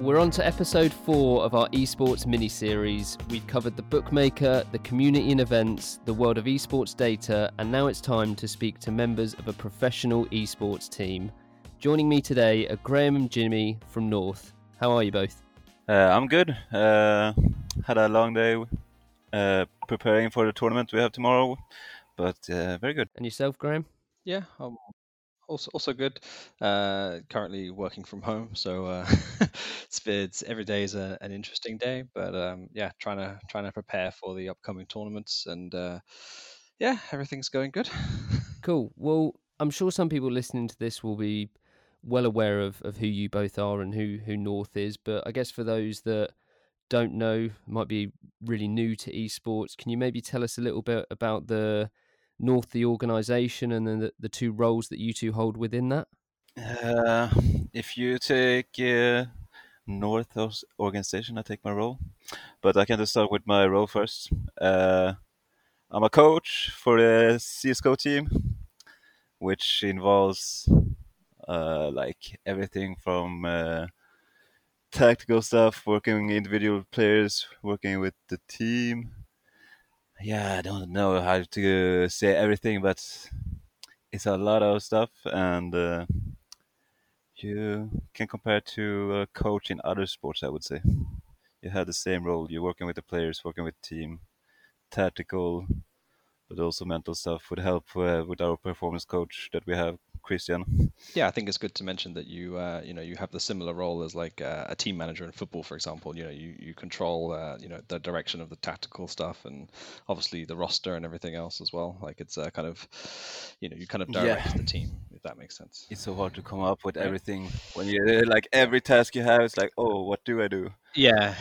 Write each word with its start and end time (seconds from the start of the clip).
We're 0.00 0.18
on 0.18 0.30
to 0.30 0.46
episode 0.46 0.94
four 0.94 1.44
of 1.44 1.54
our 1.54 1.68
esports 1.68 2.24
mini 2.24 2.48
series. 2.48 3.18
We've 3.28 3.46
covered 3.46 3.76
the 3.76 3.82
bookmaker, 3.82 4.64
the 4.72 4.78
community 4.78 5.30
and 5.30 5.42
events, 5.42 6.00
the 6.06 6.14
world 6.14 6.38
of 6.38 6.46
esports 6.46 6.96
data, 6.96 7.52
and 7.58 7.70
now 7.70 7.86
it's 7.86 8.00
time 8.00 8.34
to 8.36 8.48
speak 8.48 8.78
to 8.78 8.90
members 8.90 9.34
of 9.34 9.46
a 9.48 9.52
professional 9.52 10.24
esports 10.28 10.88
team. 10.88 11.30
Joining 11.80 12.08
me 12.08 12.22
today 12.22 12.66
are 12.68 12.76
Graham 12.76 13.14
and 13.14 13.30
Jimmy 13.30 13.78
from 13.88 14.08
North. 14.08 14.54
How 14.80 14.90
are 14.92 15.02
you 15.02 15.12
both? 15.12 15.42
Uh, 15.86 15.92
I'm 15.92 16.28
good. 16.28 16.56
Uh, 16.72 17.34
had 17.84 17.98
a 17.98 18.08
long 18.08 18.32
day 18.32 18.56
uh, 19.34 19.66
preparing 19.86 20.30
for 20.30 20.46
the 20.46 20.52
tournament 20.54 20.94
we 20.94 21.00
have 21.00 21.12
tomorrow, 21.12 21.58
but 22.16 22.38
uh, 22.48 22.78
very 22.78 22.94
good. 22.94 23.10
And 23.16 23.26
yourself, 23.26 23.58
Graham? 23.58 23.84
Yeah, 24.24 24.44
I'm 24.58 24.78
also 25.50 25.70
also 25.74 25.92
good. 25.92 26.20
Uh, 26.60 27.20
currently 27.28 27.70
working 27.70 28.04
from 28.04 28.22
home, 28.22 28.54
so 28.54 28.86
uh, 28.86 29.06
it's, 30.06 30.42
every 30.44 30.64
day 30.64 30.82
is 30.84 30.94
a, 30.94 31.18
an 31.20 31.32
interesting 31.32 31.78
day. 31.78 32.04
But 32.14 32.34
um, 32.34 32.68
yeah, 32.72 32.92
trying 32.98 33.18
to 33.18 33.38
trying 33.48 33.64
to 33.64 33.72
prepare 33.72 34.12
for 34.12 34.34
the 34.34 34.48
upcoming 34.48 34.86
tournaments, 34.86 35.46
and 35.46 35.74
uh, 35.74 36.00
yeah, 36.78 36.98
everything's 37.12 37.48
going 37.48 37.70
good. 37.70 37.88
Cool. 38.62 38.92
Well, 38.96 39.34
I'm 39.58 39.70
sure 39.70 39.90
some 39.90 40.08
people 40.08 40.30
listening 40.30 40.68
to 40.68 40.78
this 40.78 41.02
will 41.02 41.16
be 41.16 41.48
well 42.02 42.26
aware 42.26 42.60
of, 42.60 42.82
of 42.82 42.98
who 42.98 43.06
you 43.06 43.28
both 43.28 43.58
are 43.58 43.80
and 43.80 43.94
who 43.94 44.18
who 44.24 44.36
North 44.36 44.76
is. 44.76 44.96
But 44.96 45.26
I 45.26 45.32
guess 45.32 45.50
for 45.50 45.64
those 45.64 46.02
that 46.02 46.30
don't 46.90 47.14
know, 47.14 47.50
might 47.66 47.88
be 47.88 48.12
really 48.44 48.68
new 48.68 48.96
to 48.96 49.12
esports, 49.12 49.76
can 49.76 49.90
you 49.90 49.98
maybe 49.98 50.20
tell 50.20 50.44
us 50.44 50.58
a 50.58 50.62
little 50.62 50.82
bit 50.82 51.06
about 51.10 51.46
the 51.48 51.90
North, 52.40 52.70
the 52.70 52.84
organisation, 52.84 53.70
and 53.72 53.86
then 53.86 53.98
the, 54.00 54.12
the 54.18 54.28
two 54.28 54.52
roles 54.52 54.88
that 54.88 54.98
you 54.98 55.12
two 55.12 55.32
hold 55.32 55.56
within 55.56 55.90
that? 55.90 56.08
Uh, 56.56 57.28
if 57.72 57.96
you 57.96 58.18
take 58.18 58.78
uh, 58.80 59.26
North 59.86 60.36
organization, 60.78 61.38
I 61.38 61.42
take 61.42 61.64
my 61.64 61.72
role, 61.72 61.98
but 62.60 62.76
I 62.76 62.84
can 62.84 62.98
just 62.98 63.12
start 63.12 63.30
with 63.30 63.46
my 63.46 63.66
role 63.66 63.86
first. 63.86 64.32
Uh, 64.60 65.14
I'm 65.90 66.02
a 66.02 66.10
coach 66.10 66.70
for 66.74 66.98
the 66.98 67.38
CS:GO 67.38 67.94
team, 67.94 68.28
which 69.38 69.82
involves 69.84 70.68
uh, 71.48 71.90
like 71.90 72.40
everything 72.46 72.96
from 72.96 73.44
uh, 73.44 73.86
tactical 74.90 75.42
stuff, 75.42 75.86
working 75.86 76.30
individual 76.30 76.84
players, 76.90 77.46
working 77.62 78.00
with 78.00 78.14
the 78.28 78.38
team, 78.48 79.10
yeah, 80.22 80.58
I 80.58 80.62
don't 80.62 80.90
know 80.90 81.20
how 81.20 81.42
to 81.42 82.08
say 82.08 82.34
everything, 82.34 82.82
but 82.82 83.00
it's 84.12 84.26
a 84.26 84.36
lot 84.36 84.62
of 84.62 84.82
stuff, 84.82 85.10
and 85.24 85.74
uh, 85.74 86.06
you 87.36 87.90
can 88.14 88.26
compare 88.26 88.60
to 88.60 89.20
a 89.20 89.26
coach 89.28 89.70
in 89.70 89.80
other 89.84 90.06
sports. 90.06 90.42
I 90.42 90.48
would 90.48 90.64
say 90.64 90.80
you 91.62 91.70
have 91.70 91.86
the 91.86 91.92
same 91.92 92.24
role. 92.24 92.46
You're 92.50 92.62
working 92.62 92.86
with 92.86 92.96
the 92.96 93.02
players, 93.02 93.44
working 93.44 93.64
with 93.64 93.80
team, 93.82 94.20
tactical, 94.90 95.66
but 96.48 96.58
also 96.60 96.84
mental 96.84 97.14
stuff 97.14 97.50
would 97.50 97.60
help 97.60 97.96
uh, 97.96 98.24
with 98.26 98.40
our 98.40 98.56
performance 98.56 99.04
coach 99.04 99.50
that 99.52 99.66
we 99.66 99.74
have 99.74 99.98
Christian. 100.22 100.92
Yeah, 101.14 101.26
I 101.26 101.30
think 101.30 101.48
it's 101.48 101.58
good 101.58 101.74
to 101.76 101.84
mention 101.84 102.14
that 102.14 102.26
you 102.26 102.56
uh, 102.56 102.82
you 102.84 102.94
know 102.94 103.02
you 103.02 103.16
have 103.16 103.30
the 103.30 103.40
similar 103.40 103.74
role 103.74 104.02
as 104.02 104.14
like 104.14 104.40
uh, 104.40 104.66
a 104.68 104.76
team 104.76 104.96
manager 104.96 105.24
in 105.24 105.32
football, 105.32 105.62
for 105.62 105.74
example. 105.74 106.16
You 106.16 106.24
know, 106.24 106.30
you 106.30 106.54
you 106.58 106.74
control 106.74 107.32
uh, 107.32 107.56
you 107.60 107.68
know 107.68 107.80
the 107.88 107.98
direction 107.98 108.40
of 108.40 108.50
the 108.50 108.56
tactical 108.56 109.08
stuff 109.08 109.44
and 109.44 109.70
obviously 110.08 110.44
the 110.44 110.56
roster 110.56 110.94
and 110.94 111.04
everything 111.04 111.34
else 111.34 111.60
as 111.60 111.72
well. 111.72 111.98
Like 112.02 112.20
it's 112.20 112.36
a 112.36 112.50
kind 112.50 112.68
of 112.68 112.86
you 113.60 113.68
know 113.68 113.76
you 113.76 113.86
kind 113.86 114.02
of 114.02 114.08
direct 114.10 114.46
yeah. 114.46 114.52
the 114.52 114.64
team 114.64 114.90
if 115.14 115.22
that 115.22 115.38
makes 115.38 115.56
sense. 115.56 115.86
It's 115.90 116.02
so 116.02 116.14
hard 116.14 116.34
to 116.34 116.42
come 116.42 116.60
up 116.60 116.84
with 116.84 116.96
everything 116.96 117.48
when 117.74 117.86
you 117.88 118.22
like 118.26 118.48
every 118.52 118.80
task 118.80 119.14
you 119.14 119.22
have. 119.22 119.42
It's 119.42 119.56
like 119.56 119.72
oh, 119.76 120.02
what 120.02 120.24
do 120.24 120.42
I 120.42 120.48
do? 120.48 120.70
Yeah, 120.94 121.34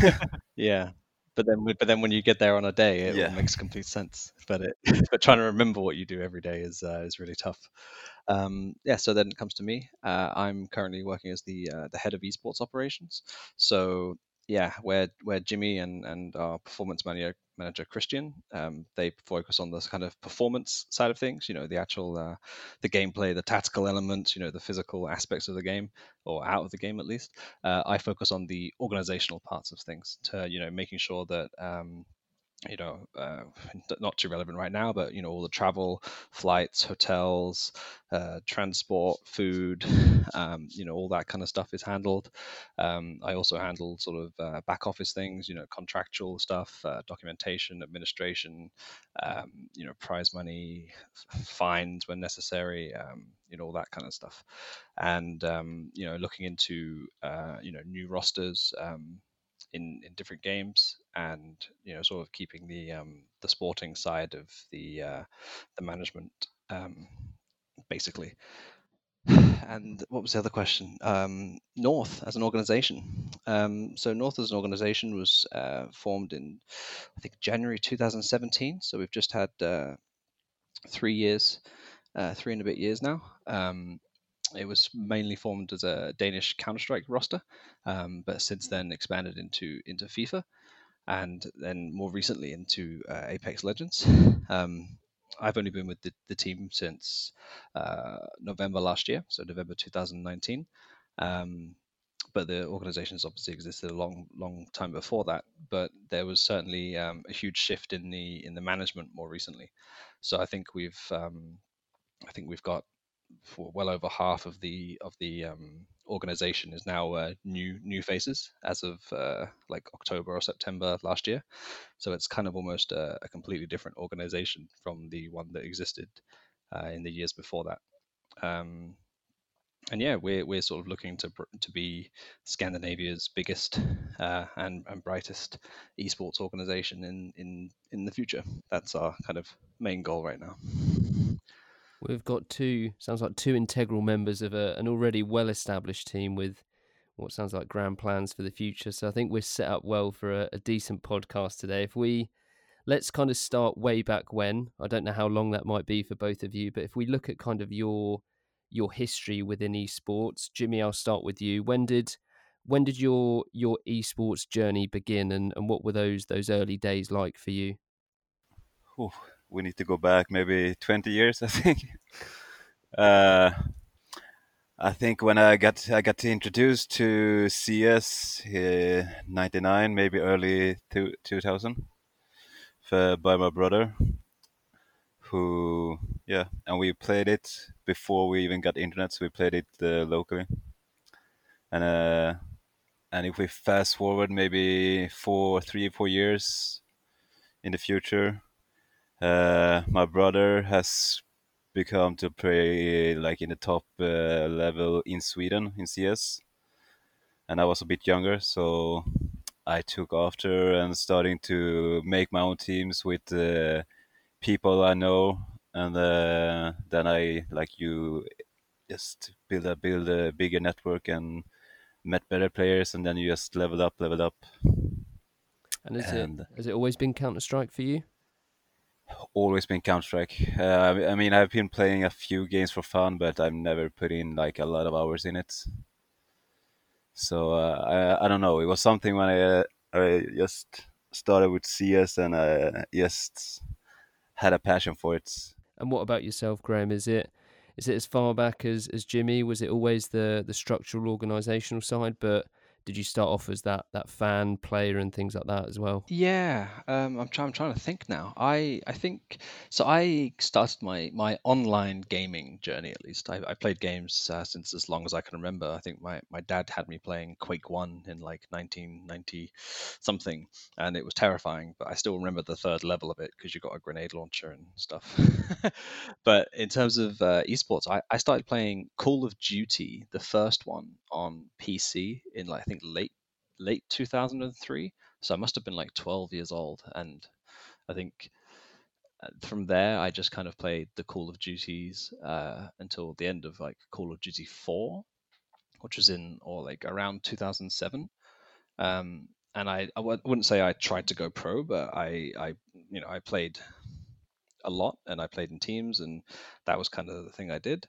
yeah 0.56 0.90
but 1.36 1.46
then 1.46 1.64
but 1.64 1.86
then 1.86 2.00
when 2.00 2.10
you 2.10 2.22
get 2.22 2.38
there 2.40 2.56
on 2.56 2.64
a 2.64 2.72
day 2.72 3.00
it 3.00 3.14
yeah. 3.14 3.28
makes 3.28 3.54
complete 3.54 3.86
sense 3.86 4.32
but 4.48 4.62
it 4.62 4.76
but 5.10 5.22
trying 5.22 5.38
to 5.38 5.44
remember 5.44 5.80
what 5.80 5.94
you 5.94 6.04
do 6.04 6.20
every 6.20 6.40
day 6.40 6.60
is 6.60 6.82
uh, 6.82 7.04
is 7.06 7.20
really 7.20 7.34
tough 7.36 7.60
um, 8.28 8.74
yeah, 8.84 8.96
so 8.96 9.14
then 9.14 9.28
it 9.28 9.36
comes 9.36 9.54
to 9.54 9.62
me. 9.62 9.88
Uh, 10.04 10.32
I'm 10.34 10.66
currently 10.68 11.02
working 11.04 11.30
as 11.30 11.42
the 11.42 11.70
uh, 11.72 11.88
the 11.92 11.98
head 11.98 12.14
of 12.14 12.22
esports 12.22 12.60
operations. 12.60 13.22
So 13.56 14.16
yeah, 14.48 14.72
where 14.82 15.08
where 15.24 15.40
Jimmy 15.40 15.78
and 15.78 16.04
and 16.04 16.34
our 16.36 16.58
performance 16.58 17.04
manager 17.04 17.34
manager 17.58 17.84
Christian, 17.84 18.34
um, 18.52 18.84
they 18.96 19.12
focus 19.26 19.60
on 19.60 19.70
this 19.70 19.86
kind 19.86 20.04
of 20.04 20.20
performance 20.20 20.86
side 20.90 21.10
of 21.10 21.18
things. 21.18 21.48
You 21.48 21.54
know, 21.54 21.66
the 21.66 21.78
actual 21.78 22.18
uh, 22.18 22.36
the 22.82 22.88
gameplay, 22.88 23.34
the 23.34 23.42
tactical 23.42 23.88
elements. 23.88 24.36
You 24.36 24.42
know, 24.42 24.50
the 24.50 24.60
physical 24.60 25.08
aspects 25.08 25.48
of 25.48 25.54
the 25.54 25.62
game 25.62 25.90
or 26.24 26.46
out 26.46 26.64
of 26.64 26.70
the 26.70 26.78
game 26.78 27.00
at 27.00 27.06
least. 27.06 27.30
Uh, 27.64 27.82
I 27.86 27.98
focus 27.98 28.32
on 28.32 28.46
the 28.46 28.72
organizational 28.80 29.40
parts 29.40 29.72
of 29.72 29.80
things 29.80 30.18
to 30.24 30.48
you 30.48 30.60
know 30.60 30.70
making 30.70 30.98
sure 30.98 31.26
that 31.26 31.50
um, 31.58 32.04
you 32.68 32.76
know, 32.76 33.06
uh, 33.16 33.42
not 34.00 34.16
too 34.16 34.28
relevant 34.28 34.56
right 34.56 34.72
now, 34.72 34.92
but 34.92 35.12
you 35.12 35.22
know, 35.22 35.28
all 35.30 35.42
the 35.42 35.48
travel, 35.48 36.02
flights, 36.32 36.82
hotels, 36.82 37.72
uh, 38.12 38.40
transport, 38.46 39.20
food, 39.26 39.84
um, 40.34 40.66
you 40.70 40.84
know, 40.84 40.94
all 40.94 41.08
that 41.08 41.26
kind 41.26 41.42
of 41.42 41.48
stuff 41.48 41.74
is 41.74 41.82
handled. 41.82 42.30
Um, 42.78 43.20
I 43.22 43.34
also 43.34 43.58
handle 43.58 43.98
sort 43.98 44.24
of 44.24 44.32
uh, 44.38 44.60
back 44.66 44.86
office 44.86 45.12
things, 45.12 45.48
you 45.48 45.54
know, 45.54 45.66
contractual 45.70 46.38
stuff, 46.38 46.80
uh, 46.84 47.02
documentation, 47.06 47.82
administration, 47.82 48.70
um, 49.22 49.52
you 49.74 49.84
know, 49.84 49.92
prize 50.00 50.32
money, 50.34 50.88
fines 51.44 52.08
when 52.08 52.20
necessary, 52.20 52.94
um, 52.94 53.26
you 53.48 53.56
know, 53.58 53.64
all 53.64 53.72
that 53.72 53.90
kind 53.90 54.06
of 54.06 54.14
stuff, 54.14 54.44
and 54.98 55.44
um, 55.44 55.90
you 55.94 56.06
know, 56.06 56.16
looking 56.16 56.46
into 56.46 57.06
uh, 57.22 57.56
you 57.62 57.72
know 57.72 57.80
new 57.86 58.08
rosters. 58.08 58.72
Um, 58.80 59.20
in, 59.72 60.00
in 60.06 60.12
different 60.14 60.42
games 60.42 60.96
and 61.16 61.56
you 61.84 61.94
know 61.94 62.02
sort 62.02 62.22
of 62.22 62.32
keeping 62.32 62.66
the 62.66 62.92
um, 62.92 63.24
the 63.40 63.48
sporting 63.48 63.94
side 63.94 64.34
of 64.34 64.48
the 64.70 65.02
uh, 65.02 65.22
the 65.76 65.84
management 65.84 66.32
um, 66.70 67.06
basically. 67.88 68.34
And 69.68 70.04
what 70.10 70.22
was 70.22 70.32
the 70.32 70.38
other 70.38 70.50
question? 70.50 70.96
Um, 71.00 71.58
north 71.74 72.22
as 72.24 72.36
an 72.36 72.44
organization. 72.44 73.30
Um, 73.46 73.96
so 73.96 74.12
north 74.12 74.38
as 74.38 74.52
an 74.52 74.56
organization 74.56 75.16
was 75.16 75.44
uh, 75.50 75.86
formed 75.92 76.32
in 76.32 76.60
i 77.16 77.20
think 77.20 77.34
january 77.40 77.80
2017 77.80 78.80
so 78.80 78.96
we've 78.96 79.10
just 79.10 79.32
had 79.32 79.50
uh, 79.60 79.94
three 80.88 81.14
years 81.14 81.58
uh, 82.16 82.34
three 82.34 82.52
and 82.52 82.62
a 82.62 82.64
bit 82.64 82.78
years 82.78 83.02
now. 83.02 83.22
Um, 83.46 84.00
it 84.56 84.64
was 84.64 84.88
mainly 84.94 85.36
formed 85.36 85.72
as 85.72 85.84
a 85.84 86.14
Danish 86.16 86.56
Counter 86.56 86.78
Strike 86.78 87.04
roster, 87.08 87.42
um, 87.84 88.22
but 88.24 88.40
since 88.40 88.68
then 88.68 88.90
expanded 88.90 89.38
into 89.38 89.80
into 89.86 90.06
FIFA, 90.06 90.42
and 91.06 91.44
then 91.56 91.94
more 91.94 92.10
recently 92.10 92.52
into 92.52 93.02
uh, 93.08 93.24
Apex 93.26 93.64
Legends. 93.64 94.06
Um, 94.48 94.98
I've 95.40 95.58
only 95.58 95.70
been 95.70 95.88
with 95.88 96.00
the, 96.02 96.12
the 96.28 96.36
team 96.36 96.68
since 96.70 97.32
uh, 97.74 98.18
November 98.40 98.80
last 98.80 99.08
year, 99.08 99.24
so 99.28 99.42
November 99.42 99.74
2019. 99.74 100.66
Um, 101.18 101.74
but 102.32 102.46
the 102.48 102.66
organization 102.66 103.14
has 103.14 103.24
obviously 103.24 103.54
existed 103.54 103.90
a 103.90 103.94
long, 103.94 104.26
long 104.36 104.66
time 104.72 104.92
before 104.92 105.24
that. 105.24 105.44
But 105.70 105.90
there 106.10 106.26
was 106.26 106.40
certainly 106.40 106.96
um, 106.96 107.24
a 107.28 107.32
huge 107.32 107.56
shift 107.56 107.92
in 107.92 108.10
the 108.10 108.44
in 108.44 108.54
the 108.54 108.60
management 108.60 109.08
more 109.14 109.28
recently. 109.28 109.70
So 110.20 110.38
I 110.38 110.46
think 110.46 110.74
we've 110.74 111.00
um, 111.10 111.58
I 112.28 112.32
think 112.32 112.48
we've 112.48 112.62
got 112.62 112.84
for 113.42 113.70
well 113.74 113.88
over 113.88 114.08
half 114.08 114.46
of 114.46 114.60
the 114.60 114.98
of 115.00 115.14
the 115.20 115.44
um, 115.44 115.86
organization 116.08 116.72
is 116.72 116.86
now 116.86 117.12
uh, 117.14 117.34
new 117.44 117.78
new 117.82 118.02
faces 118.02 118.50
as 118.64 118.82
of 118.82 119.00
uh, 119.12 119.46
like 119.68 119.88
October 119.94 120.34
or 120.36 120.40
September 120.40 120.98
last 121.02 121.26
year. 121.26 121.42
So 121.98 122.12
it's 122.12 122.26
kind 122.26 122.48
of 122.48 122.56
almost 122.56 122.92
a, 122.92 123.18
a 123.22 123.28
completely 123.28 123.66
different 123.66 123.96
organization 123.98 124.68
from 124.82 125.08
the 125.10 125.28
one 125.28 125.52
that 125.52 125.64
existed 125.64 126.08
uh, 126.74 126.88
in 126.88 127.02
the 127.02 127.10
years 127.10 127.32
before 127.32 127.64
that. 127.64 127.78
Um, 128.46 128.96
and 129.92 130.02
yeah, 130.02 130.16
we're 130.16 130.44
we're 130.44 130.62
sort 130.62 130.80
of 130.80 130.88
looking 130.88 131.16
to 131.18 131.30
to 131.60 131.70
be 131.70 132.10
Scandinavia's 132.44 133.30
biggest 133.34 133.80
uh, 134.18 134.46
and 134.56 134.84
and 134.88 135.02
brightest 135.04 135.58
esports 136.00 136.40
organization 136.40 137.04
in 137.04 137.32
in 137.36 137.70
in 137.92 138.04
the 138.04 138.12
future. 138.12 138.42
That's 138.70 138.94
our 138.94 139.14
kind 139.26 139.38
of 139.38 139.48
main 139.78 140.02
goal 140.02 140.24
right 140.24 140.40
now. 140.40 140.56
We've 142.02 142.24
got 142.24 142.48
two, 142.48 142.90
sounds 142.98 143.22
like 143.22 143.36
two 143.36 143.54
integral 143.54 144.02
members 144.02 144.42
of 144.42 144.52
a, 144.54 144.74
an 144.78 144.86
already 144.86 145.22
well 145.22 145.48
established 145.48 146.08
team 146.08 146.34
with 146.34 146.62
what 147.16 147.32
sounds 147.32 147.54
like 147.54 147.68
grand 147.68 147.98
plans 147.98 148.32
for 148.32 148.42
the 148.42 148.50
future. 148.50 148.92
So 148.92 149.08
I 149.08 149.10
think 149.10 149.30
we're 149.30 149.42
set 149.42 149.70
up 149.70 149.84
well 149.84 150.12
for 150.12 150.42
a, 150.42 150.48
a, 150.52 150.58
decent 150.58 151.02
podcast 151.02 151.58
today. 151.58 151.82
If 151.82 151.96
we 151.96 152.30
let's 152.86 153.10
kind 153.10 153.30
of 153.30 153.36
start 153.36 153.78
way 153.78 154.02
back 154.02 154.32
when, 154.32 154.68
I 154.78 154.86
don't 154.86 155.04
know 155.04 155.12
how 155.12 155.26
long 155.26 155.50
that 155.52 155.64
might 155.66 155.86
be 155.86 156.02
for 156.02 156.14
both 156.14 156.42
of 156.42 156.54
you, 156.54 156.70
but 156.70 156.84
if 156.84 156.94
we 156.94 157.06
look 157.06 157.28
at 157.28 157.38
kind 157.38 157.62
of 157.62 157.72
your 157.72 158.20
your 158.70 158.92
history 158.92 159.42
within 159.42 159.72
esports, 159.72 160.50
Jimmy, 160.52 160.82
I'll 160.82 160.92
start 160.92 161.24
with 161.24 161.40
you. 161.40 161.62
When 161.62 161.86
did 161.86 162.16
when 162.66 162.84
did 162.84 162.98
your 163.00 163.44
your 163.52 163.78
esports 163.88 164.48
journey 164.48 164.86
begin 164.86 165.32
and, 165.32 165.52
and 165.56 165.68
what 165.68 165.84
were 165.84 165.92
those 165.92 166.26
those 166.26 166.50
early 166.50 166.76
days 166.76 167.10
like 167.10 167.38
for 167.38 167.50
you? 167.50 167.76
We 169.48 169.62
need 169.62 169.76
to 169.76 169.84
go 169.84 169.96
back 169.96 170.26
maybe 170.30 170.74
20 170.80 171.10
years, 171.10 171.42
I 171.42 171.48
think. 171.48 171.86
Uh, 172.96 173.50
I 174.78 174.92
think 174.92 175.22
when 175.22 175.38
I 175.38 175.56
got 175.56 175.90
I 175.90 176.02
got 176.02 176.24
introduced 176.24 176.90
to 176.96 177.48
CS 177.48 178.42
uh, 178.46 179.04
'99, 179.26 179.94
maybe 179.94 180.18
early 180.18 180.76
two, 180.90 181.12
2000, 181.24 181.86
for, 182.80 183.16
by 183.16 183.36
my 183.36 183.50
brother, 183.50 183.94
who 185.20 185.98
yeah, 186.26 186.44
and 186.66 186.78
we 186.78 186.92
played 186.92 187.28
it 187.28 187.48
before 187.84 188.28
we 188.28 188.44
even 188.44 188.60
got 188.60 188.76
internet, 188.76 189.12
so 189.12 189.24
we 189.24 189.28
played 189.30 189.54
it 189.54 189.66
uh, 189.82 190.04
locally. 190.04 190.46
And 191.72 191.84
uh, 191.84 192.34
and 193.12 193.26
if 193.26 193.38
we 193.38 193.46
fast 193.46 193.96
forward 193.96 194.30
maybe 194.30 195.08
four, 195.08 195.60
three, 195.60 195.88
four 195.90 196.08
years 196.08 196.80
in 197.64 197.72
the 197.72 197.78
future, 197.78 198.42
uh, 199.20 199.82
my 199.88 200.04
brother 200.04 200.62
has 200.62 201.22
become 201.74 202.16
to 202.16 202.30
play 202.30 203.14
like 203.14 203.42
in 203.42 203.50
the 203.50 203.56
top 203.56 203.84
uh, 204.00 204.46
level 204.48 205.02
in 205.06 205.20
Sweden 205.20 205.72
in 205.76 205.86
CS, 205.86 206.40
and 207.48 207.60
I 207.60 207.64
was 207.64 207.82
a 207.82 207.86
bit 207.86 208.06
younger, 208.06 208.40
so 208.40 209.04
I 209.66 209.82
took 209.82 210.12
after 210.12 210.74
and 210.74 210.96
starting 210.96 211.38
to 211.44 212.02
make 212.04 212.32
my 212.32 212.40
own 212.40 212.56
teams 212.56 213.04
with 213.04 213.32
uh, 213.32 213.82
people 214.40 214.84
I 214.84 214.94
know, 214.94 215.38
and 215.74 215.96
uh, 215.96 216.72
then 216.90 217.06
I 217.06 217.44
like 217.50 217.78
you 217.78 218.24
just 218.90 219.32
build 219.48 219.66
a 219.66 219.76
build 219.76 220.08
a 220.08 220.32
bigger 220.32 220.60
network 220.60 221.08
and 221.08 221.44
met 222.04 222.28
better 222.28 222.48
players, 222.48 222.94
and 222.94 223.04
then 223.04 223.16
you 223.16 223.30
just 223.30 223.56
leveled 223.56 223.80
up, 223.80 223.94
leveled 223.98 224.20
up. 224.20 224.34
And, 225.84 225.96
has, 225.96 226.12
and 226.12 226.40
it, 226.40 226.46
has 226.56 226.66
it 226.66 226.74
always 226.74 226.96
been 226.96 227.14
Counter 227.14 227.40
Strike 227.40 227.72
for 227.72 227.82
you? 227.82 228.02
Always 229.34 229.66
been 229.66 229.80
Counter 229.80 230.02
Strike. 230.02 230.34
Uh, 230.58 231.04
I 231.08 231.14
mean, 231.14 231.32
I've 231.32 231.50
been 231.50 231.68
playing 231.68 232.04
a 232.04 232.10
few 232.10 232.46
games 232.48 232.70
for 232.70 232.82
fun, 232.82 233.18
but 233.18 233.38
I've 233.38 233.52
never 233.52 233.90
put 233.90 234.12
in 234.12 234.34
like 234.34 234.58
a 234.58 234.66
lot 234.66 234.86
of 234.86 234.94
hours 234.94 235.24
in 235.24 235.36
it. 235.36 235.52
So 237.14 237.52
uh, 237.52 238.16
I, 238.20 238.24
I 238.24 238.28
don't 238.28 238.40
know. 238.40 238.60
It 238.60 238.66
was 238.66 238.80
something 238.80 239.14
when 239.14 239.28
I, 239.28 239.40
uh, 239.40 239.62
I 239.92 240.26
just 240.36 240.82
started 241.12 241.50
with 241.50 241.66
CS 241.66 242.18
and 242.18 242.36
I 242.36 242.84
just 242.92 243.62
had 244.34 244.52
a 244.52 244.58
passion 244.58 244.94
for 244.94 245.16
it. 245.16 245.30
And 245.78 245.90
what 245.90 246.00
about 246.00 246.24
yourself, 246.24 246.62
Graham? 246.62 246.92
Is 246.92 247.06
it 247.06 247.30
is 247.76 247.88
it 247.88 247.94
as 247.94 248.06
far 248.06 248.34
back 248.34 248.64
as, 248.64 248.88
as 248.88 249.04
Jimmy? 249.04 249.42
Was 249.42 249.62
it 249.62 249.70
always 249.70 250.08
the 250.08 250.44
the 250.46 250.54
structural 250.54 251.16
organisational 251.16 251.84
side? 251.84 252.16
But 252.20 252.46
did 252.86 252.96
you 252.96 253.02
start 253.02 253.28
off 253.28 253.48
as 253.48 253.62
that 253.62 253.84
that 253.92 254.08
fan 254.08 254.56
player 254.56 254.98
and 254.98 255.12
things 255.12 255.34
like 255.34 255.46
that 255.48 255.68
as 255.68 255.78
well? 255.78 256.04
Yeah, 256.08 256.68
um, 256.86 257.18
I'm 257.18 257.28
trying. 257.28 257.48
I'm 257.48 257.52
trying 257.52 257.74
to 257.74 257.80
think 257.80 258.08
now. 258.08 258.32
I 258.36 258.80
I 258.86 258.92
think 258.92 259.38
so. 259.70 259.84
I 259.84 260.32
started 260.38 260.82
my 260.82 261.10
my 261.12 261.36
online 261.42 262.02
gaming 262.08 262.60
journey. 262.62 262.92
At 262.92 263.04
least 263.04 263.28
I, 263.28 263.42
I 263.46 263.54
played 263.54 263.80
games 263.80 264.30
uh, 264.32 264.44
since 264.44 264.72
as 264.72 264.88
long 264.88 265.04
as 265.04 265.12
I 265.12 265.20
can 265.20 265.38
remember. 265.38 265.66
I 265.66 265.80
think 265.80 266.00
my 266.00 266.20
my 266.30 266.40
dad 266.40 266.70
had 266.70 266.88
me 266.88 266.98
playing 266.98 267.36
Quake 267.40 267.68
One 267.68 268.04
in 268.06 268.20
like 268.20 268.42
1990 268.50 269.52
something, 270.00 270.46
and 270.78 270.96
it 270.96 271.04
was 271.04 271.14
terrifying. 271.14 271.74
But 271.78 271.88
I 271.88 271.94
still 271.94 272.16
remember 272.16 272.42
the 272.42 272.56
third 272.56 272.84
level 272.84 273.10
of 273.10 273.18
it 273.18 273.32
because 273.36 273.52
you 273.52 273.60
got 273.60 273.74
a 273.74 273.80
grenade 273.80 274.14
launcher 274.14 274.52
and 274.52 274.64
stuff. 274.76 275.18
but 276.24 276.48
in 276.52 276.68
terms 276.68 276.98
of 276.98 277.20
uh, 277.20 277.42
esports, 277.48 277.90
I, 277.90 278.00
I 278.08 278.18
started 278.18 278.46
playing 278.46 278.90
Call 278.96 279.24
of 279.24 279.36
Duty, 279.40 280.06
the 280.12 280.20
first 280.20 280.66
one 280.66 280.90
on 281.16 281.46
PC 281.60 282.20
in 282.34 282.46
like 282.46 282.60
I 282.60 282.64
think 282.64 282.80
late 282.84 283.12
late 283.58 283.84
2003 283.88 284.92
so 285.20 285.34
i 285.34 285.36
must 285.36 285.54
have 285.54 285.64
been 285.64 285.74
like 285.74 285.92
12 285.94 286.32
years 286.32 286.52
old 286.52 286.82
and 286.94 287.26
i 287.88 287.94
think 287.94 288.30
uh, 289.22 289.28
from 289.42 289.66
there 289.66 289.98
i 289.98 290.10
just 290.10 290.30
kind 290.30 290.46
of 290.46 290.58
played 290.58 290.88
the 290.96 291.04
call 291.04 291.28
of 291.30 291.38
duties 291.38 292.12
uh, 292.24 292.68
until 292.80 293.14
the 293.14 293.26
end 293.26 293.44
of 293.44 293.58
like 293.60 293.78
call 293.90 294.12
of 294.12 294.20
duty 294.20 294.44
4 294.44 295.02
which 295.80 295.96
was 295.96 296.08
in 296.08 296.38
or 296.42 296.62
like 296.62 296.84
around 296.84 297.22
2007 297.22 298.08
um, 298.78 299.28
and 299.54 299.70
I, 299.70 299.88
wouldn't 299.96 300.44
say 300.44 300.60
i 300.60 300.72
tried 300.74 301.06
to 301.08 301.14
go 301.14 301.30
pro 301.30 301.62
but 301.62 301.94
i 301.94 302.32
i 302.38 302.54
you 302.90 303.00
know 303.00 303.08
i 303.08 303.20
played 303.20 303.58
a 304.64 304.70
lot 304.70 304.98
and 305.06 305.20
i 305.20 305.26
played 305.26 305.50
in 305.50 305.58
teams 305.58 306.00
and 306.00 306.22
that 306.66 306.78
was 306.78 306.88
kind 306.88 307.08
of 307.08 307.24
the 307.24 307.30
thing 307.30 307.50
i 307.50 307.58
did 307.58 307.86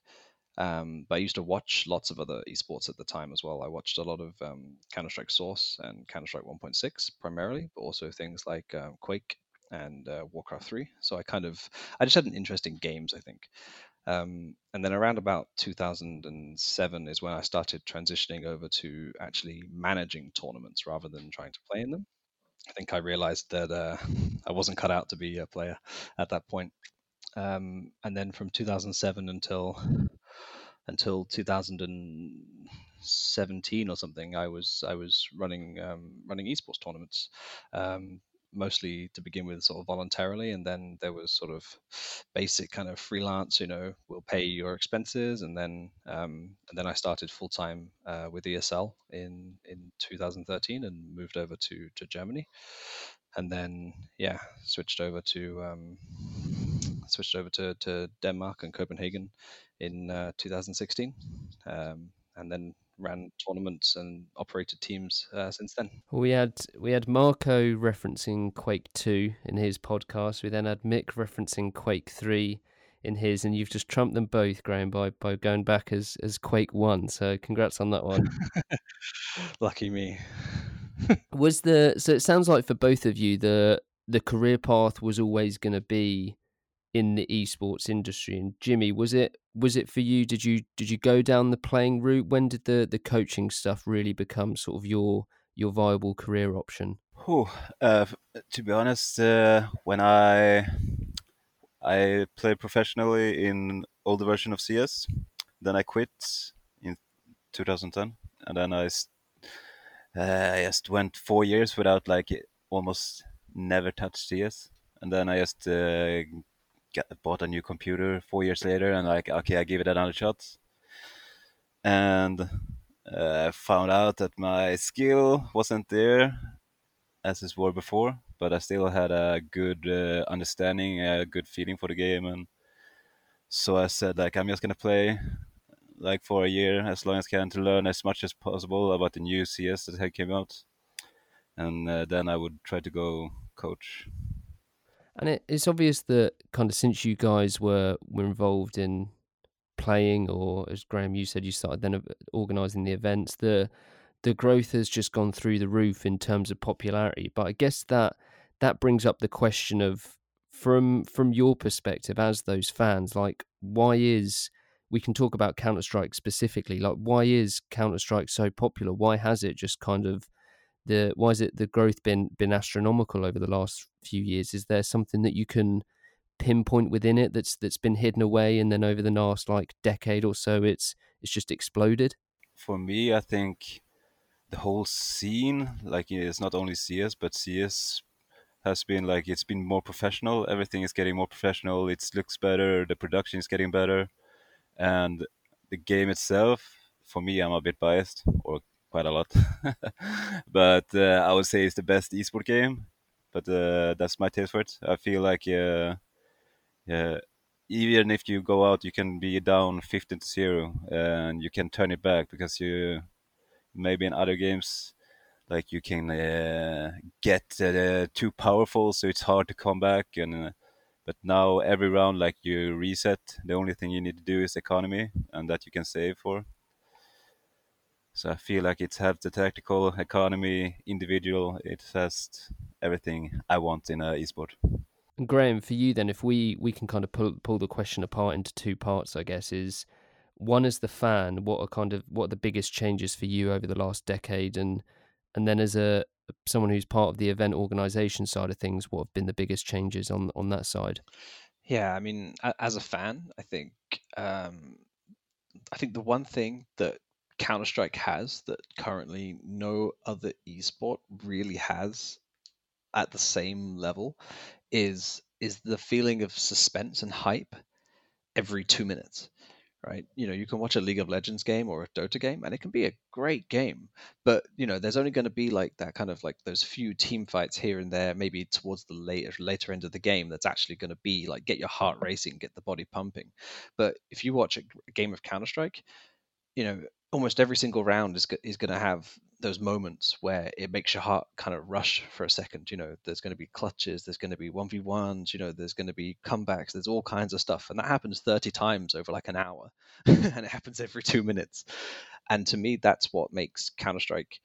um, 0.57 1.05
but 1.07 1.15
I 1.15 1.19
used 1.19 1.35
to 1.35 1.43
watch 1.43 1.85
lots 1.87 2.09
of 2.09 2.19
other 2.19 2.43
esports 2.47 2.89
at 2.89 2.97
the 2.97 3.03
time 3.03 3.31
as 3.31 3.43
well. 3.43 3.61
I 3.61 3.67
watched 3.67 3.97
a 3.97 4.03
lot 4.03 4.19
of 4.19 4.33
um, 4.41 4.77
Counter 4.91 5.09
Strike 5.09 5.31
Source 5.31 5.77
and 5.83 6.07
Counter 6.07 6.27
Strike 6.27 6.45
1.6 6.45 7.11
primarily, 7.21 7.69
but 7.75 7.81
also 7.81 8.11
things 8.11 8.43
like 8.47 8.73
um, 8.73 8.95
Quake 9.01 9.37
and 9.71 10.07
uh, 10.07 10.25
Warcraft 10.31 10.63
3. 10.63 10.87
So 11.01 11.17
I 11.17 11.23
kind 11.23 11.45
of, 11.45 11.69
I 11.99 12.05
just 12.05 12.15
had 12.15 12.25
an 12.25 12.35
interest 12.35 12.65
in 12.65 12.77
games, 12.77 13.13
I 13.13 13.19
think. 13.19 13.41
Um, 14.07 14.55
and 14.73 14.83
then 14.83 14.93
around 14.93 15.17
about 15.17 15.49
2007 15.57 17.07
is 17.07 17.21
when 17.21 17.33
I 17.33 17.41
started 17.41 17.85
transitioning 17.85 18.45
over 18.45 18.69
to 18.69 19.11
actually 19.19 19.63
managing 19.71 20.31
tournaments 20.33 20.87
rather 20.87 21.09
than 21.09 21.29
trying 21.29 21.51
to 21.51 21.59
play 21.69 21.81
in 21.81 21.91
them. 21.91 22.05
I 22.67 22.71
think 22.73 22.93
I 22.93 22.97
realized 22.97 23.51
that 23.51 23.71
uh, 23.71 23.97
I 24.47 24.53
wasn't 24.53 24.77
cut 24.77 24.91
out 24.91 25.09
to 25.09 25.17
be 25.17 25.37
a 25.37 25.47
player 25.47 25.77
at 26.17 26.29
that 26.29 26.47
point. 26.47 26.71
Um, 27.35 27.91
and 28.03 28.17
then 28.17 28.31
from 28.31 28.49
2007 28.49 29.29
until 29.29 29.79
until 30.87 31.25
2017 31.25 33.89
or 33.89 33.95
something, 33.95 34.35
I 34.35 34.47
was 34.47 34.83
I 34.87 34.95
was 34.95 35.27
running 35.35 35.79
um, 35.79 36.11
running 36.25 36.47
esports 36.47 36.79
tournaments, 36.83 37.29
um, 37.73 38.21
mostly 38.53 39.09
to 39.13 39.21
begin 39.21 39.45
with, 39.45 39.63
sort 39.63 39.79
of 39.79 39.85
voluntarily, 39.85 40.51
and 40.51 40.65
then 40.65 40.97
there 41.01 41.13
was 41.13 41.31
sort 41.31 41.51
of 41.51 41.63
basic 42.33 42.71
kind 42.71 42.89
of 42.89 42.99
freelance. 42.99 43.59
You 43.59 43.67
know, 43.67 43.93
we'll 44.07 44.21
pay 44.21 44.43
your 44.43 44.73
expenses, 44.73 45.41
and 45.41 45.57
then 45.57 45.91
um, 46.05 46.55
and 46.69 46.77
then 46.77 46.87
I 46.87 46.93
started 46.93 47.31
full 47.31 47.49
time 47.49 47.91
uh, 48.05 48.29
with 48.31 48.45
ESL 48.45 48.93
in 49.11 49.55
in 49.65 49.91
2013 49.99 50.83
and 50.83 51.15
moved 51.15 51.37
over 51.37 51.55
to 51.55 51.89
to 51.95 52.05
Germany, 52.07 52.47
and 53.35 53.51
then 53.51 53.93
yeah, 54.17 54.39
switched 54.63 55.01
over 55.01 55.21
to 55.21 55.63
um, 55.63 55.97
switched 57.09 57.35
over 57.35 57.49
to, 57.51 57.73
to 57.75 58.09
Denmark 58.21 58.63
and 58.63 58.73
Copenhagen 58.73 59.29
in 59.79 60.09
uh, 60.09 60.31
2016, 60.37 61.13
um, 61.65 62.09
and 62.35 62.51
then 62.51 62.73
ran 62.99 63.31
tournaments 63.47 63.95
and 63.95 64.25
operated 64.37 64.81
teams 64.81 65.27
uh, 65.33 65.51
since 65.51 65.73
then. 65.73 65.89
We 66.11 66.31
had 66.31 66.53
we 66.79 66.91
had 66.91 67.07
Marco 67.07 67.75
referencing 67.75 68.53
Quake 68.53 68.89
Two 68.93 69.33
in 69.45 69.57
his 69.57 69.77
podcast. 69.77 70.43
We 70.43 70.49
then 70.49 70.65
had 70.65 70.81
Mick 70.83 71.13
referencing 71.13 71.73
Quake 71.73 72.09
Three 72.09 72.61
in 73.03 73.15
his, 73.15 73.45
and 73.45 73.55
you've 73.55 73.69
just 73.69 73.87
trumped 73.87 74.15
them 74.15 74.25
both, 74.25 74.63
Graham, 74.63 74.89
by 74.89 75.11
by 75.11 75.35
going 75.35 75.63
back 75.63 75.91
as 75.91 76.17
as 76.23 76.37
Quake 76.37 76.73
One. 76.73 77.07
So 77.07 77.37
congrats 77.37 77.79
on 77.79 77.91
that 77.91 78.03
one. 78.03 78.29
Lucky 79.59 79.89
me. 79.89 80.19
was 81.31 81.61
the 81.61 81.93
so 81.97 82.13
it 82.13 82.21
sounds 82.21 82.49
like 82.49 82.65
for 82.65 82.73
both 82.73 83.05
of 83.05 83.17
you 83.17 83.37
the 83.37 83.79
the 84.07 84.19
career 84.19 84.57
path 84.57 85.01
was 85.01 85.19
always 85.19 85.57
going 85.57 85.73
to 85.73 85.81
be 85.81 86.35
in 86.93 87.15
the 87.15 87.27
esports 87.29 87.89
industry. 87.89 88.37
And 88.37 88.53
Jimmy, 88.59 88.91
was 88.91 89.13
it 89.13 89.37
was 89.55 89.75
it 89.75 89.89
for 89.89 90.01
you? 90.01 90.25
Did 90.25 90.43
you 90.43 90.63
did 90.75 90.89
you 90.89 90.97
go 90.97 91.21
down 91.21 91.51
the 91.51 91.57
playing 91.57 92.01
route? 92.01 92.27
When 92.27 92.47
did 92.47 92.65
the 92.65 92.87
the 92.89 92.99
coaching 92.99 93.49
stuff 93.49 93.83
really 93.85 94.13
become 94.13 94.55
sort 94.55 94.77
of 94.77 94.85
your 94.85 95.25
your 95.55 95.71
viable 95.71 96.15
career 96.15 96.55
option? 96.55 96.99
Whew, 97.25 97.47
uh, 97.81 98.05
to 98.51 98.63
be 98.63 98.71
honest, 98.71 99.19
uh, 99.19 99.67
when 99.83 99.99
I 99.99 100.67
I 101.83 102.25
played 102.35 102.59
professionally 102.59 103.45
in 103.45 103.85
older 104.05 104.25
version 104.25 104.53
of 104.53 104.61
CS, 104.61 105.07
then 105.61 105.75
I 105.75 105.83
quit 105.83 106.09
in 106.81 106.95
2010, 107.53 108.15
and 108.45 108.57
then 108.57 108.73
I 108.73 108.85
uh, 110.15 110.53
I 110.55 110.63
just 110.63 110.89
went 110.89 111.17
four 111.17 111.43
years 111.43 111.77
without 111.77 112.07
like 112.07 112.29
almost 112.69 113.23
never 113.53 113.91
touched 113.91 114.27
CS, 114.27 114.69
and 115.01 115.11
then 115.11 115.29
I 115.29 115.39
just 115.39 115.67
uh, 115.67 116.23
got, 116.97 117.23
bought 117.23 117.41
a 117.41 117.47
new 117.47 117.61
computer 117.61 118.21
four 118.29 118.43
years 118.43 118.65
later 118.65 118.91
and 118.91 119.07
like 119.07 119.29
okay 119.29 119.57
I 119.57 119.63
give 119.63 119.81
it 119.81 119.87
another 119.87 120.13
shot. 120.13 120.57
And 121.83 122.49
uh, 123.11 123.51
found 123.51 123.91
out 123.91 124.17
that 124.17 124.37
my 124.37 124.75
skill 124.75 125.49
wasn't 125.53 125.87
there 125.89 126.37
as 127.23 127.43
it 127.43 127.57
were 127.57 127.71
before 127.71 128.19
but 128.39 128.53
I 128.53 128.59
still 128.59 128.87
had 128.89 129.11
a 129.11 129.41
good 129.51 129.87
uh, 129.87 130.23
understanding 130.31 131.01
a 131.01 131.25
good 131.25 131.47
feeling 131.47 131.77
for 131.77 131.87
the 131.87 131.95
game. 131.95 132.25
And 132.25 132.47
so 133.49 133.77
I 133.77 133.87
said 133.87 134.17
like 134.17 134.35
I'm 134.35 134.47
just 134.47 134.61
gonna 134.61 134.75
play 134.75 135.19
like 135.99 136.23
for 136.23 136.45
a 136.45 136.49
year 136.49 136.81
as 136.85 137.05
long 137.05 137.17
as 137.17 137.27
I 137.27 137.37
can 137.37 137.49
to 137.51 137.61
learn 137.61 137.87
as 137.87 138.03
much 138.03 138.23
as 138.23 138.33
possible 138.33 138.93
about 138.93 139.13
the 139.13 139.19
new 139.19 139.45
CS 139.45 139.85
that 139.85 139.99
had 139.99 140.13
came 140.13 140.31
out. 140.31 140.63
And 141.57 141.89
uh, 141.89 142.05
then 142.05 142.29
I 142.29 142.37
would 142.37 142.59
try 142.63 142.79
to 142.79 142.89
go 142.89 143.31
coach 143.55 144.07
and 145.17 145.29
it, 145.29 145.43
it's 145.47 145.67
obvious 145.67 146.01
that 146.03 146.33
kind 146.51 146.69
of 146.69 146.75
since 146.75 147.05
you 147.05 147.15
guys 147.15 147.59
were 147.59 147.97
were 148.07 148.25
involved 148.25 148.77
in 148.77 149.09
playing, 149.77 150.29
or 150.29 150.67
as 150.69 150.83
Graham 150.83 151.15
you 151.15 151.25
said, 151.25 151.45
you 151.45 151.51
started 151.51 151.81
then 151.81 152.03
organising 152.33 152.83
the 152.83 152.93
events. 152.93 153.35
The 153.35 153.69
the 154.23 154.33
growth 154.33 154.71
has 154.71 154.89
just 154.89 155.11
gone 155.11 155.31
through 155.31 155.59
the 155.59 155.67
roof 155.67 156.05
in 156.05 156.17
terms 156.17 156.51
of 156.51 156.59
popularity. 156.59 157.31
But 157.33 157.47
I 157.47 157.51
guess 157.51 157.83
that 157.85 158.15
that 158.59 158.79
brings 158.79 159.05
up 159.05 159.19
the 159.19 159.27
question 159.27 159.81
of 159.81 160.15
from 160.51 161.03
from 161.05 161.33
your 161.33 161.55
perspective 161.55 162.19
as 162.19 162.43
those 162.43 162.69
fans, 162.69 163.15
like 163.15 163.45
why 163.61 163.95
is 163.95 164.49
we 164.89 164.99
can 164.99 165.13
talk 165.13 165.35
about 165.35 165.57
Counter 165.57 165.81
Strike 165.81 166.13
specifically. 166.13 166.79
Like, 166.79 166.95
why 166.95 167.23
is 167.25 167.61
Counter 167.69 167.99
Strike 167.99 168.29
so 168.29 168.49
popular? 168.49 168.93
Why 168.93 169.17
has 169.17 169.43
it 169.43 169.57
just 169.57 169.79
kind 169.79 170.05
of 170.05 170.29
the 170.87 171.13
why 171.15 171.31
is 171.31 171.41
it 171.41 171.55
the 171.55 171.67
growth 171.67 172.01
been 172.03 172.29
been 172.37 172.53
astronomical 172.53 173.25
over 173.25 173.39
the 173.39 173.49
last 173.49 173.87
few 174.03 174.21
years? 174.21 174.53
Is 174.53 174.65
there 174.65 174.83
something 174.83 175.21
that 175.21 175.35
you 175.35 175.45
can 175.45 175.83
pinpoint 176.39 176.91
within 176.91 177.17
it 177.17 177.33
that's 177.33 177.55
that's 177.55 177.77
been 177.77 177.95
hidden 177.95 178.21
away, 178.21 178.59
and 178.59 178.71
then 178.71 178.83
over 178.83 179.01
the 179.01 179.11
last 179.11 179.49
like 179.49 179.75
decade 179.83 180.25
or 180.25 180.35
so, 180.35 180.63
it's 180.63 180.95
it's 181.21 181.31
just 181.31 181.51
exploded? 181.51 182.15
For 182.55 182.77
me, 182.77 183.13
I 183.13 183.19
think 183.21 183.81
the 184.49 184.57
whole 184.57 184.85
scene, 184.85 185.71
like 185.83 186.11
it's 186.11 186.41
not 186.41 186.55
only 186.55 186.75
CS, 186.75 187.15
but 187.15 187.35
CS 187.35 188.01
has 188.63 188.83
been 188.83 189.05
like 189.05 189.27
it's 189.27 189.43
been 189.43 189.65
more 189.65 189.81
professional. 189.81 190.45
Everything 190.49 190.83
is 190.83 190.93
getting 190.93 191.15
more 191.15 191.27
professional. 191.27 191.89
It 191.89 192.03
looks 192.15 192.37
better. 192.37 192.85
The 192.85 192.95
production 192.95 193.39
is 193.39 193.47
getting 193.47 193.71
better, 193.71 194.09
and 194.77 195.25
the 195.69 195.77
game 195.77 196.09
itself. 196.09 196.73
For 197.05 197.21
me, 197.21 197.39
I'm 197.39 197.53
a 197.53 197.61
bit 197.61 197.79
biased, 197.79 198.23
or 198.43 198.59
quite 198.89 199.05
a 199.05 199.11
lot, 199.11 199.27
but 200.47 200.85
uh, 200.93 201.23
I 201.27 201.33
would 201.33 201.45
say 201.45 201.65
it's 201.65 201.75
the 201.75 201.83
best 201.83 202.11
esport 202.13 202.45
game. 202.45 202.87
But 203.33 203.47
uh, 203.49 203.95
that's 203.99 204.19
my 204.19 204.29
taste 204.29 204.51
for 204.51 204.61
it. 204.61 204.77
I 204.81 204.95
feel 204.95 205.21
like 205.21 205.47
uh, 205.47 205.95
yeah, 206.85 207.17
even 207.69 208.11
if 208.11 208.27
you 208.29 208.41
go 208.41 208.65
out, 208.65 208.83
you 208.83 208.91
can 208.91 209.19
be 209.19 209.39
down 209.39 209.81
15 209.81 210.19
to 210.19 210.27
zero, 210.27 210.73
and 210.91 211.41
you 211.43 211.49
can 211.49 211.69
turn 211.69 211.91
it 211.91 212.01
back 212.01 212.29
because 212.31 212.59
you 212.59 213.01
maybe 213.75 214.05
in 214.05 214.13
other 214.13 214.35
games 214.35 214.93
like 215.49 215.71
you 215.71 215.81
can 215.81 216.11
uh, 216.11 216.91
get 217.21 217.43
uh, 217.61 218.07
too 218.13 218.31
powerful, 218.31 218.93
so 218.93 219.07
it's 219.07 219.21
hard 219.21 219.47
to 219.49 219.53
come 219.53 219.79
back. 219.79 220.07
And 220.17 220.47
uh, 220.47 220.51
but 221.05 221.15
now 221.23 221.59
every 221.59 221.89
round, 221.89 222.19
like 222.19 222.37
you 222.43 222.75
reset, 222.75 223.19
the 223.45 223.53
only 223.53 223.73
thing 223.73 223.91
you 223.91 224.01
need 224.01 224.17
to 224.17 224.23
do 224.23 224.43
is 224.43 224.55
economy, 224.55 225.11
and 225.33 225.49
that 225.49 225.65
you 225.65 225.71
can 225.71 225.85
save 225.85 226.17
for. 226.19 226.45
So 228.17 228.31
I 228.31 228.35
feel 228.35 228.63
like 228.63 228.81
it 228.81 228.95
has 228.95 229.17
the 229.21 229.29
tactical 229.29 229.89
economy, 229.89 230.77
individual. 230.87 231.59
It 231.63 231.83
has 231.93 232.49
everything 232.81 233.41
I 233.47 233.59
want 233.59 233.91
in 233.91 234.01
a 234.01 234.13
esport. 234.13 234.53
And 235.19 235.27
Graham, 235.27 235.61
for 235.61 235.75
you 235.75 235.93
then, 235.93 236.09
if 236.09 236.23
we 236.23 236.57
we 236.59 236.71
can 236.71 236.87
kind 236.87 237.03
of 237.03 237.11
pull 237.11 237.33
pull 237.43 237.59
the 237.59 237.67
question 237.67 238.01
apart 238.01 238.33
into 238.33 238.51
two 238.55 238.75
parts, 238.75 239.15
I 239.15 239.21
guess 239.21 239.53
is 239.53 239.85
one 240.33 240.65
as 240.65 240.79
the 240.79 240.87
fan, 240.87 241.45
what 241.45 241.59
are 241.59 241.67
kind 241.67 241.93
of 241.93 242.05
what 242.09 242.25
are 242.25 242.29
the 242.29 242.35
biggest 242.35 242.73
changes 242.73 243.13
for 243.13 243.25
you 243.25 243.53
over 243.53 243.67
the 243.67 243.77
last 243.77 244.07
decade, 244.07 244.57
and 244.57 244.81
and 245.35 245.47
then 245.47 245.59
as 245.59 245.75
a 245.75 246.03
someone 246.47 246.71
who's 246.71 246.85
part 246.85 247.09
of 247.09 247.17
the 247.17 247.29
event 247.29 247.53
organization 247.53 248.25
side 248.25 248.49
of 248.49 248.57
things, 248.57 248.91
what 248.91 249.01
have 249.01 249.13
been 249.13 249.27
the 249.27 249.33
biggest 249.33 249.63
changes 249.63 250.09
on 250.09 250.31
on 250.35 250.49
that 250.49 250.65
side? 250.65 251.01
Yeah, 251.65 251.93
I 251.93 251.99
mean, 251.99 252.33
as 252.59 252.77
a 252.77 252.81
fan, 252.81 253.29
I 253.37 253.43
think 253.43 253.73
um, 254.17 254.77
I 255.71 255.77
think 255.77 255.93
the 255.93 256.01
one 256.01 256.25
thing 256.25 256.65
that 256.77 256.97
Counter 257.37 257.65
Strike 257.65 257.95
has 257.95 258.41
that 258.47 258.59
currently 258.77 259.37
no 259.43 259.91
other 260.05 260.33
esport 260.47 260.97
really 261.23 261.57
has 261.57 262.19
at 262.93 263.11
the 263.11 263.19
same 263.19 263.77
level 263.77 264.15
is 264.71 265.21
is 265.39 265.59
the 265.59 265.77
feeling 265.77 266.23
of 266.23 266.37
suspense 266.37 267.03
and 267.03 267.11
hype 267.11 267.55
every 268.35 268.63
two 268.63 268.85
minutes 268.85 269.29
right? 269.85 270.05
You 270.15 270.27
know, 270.27 270.33
you 270.33 270.45
can 270.45 270.59
watch 270.59 270.75
a 270.75 270.81
League 270.81 270.99
of 270.99 271.09
Legends 271.09 271.43
game 271.43 271.69
or 271.69 271.83
a 271.83 271.87
Dota 271.89 272.19
game, 272.19 272.43
and 272.43 272.53
it 272.53 272.59
can 272.59 272.71
be 272.71 272.85
a 272.85 272.97
great 273.11 273.47
game. 273.47 273.89
But 274.25 274.45
you 274.55 274.67
know, 274.67 274.79
there's 274.79 274.97
only 274.97 275.11
going 275.11 275.25
to 275.25 275.31
be 275.31 275.49
like 275.49 275.73
that 275.77 275.93
kind 275.93 276.09
of 276.09 276.23
like 276.23 276.35
those 276.45 276.63
few 276.63 276.93
team 276.93 277.25
fights 277.25 277.57
here 277.57 277.79
and 277.79 277.91
there, 277.91 278.13
maybe 278.13 278.45
towards 278.45 278.85
the 278.85 278.93
later 278.93 279.31
later 279.39 279.71
end 279.71 279.83
of 279.83 279.91
the 279.91 279.99
game. 279.99 280.29
That's 280.29 280.45
actually 280.45 280.75
going 280.75 280.89
to 280.89 280.97
be 281.03 281.27
like 281.27 281.45
get 281.45 281.59
your 281.59 281.69
heart 281.69 281.97
racing, 282.01 282.37
get 282.39 282.53
the 282.55 282.61
body 282.61 282.85
pumping. 282.85 283.31
But 283.77 283.97
if 284.11 284.25
you 284.25 284.33
watch 284.33 284.57
a, 284.57 284.61
a 284.87 284.91
game 284.91 285.13
of 285.13 285.23
Counter 285.23 285.47
Strike, 285.47 285.83
you 286.55 286.63
know, 286.63 286.81
almost 287.11 287.39
every 287.39 287.57
single 287.57 287.83
round 287.83 288.15
is 288.15 288.27
is 288.43 288.57
going 288.57 288.71
to 288.71 288.79
have 288.79 289.11
those 289.39 289.59
moments 289.59 290.17
where 290.21 290.51
it 290.57 290.71
makes 290.71 290.93
your 290.93 291.01
heart 291.03 291.27
kind 291.37 291.55
of 291.55 291.69
rush 291.69 292.03
for 292.11 292.23
a 292.23 292.29
second. 292.29 292.71
You 292.71 292.77
know, 292.77 292.95
there's 293.05 293.21
going 293.21 293.31
to 293.31 293.37
be 293.37 293.49
clutches, 293.53 294.03
there's 294.03 294.17
going 294.17 294.31
to 294.31 294.37
be 294.37 294.49
one 294.49 294.67
v 294.67 294.79
ones, 294.79 295.33
you 295.33 295.39
know, 295.39 295.51
there's 295.51 295.73
going 295.73 295.87
to 295.87 295.93
be 295.93 296.17
comebacks, 296.25 296.73
there's 296.73 296.87
all 296.87 297.03
kinds 297.03 297.33
of 297.33 297.41
stuff, 297.41 297.69
and 297.69 297.79
that 297.79 297.85
happens 297.85 298.21
30 298.21 298.51
times 298.51 298.95
over 298.95 299.11
like 299.11 299.27
an 299.27 299.35
hour, 299.35 299.71
and 300.05 300.45
it 300.45 300.51
happens 300.51 300.79
every 300.79 301.03
two 301.03 301.23
minutes. 301.23 301.65
And 302.29 302.45
to 302.47 302.57
me, 302.57 302.77
that's 302.77 303.13
what 303.13 303.31
makes 303.31 303.71
Counter 303.77 303.99
Strike 303.99 304.39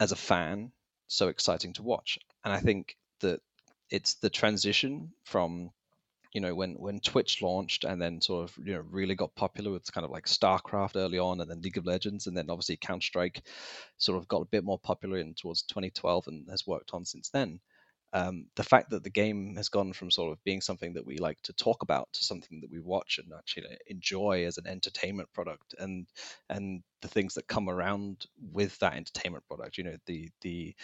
as 0.00 0.12
a 0.12 0.16
fan 0.16 0.72
so 1.08 1.28
exciting 1.28 1.72
to 1.74 1.82
watch. 1.82 2.18
And 2.44 2.52
I 2.52 2.60
think 2.60 2.96
that 3.20 3.40
it's 3.90 4.14
the 4.14 4.30
transition 4.30 5.12
from 5.24 5.70
you 6.38 6.42
know 6.42 6.54
when 6.54 6.74
when 6.74 7.00
Twitch 7.00 7.42
launched 7.42 7.82
and 7.82 8.00
then 8.00 8.20
sort 8.20 8.44
of 8.44 8.56
you 8.64 8.72
know 8.72 8.84
really 8.92 9.16
got 9.16 9.34
popular 9.34 9.72
with 9.72 9.92
kind 9.92 10.04
of 10.04 10.12
like 10.12 10.26
StarCraft 10.26 10.94
early 10.94 11.18
on 11.18 11.40
and 11.40 11.50
then 11.50 11.60
League 11.60 11.78
of 11.78 11.84
Legends 11.84 12.28
and 12.28 12.36
then 12.36 12.48
obviously 12.48 12.76
Counter 12.76 13.04
Strike 13.04 13.42
sort 13.96 14.16
of 14.16 14.28
got 14.28 14.42
a 14.42 14.52
bit 14.52 14.62
more 14.62 14.78
popular 14.78 15.18
in 15.18 15.34
towards 15.34 15.62
2012 15.62 16.28
and 16.28 16.48
has 16.48 16.64
worked 16.64 16.90
on 16.92 17.04
since 17.04 17.30
then. 17.30 17.58
Um, 18.12 18.46
the 18.54 18.62
fact 18.62 18.90
that 18.90 19.02
the 19.02 19.10
game 19.10 19.56
has 19.56 19.68
gone 19.68 19.92
from 19.92 20.12
sort 20.12 20.30
of 20.30 20.42
being 20.44 20.60
something 20.60 20.94
that 20.94 21.04
we 21.04 21.18
like 21.18 21.42
to 21.42 21.52
talk 21.54 21.82
about 21.82 22.08
to 22.12 22.24
something 22.24 22.60
that 22.60 22.70
we 22.70 22.78
watch 22.78 23.18
and 23.18 23.32
actually 23.36 23.76
enjoy 23.88 24.46
as 24.46 24.58
an 24.58 24.68
entertainment 24.68 25.32
product 25.34 25.74
and 25.76 26.06
and 26.48 26.84
the 27.02 27.08
things 27.08 27.34
that 27.34 27.48
come 27.48 27.68
around 27.68 28.26
with 28.52 28.78
that 28.78 28.94
entertainment 28.94 29.44
product 29.46 29.76
you 29.76 29.84
know 29.84 29.96
the 30.06 30.30
the 30.40 30.74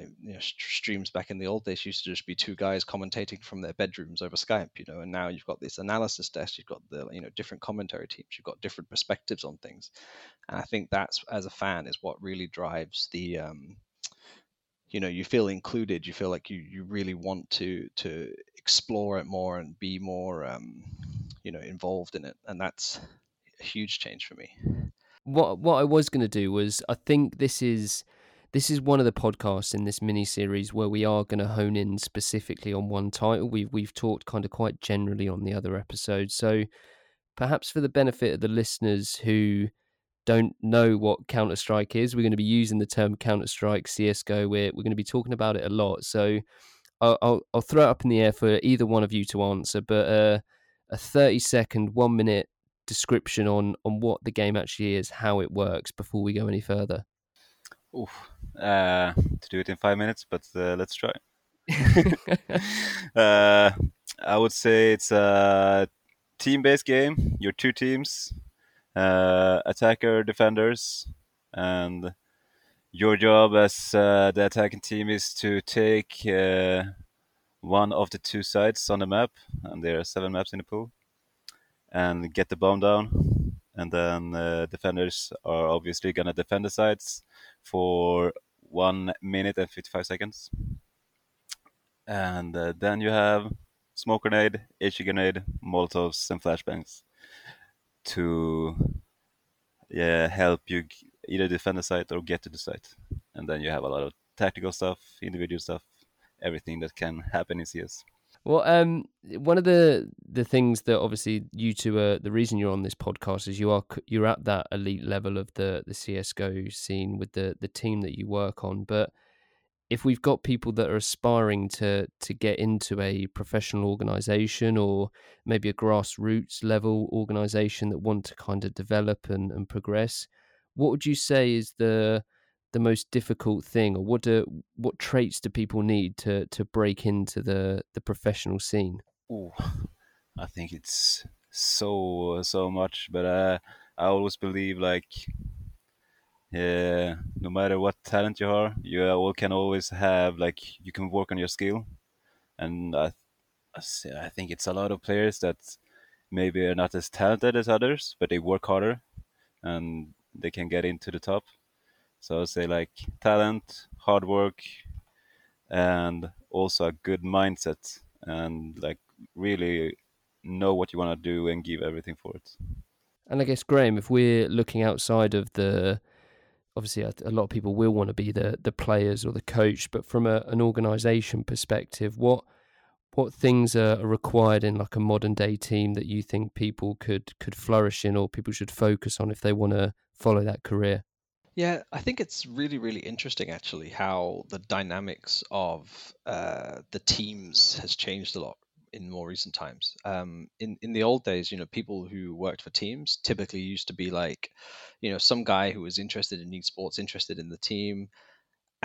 you 0.00 0.32
know, 0.32 0.40
streams 0.40 1.10
back 1.10 1.30
in 1.30 1.38
the 1.38 1.46
old 1.46 1.64
days 1.64 1.84
used 1.86 2.04
to 2.04 2.10
just 2.10 2.26
be 2.26 2.34
two 2.34 2.54
guys 2.54 2.84
commentating 2.84 3.42
from 3.42 3.60
their 3.60 3.72
bedrooms 3.74 4.22
over 4.22 4.36
Skype, 4.36 4.70
you 4.76 4.84
know, 4.88 5.00
and 5.00 5.12
now 5.12 5.28
you've 5.28 5.46
got 5.46 5.60
this 5.60 5.78
analysis 5.78 6.28
desk, 6.28 6.58
you've 6.58 6.66
got 6.66 6.82
the 6.90 7.06
you 7.12 7.20
know 7.20 7.28
different 7.36 7.60
commentary 7.62 8.08
teams, 8.08 8.28
you've 8.36 8.44
got 8.44 8.60
different 8.60 8.90
perspectives 8.90 9.44
on 9.44 9.56
things, 9.58 9.90
and 10.48 10.58
I 10.58 10.62
think 10.62 10.90
that's 10.90 11.24
as 11.30 11.46
a 11.46 11.50
fan 11.50 11.86
is 11.86 11.98
what 12.00 12.22
really 12.22 12.46
drives 12.46 13.08
the, 13.12 13.38
um, 13.38 13.76
you 14.88 15.00
know, 15.00 15.08
you 15.08 15.24
feel 15.24 15.48
included, 15.48 16.06
you 16.06 16.12
feel 16.12 16.30
like 16.30 16.50
you 16.50 16.58
you 16.58 16.84
really 16.84 17.14
want 17.14 17.48
to 17.50 17.88
to 17.96 18.34
explore 18.56 19.18
it 19.18 19.26
more 19.26 19.58
and 19.58 19.78
be 19.78 19.98
more, 19.98 20.44
um, 20.44 20.84
you 21.42 21.52
know, 21.52 21.60
involved 21.60 22.14
in 22.16 22.24
it, 22.24 22.36
and 22.46 22.60
that's 22.60 23.00
a 23.60 23.62
huge 23.62 23.98
change 23.98 24.26
for 24.26 24.34
me. 24.34 24.50
What 25.24 25.58
what 25.58 25.76
I 25.76 25.84
was 25.84 26.08
going 26.08 26.22
to 26.22 26.28
do 26.28 26.52
was 26.52 26.82
I 26.88 26.94
think 26.94 27.38
this 27.38 27.62
is 27.62 28.04
this 28.54 28.70
is 28.70 28.80
one 28.80 29.00
of 29.00 29.04
the 29.04 29.12
podcasts 29.12 29.74
in 29.74 29.82
this 29.82 30.00
mini 30.00 30.24
series 30.24 30.72
where 30.72 30.88
we 30.88 31.04
are 31.04 31.24
going 31.24 31.40
to 31.40 31.48
hone 31.48 31.74
in 31.74 31.98
specifically 31.98 32.72
on 32.72 32.88
one 32.88 33.10
title. 33.10 33.50
We've 33.50 33.68
we've 33.72 33.92
talked 33.92 34.26
kind 34.26 34.44
of 34.44 34.52
quite 34.52 34.80
generally 34.80 35.28
on 35.28 35.42
the 35.42 35.52
other 35.52 35.76
episodes, 35.76 36.36
so 36.36 36.62
perhaps 37.36 37.68
for 37.68 37.80
the 37.80 37.88
benefit 37.88 38.32
of 38.32 38.40
the 38.40 38.46
listeners 38.46 39.16
who 39.16 39.66
don't 40.24 40.54
know 40.62 40.96
what 40.96 41.26
Counter 41.26 41.56
Strike 41.56 41.96
is, 41.96 42.14
we're 42.14 42.22
going 42.22 42.30
to 42.30 42.36
be 42.36 42.44
using 42.44 42.78
the 42.78 42.86
term 42.86 43.16
Counter 43.16 43.48
Strike 43.48 43.88
CS:GO. 43.88 44.46
We're 44.46 44.70
we're 44.72 44.84
going 44.84 44.92
to 44.92 44.96
be 44.96 45.02
talking 45.02 45.32
about 45.32 45.56
it 45.56 45.64
a 45.64 45.74
lot, 45.74 46.04
so 46.04 46.38
I'll 47.00 47.18
I'll, 47.22 47.40
I'll 47.52 47.60
throw 47.60 47.82
it 47.82 47.88
up 47.88 48.04
in 48.04 48.08
the 48.08 48.20
air 48.20 48.32
for 48.32 48.60
either 48.62 48.86
one 48.86 49.02
of 49.02 49.12
you 49.12 49.24
to 49.26 49.42
answer, 49.42 49.80
but 49.80 50.08
uh, 50.08 50.38
a 50.90 50.96
thirty 50.96 51.40
second, 51.40 51.92
one 51.92 52.14
minute 52.14 52.48
description 52.86 53.48
on 53.48 53.74
on 53.84 53.98
what 53.98 54.22
the 54.22 54.30
game 54.30 54.56
actually 54.56 54.94
is, 54.94 55.10
how 55.10 55.40
it 55.40 55.50
works, 55.50 55.90
before 55.90 56.22
we 56.22 56.32
go 56.32 56.46
any 56.46 56.60
further. 56.60 57.04
Oof. 57.98 58.30
Uh, 58.60 59.12
to 59.40 59.48
do 59.50 59.58
it 59.58 59.68
in 59.68 59.76
five 59.76 59.98
minutes, 59.98 60.24
but 60.30 60.42
uh, 60.54 60.76
let's 60.76 60.94
try. 60.94 61.12
uh, 63.16 63.70
I 64.22 64.36
would 64.38 64.52
say 64.52 64.92
it's 64.92 65.10
a 65.10 65.88
team-based 66.38 66.84
game. 66.84 67.36
You're 67.40 67.52
two 67.52 67.72
teams, 67.72 68.32
uh, 68.94 69.60
attacker, 69.66 70.22
defenders, 70.22 71.08
and 71.52 72.14
your 72.92 73.16
job 73.16 73.56
as 73.56 73.92
uh, 73.94 74.30
the 74.32 74.46
attacking 74.46 74.80
team 74.80 75.10
is 75.10 75.34
to 75.34 75.60
take 75.62 76.24
uh, 76.26 76.84
one 77.60 77.92
of 77.92 78.10
the 78.10 78.18
two 78.18 78.44
sides 78.44 78.88
on 78.88 79.00
the 79.00 79.06
map, 79.06 79.32
and 79.64 79.82
there 79.82 79.98
are 79.98 80.04
seven 80.04 80.32
maps 80.32 80.52
in 80.52 80.58
the 80.58 80.64
pool, 80.64 80.92
and 81.90 82.32
get 82.32 82.48
the 82.48 82.56
bomb 82.56 82.80
down. 82.80 83.32
And 83.76 83.90
then 83.90 84.30
defenders 84.70 85.32
are 85.44 85.66
obviously 85.66 86.12
gonna 86.12 86.32
defend 86.32 86.64
the 86.64 86.70
sides 86.70 87.24
for 87.64 88.32
one 88.74 89.12
minute 89.22 89.56
and 89.56 89.70
55 89.70 90.06
seconds. 90.06 90.50
And 92.06 92.54
uh, 92.56 92.74
then 92.78 93.00
you 93.00 93.08
have 93.08 93.50
smoke 93.94 94.22
grenade, 94.22 94.60
HE 94.80 95.04
grenade, 95.04 95.42
molotovs, 95.64 96.30
and 96.30 96.42
flashbangs 96.42 97.02
to 98.06 98.74
yeah, 99.88 100.26
help 100.28 100.60
you 100.66 100.84
either 101.28 101.48
defend 101.48 101.78
the 101.78 101.82
site 101.82 102.10
or 102.12 102.20
get 102.20 102.42
to 102.42 102.50
the 102.50 102.58
site. 102.58 102.88
And 103.34 103.48
then 103.48 103.60
you 103.60 103.70
have 103.70 103.84
a 103.84 103.88
lot 103.88 104.02
of 104.02 104.12
tactical 104.36 104.72
stuff, 104.72 104.98
individual 105.22 105.60
stuff, 105.60 105.82
everything 106.42 106.80
that 106.80 106.94
can 106.94 107.20
happen 107.32 107.60
in 107.60 107.66
CS. 107.66 108.04
Well, 108.44 108.62
um, 108.66 109.04
one 109.22 109.56
of 109.56 109.64
the 109.64 110.10
the 110.30 110.44
things 110.44 110.82
that 110.82 111.00
obviously 111.00 111.46
you 111.52 111.72
two 111.72 111.98
are 111.98 112.18
the 112.18 112.30
reason 112.30 112.58
you're 112.58 112.72
on 112.72 112.82
this 112.82 112.94
podcast 112.94 113.48
is 113.48 113.58
you 113.58 113.70
are 113.70 113.82
you're 114.06 114.26
at 114.26 114.44
that 114.44 114.66
elite 114.70 115.04
level 115.04 115.38
of 115.38 115.52
the 115.54 115.82
the 115.86 115.94
CS:GO 115.94 116.68
scene 116.68 117.18
with 117.18 117.32
the 117.32 117.56
the 117.60 117.68
team 117.68 118.02
that 118.02 118.18
you 118.18 118.26
work 118.26 118.62
on. 118.62 118.84
But 118.84 119.12
if 119.88 120.04
we've 120.04 120.20
got 120.20 120.42
people 120.42 120.72
that 120.72 120.90
are 120.90 120.96
aspiring 120.96 121.68
to 121.70 122.06
to 122.20 122.34
get 122.34 122.58
into 122.58 123.00
a 123.00 123.26
professional 123.28 123.88
organization 123.88 124.76
or 124.76 125.10
maybe 125.46 125.70
a 125.70 125.74
grassroots 125.74 126.62
level 126.62 127.08
organization 127.12 127.88
that 127.90 127.98
want 127.98 128.26
to 128.26 128.34
kind 128.34 128.64
of 128.64 128.74
develop 128.74 129.30
and, 129.30 129.52
and 129.52 129.68
progress, 129.70 130.26
what 130.74 130.90
would 130.90 131.06
you 131.06 131.14
say 131.14 131.54
is 131.54 131.72
the 131.78 132.22
the 132.74 132.80
most 132.80 133.10
difficult 133.10 133.64
thing 133.64 133.96
or 133.96 134.04
what 134.04 134.20
do 134.20 134.44
what 134.76 134.98
traits 134.98 135.40
do 135.40 135.48
people 135.48 135.82
need 135.82 136.16
to 136.18 136.44
to 136.46 136.64
break 136.64 137.06
into 137.06 137.40
the 137.40 137.82
the 137.94 138.00
professional 138.00 138.58
scene? 138.58 138.98
Oh, 139.30 139.52
I 140.38 140.46
think 140.46 140.72
it's 140.72 141.24
so 141.50 142.40
so 142.42 142.70
much, 142.70 143.08
but 143.10 143.24
uh, 143.24 143.58
I 143.96 144.06
always 144.06 144.36
believe 144.36 144.78
like 144.78 145.06
yeah, 146.50 147.16
no 147.40 147.50
matter 147.50 147.78
what 147.80 147.96
talent 148.04 148.40
you 148.40 148.48
are, 148.48 148.74
you 148.82 149.08
all 149.08 149.32
can 149.32 149.52
always 149.52 149.88
have 149.90 150.36
like 150.38 150.60
you 150.84 150.92
can 150.92 151.10
work 151.10 151.32
on 151.32 151.38
your 151.38 151.48
skill, 151.48 151.86
and 152.58 152.94
I, 152.94 153.12
I 153.76 154.28
think 154.28 154.50
it's 154.50 154.66
a 154.66 154.72
lot 154.72 154.92
of 154.92 155.02
players 155.02 155.38
that 155.38 155.56
maybe 156.30 156.66
are 156.66 156.74
not 156.74 156.94
as 156.94 157.08
talented 157.08 157.56
as 157.56 157.68
others, 157.68 158.16
but 158.18 158.30
they 158.30 158.38
work 158.40 158.66
harder, 158.66 159.00
and 159.62 160.14
they 160.34 160.50
can 160.50 160.68
get 160.68 160.84
into 160.84 161.10
the 161.12 161.20
top. 161.20 161.44
So 162.24 162.40
I 162.40 162.44
say 162.44 162.66
like 162.66 162.88
talent, 163.20 163.86
hard 163.98 164.24
work, 164.24 164.62
and 165.68 166.30
also 166.50 166.86
a 166.86 166.92
good 166.92 167.22
mindset, 167.22 168.00
and 168.22 168.78
like 168.82 168.96
really 169.34 169.98
know 170.42 170.74
what 170.74 170.94
you 170.94 170.98
want 170.98 171.22
to 171.22 171.30
do 171.30 171.48
and 171.48 171.62
give 171.62 171.82
everything 171.82 172.16
for 172.16 172.34
it. 172.34 172.56
And 173.26 173.42
I 173.42 173.44
guess 173.44 173.62
Graham, 173.62 173.98
if 173.98 174.08
we're 174.08 174.48
looking 174.48 174.82
outside 174.82 175.34
of 175.34 175.52
the 175.52 176.00
obviously 176.74 177.02
a, 177.02 177.12
lot 177.30 177.42
of 177.42 177.50
people 177.50 177.74
will 177.74 177.92
want 177.92 178.08
to 178.08 178.14
be 178.14 178.32
the 178.32 178.56
the 178.58 178.72
players 178.72 179.26
or 179.26 179.32
the 179.32 179.42
coach, 179.42 179.90
but 179.90 180.06
from 180.06 180.26
a, 180.26 180.44
an 180.46 180.62
organisation 180.62 181.44
perspective, 181.44 182.16
what 182.16 182.42
what 183.16 183.34
things 183.34 183.76
are 183.76 183.98
required 183.98 184.64
in 184.64 184.76
like 184.76 184.96
a 184.96 185.00
modern 185.00 185.34
day 185.34 185.56
team 185.56 185.92
that 185.92 186.06
you 186.06 186.22
think 186.22 186.54
people 186.54 186.96
could 186.98 187.38
could 187.38 187.54
flourish 187.54 188.02
in 188.02 188.16
or 188.16 188.30
people 188.30 188.54
should 188.54 188.70
focus 188.70 189.20
on 189.20 189.30
if 189.30 189.42
they 189.42 189.52
want 189.52 189.74
to 189.74 189.92
follow 190.14 190.42
that 190.42 190.62
career? 190.62 191.04
Yeah, 191.56 191.82
I 191.92 192.00
think 192.00 192.20
it's 192.20 192.46
really, 192.46 192.78
really 192.78 193.00
interesting 193.00 193.50
actually 193.50 193.88
how 193.90 194.44
the 194.48 194.58
dynamics 194.58 195.44
of 195.50 196.14
uh, 196.26 196.82
the 196.90 196.98
teams 196.98 197.78
has 197.78 197.94
changed 197.94 198.34
a 198.36 198.40
lot 198.40 198.58
in 198.92 199.10
more 199.10 199.28
recent 199.28 199.54
times. 199.54 199.96
Um, 200.04 200.48
in 200.58 200.78
in 200.82 200.92
the 200.92 201.02
old 201.04 201.24
days, 201.24 201.50
you 201.52 201.58
know, 201.58 201.66
people 201.66 202.06
who 202.06 202.34
worked 202.34 202.62
for 202.62 202.70
teams 202.70 203.16
typically 203.22 203.60
used 203.60 203.86
to 203.88 203.94
be 203.94 204.10
like, 204.10 204.50
you 205.00 205.10
know, 205.10 205.18
some 205.18 205.44
guy 205.44 205.70
who 205.70 205.80
was 205.82 205.98
interested 205.98 206.40
in 206.40 206.50
esports, 206.50 206.98
interested 206.98 207.38
in 207.38 207.48
the 207.48 207.58
team, 207.58 208.08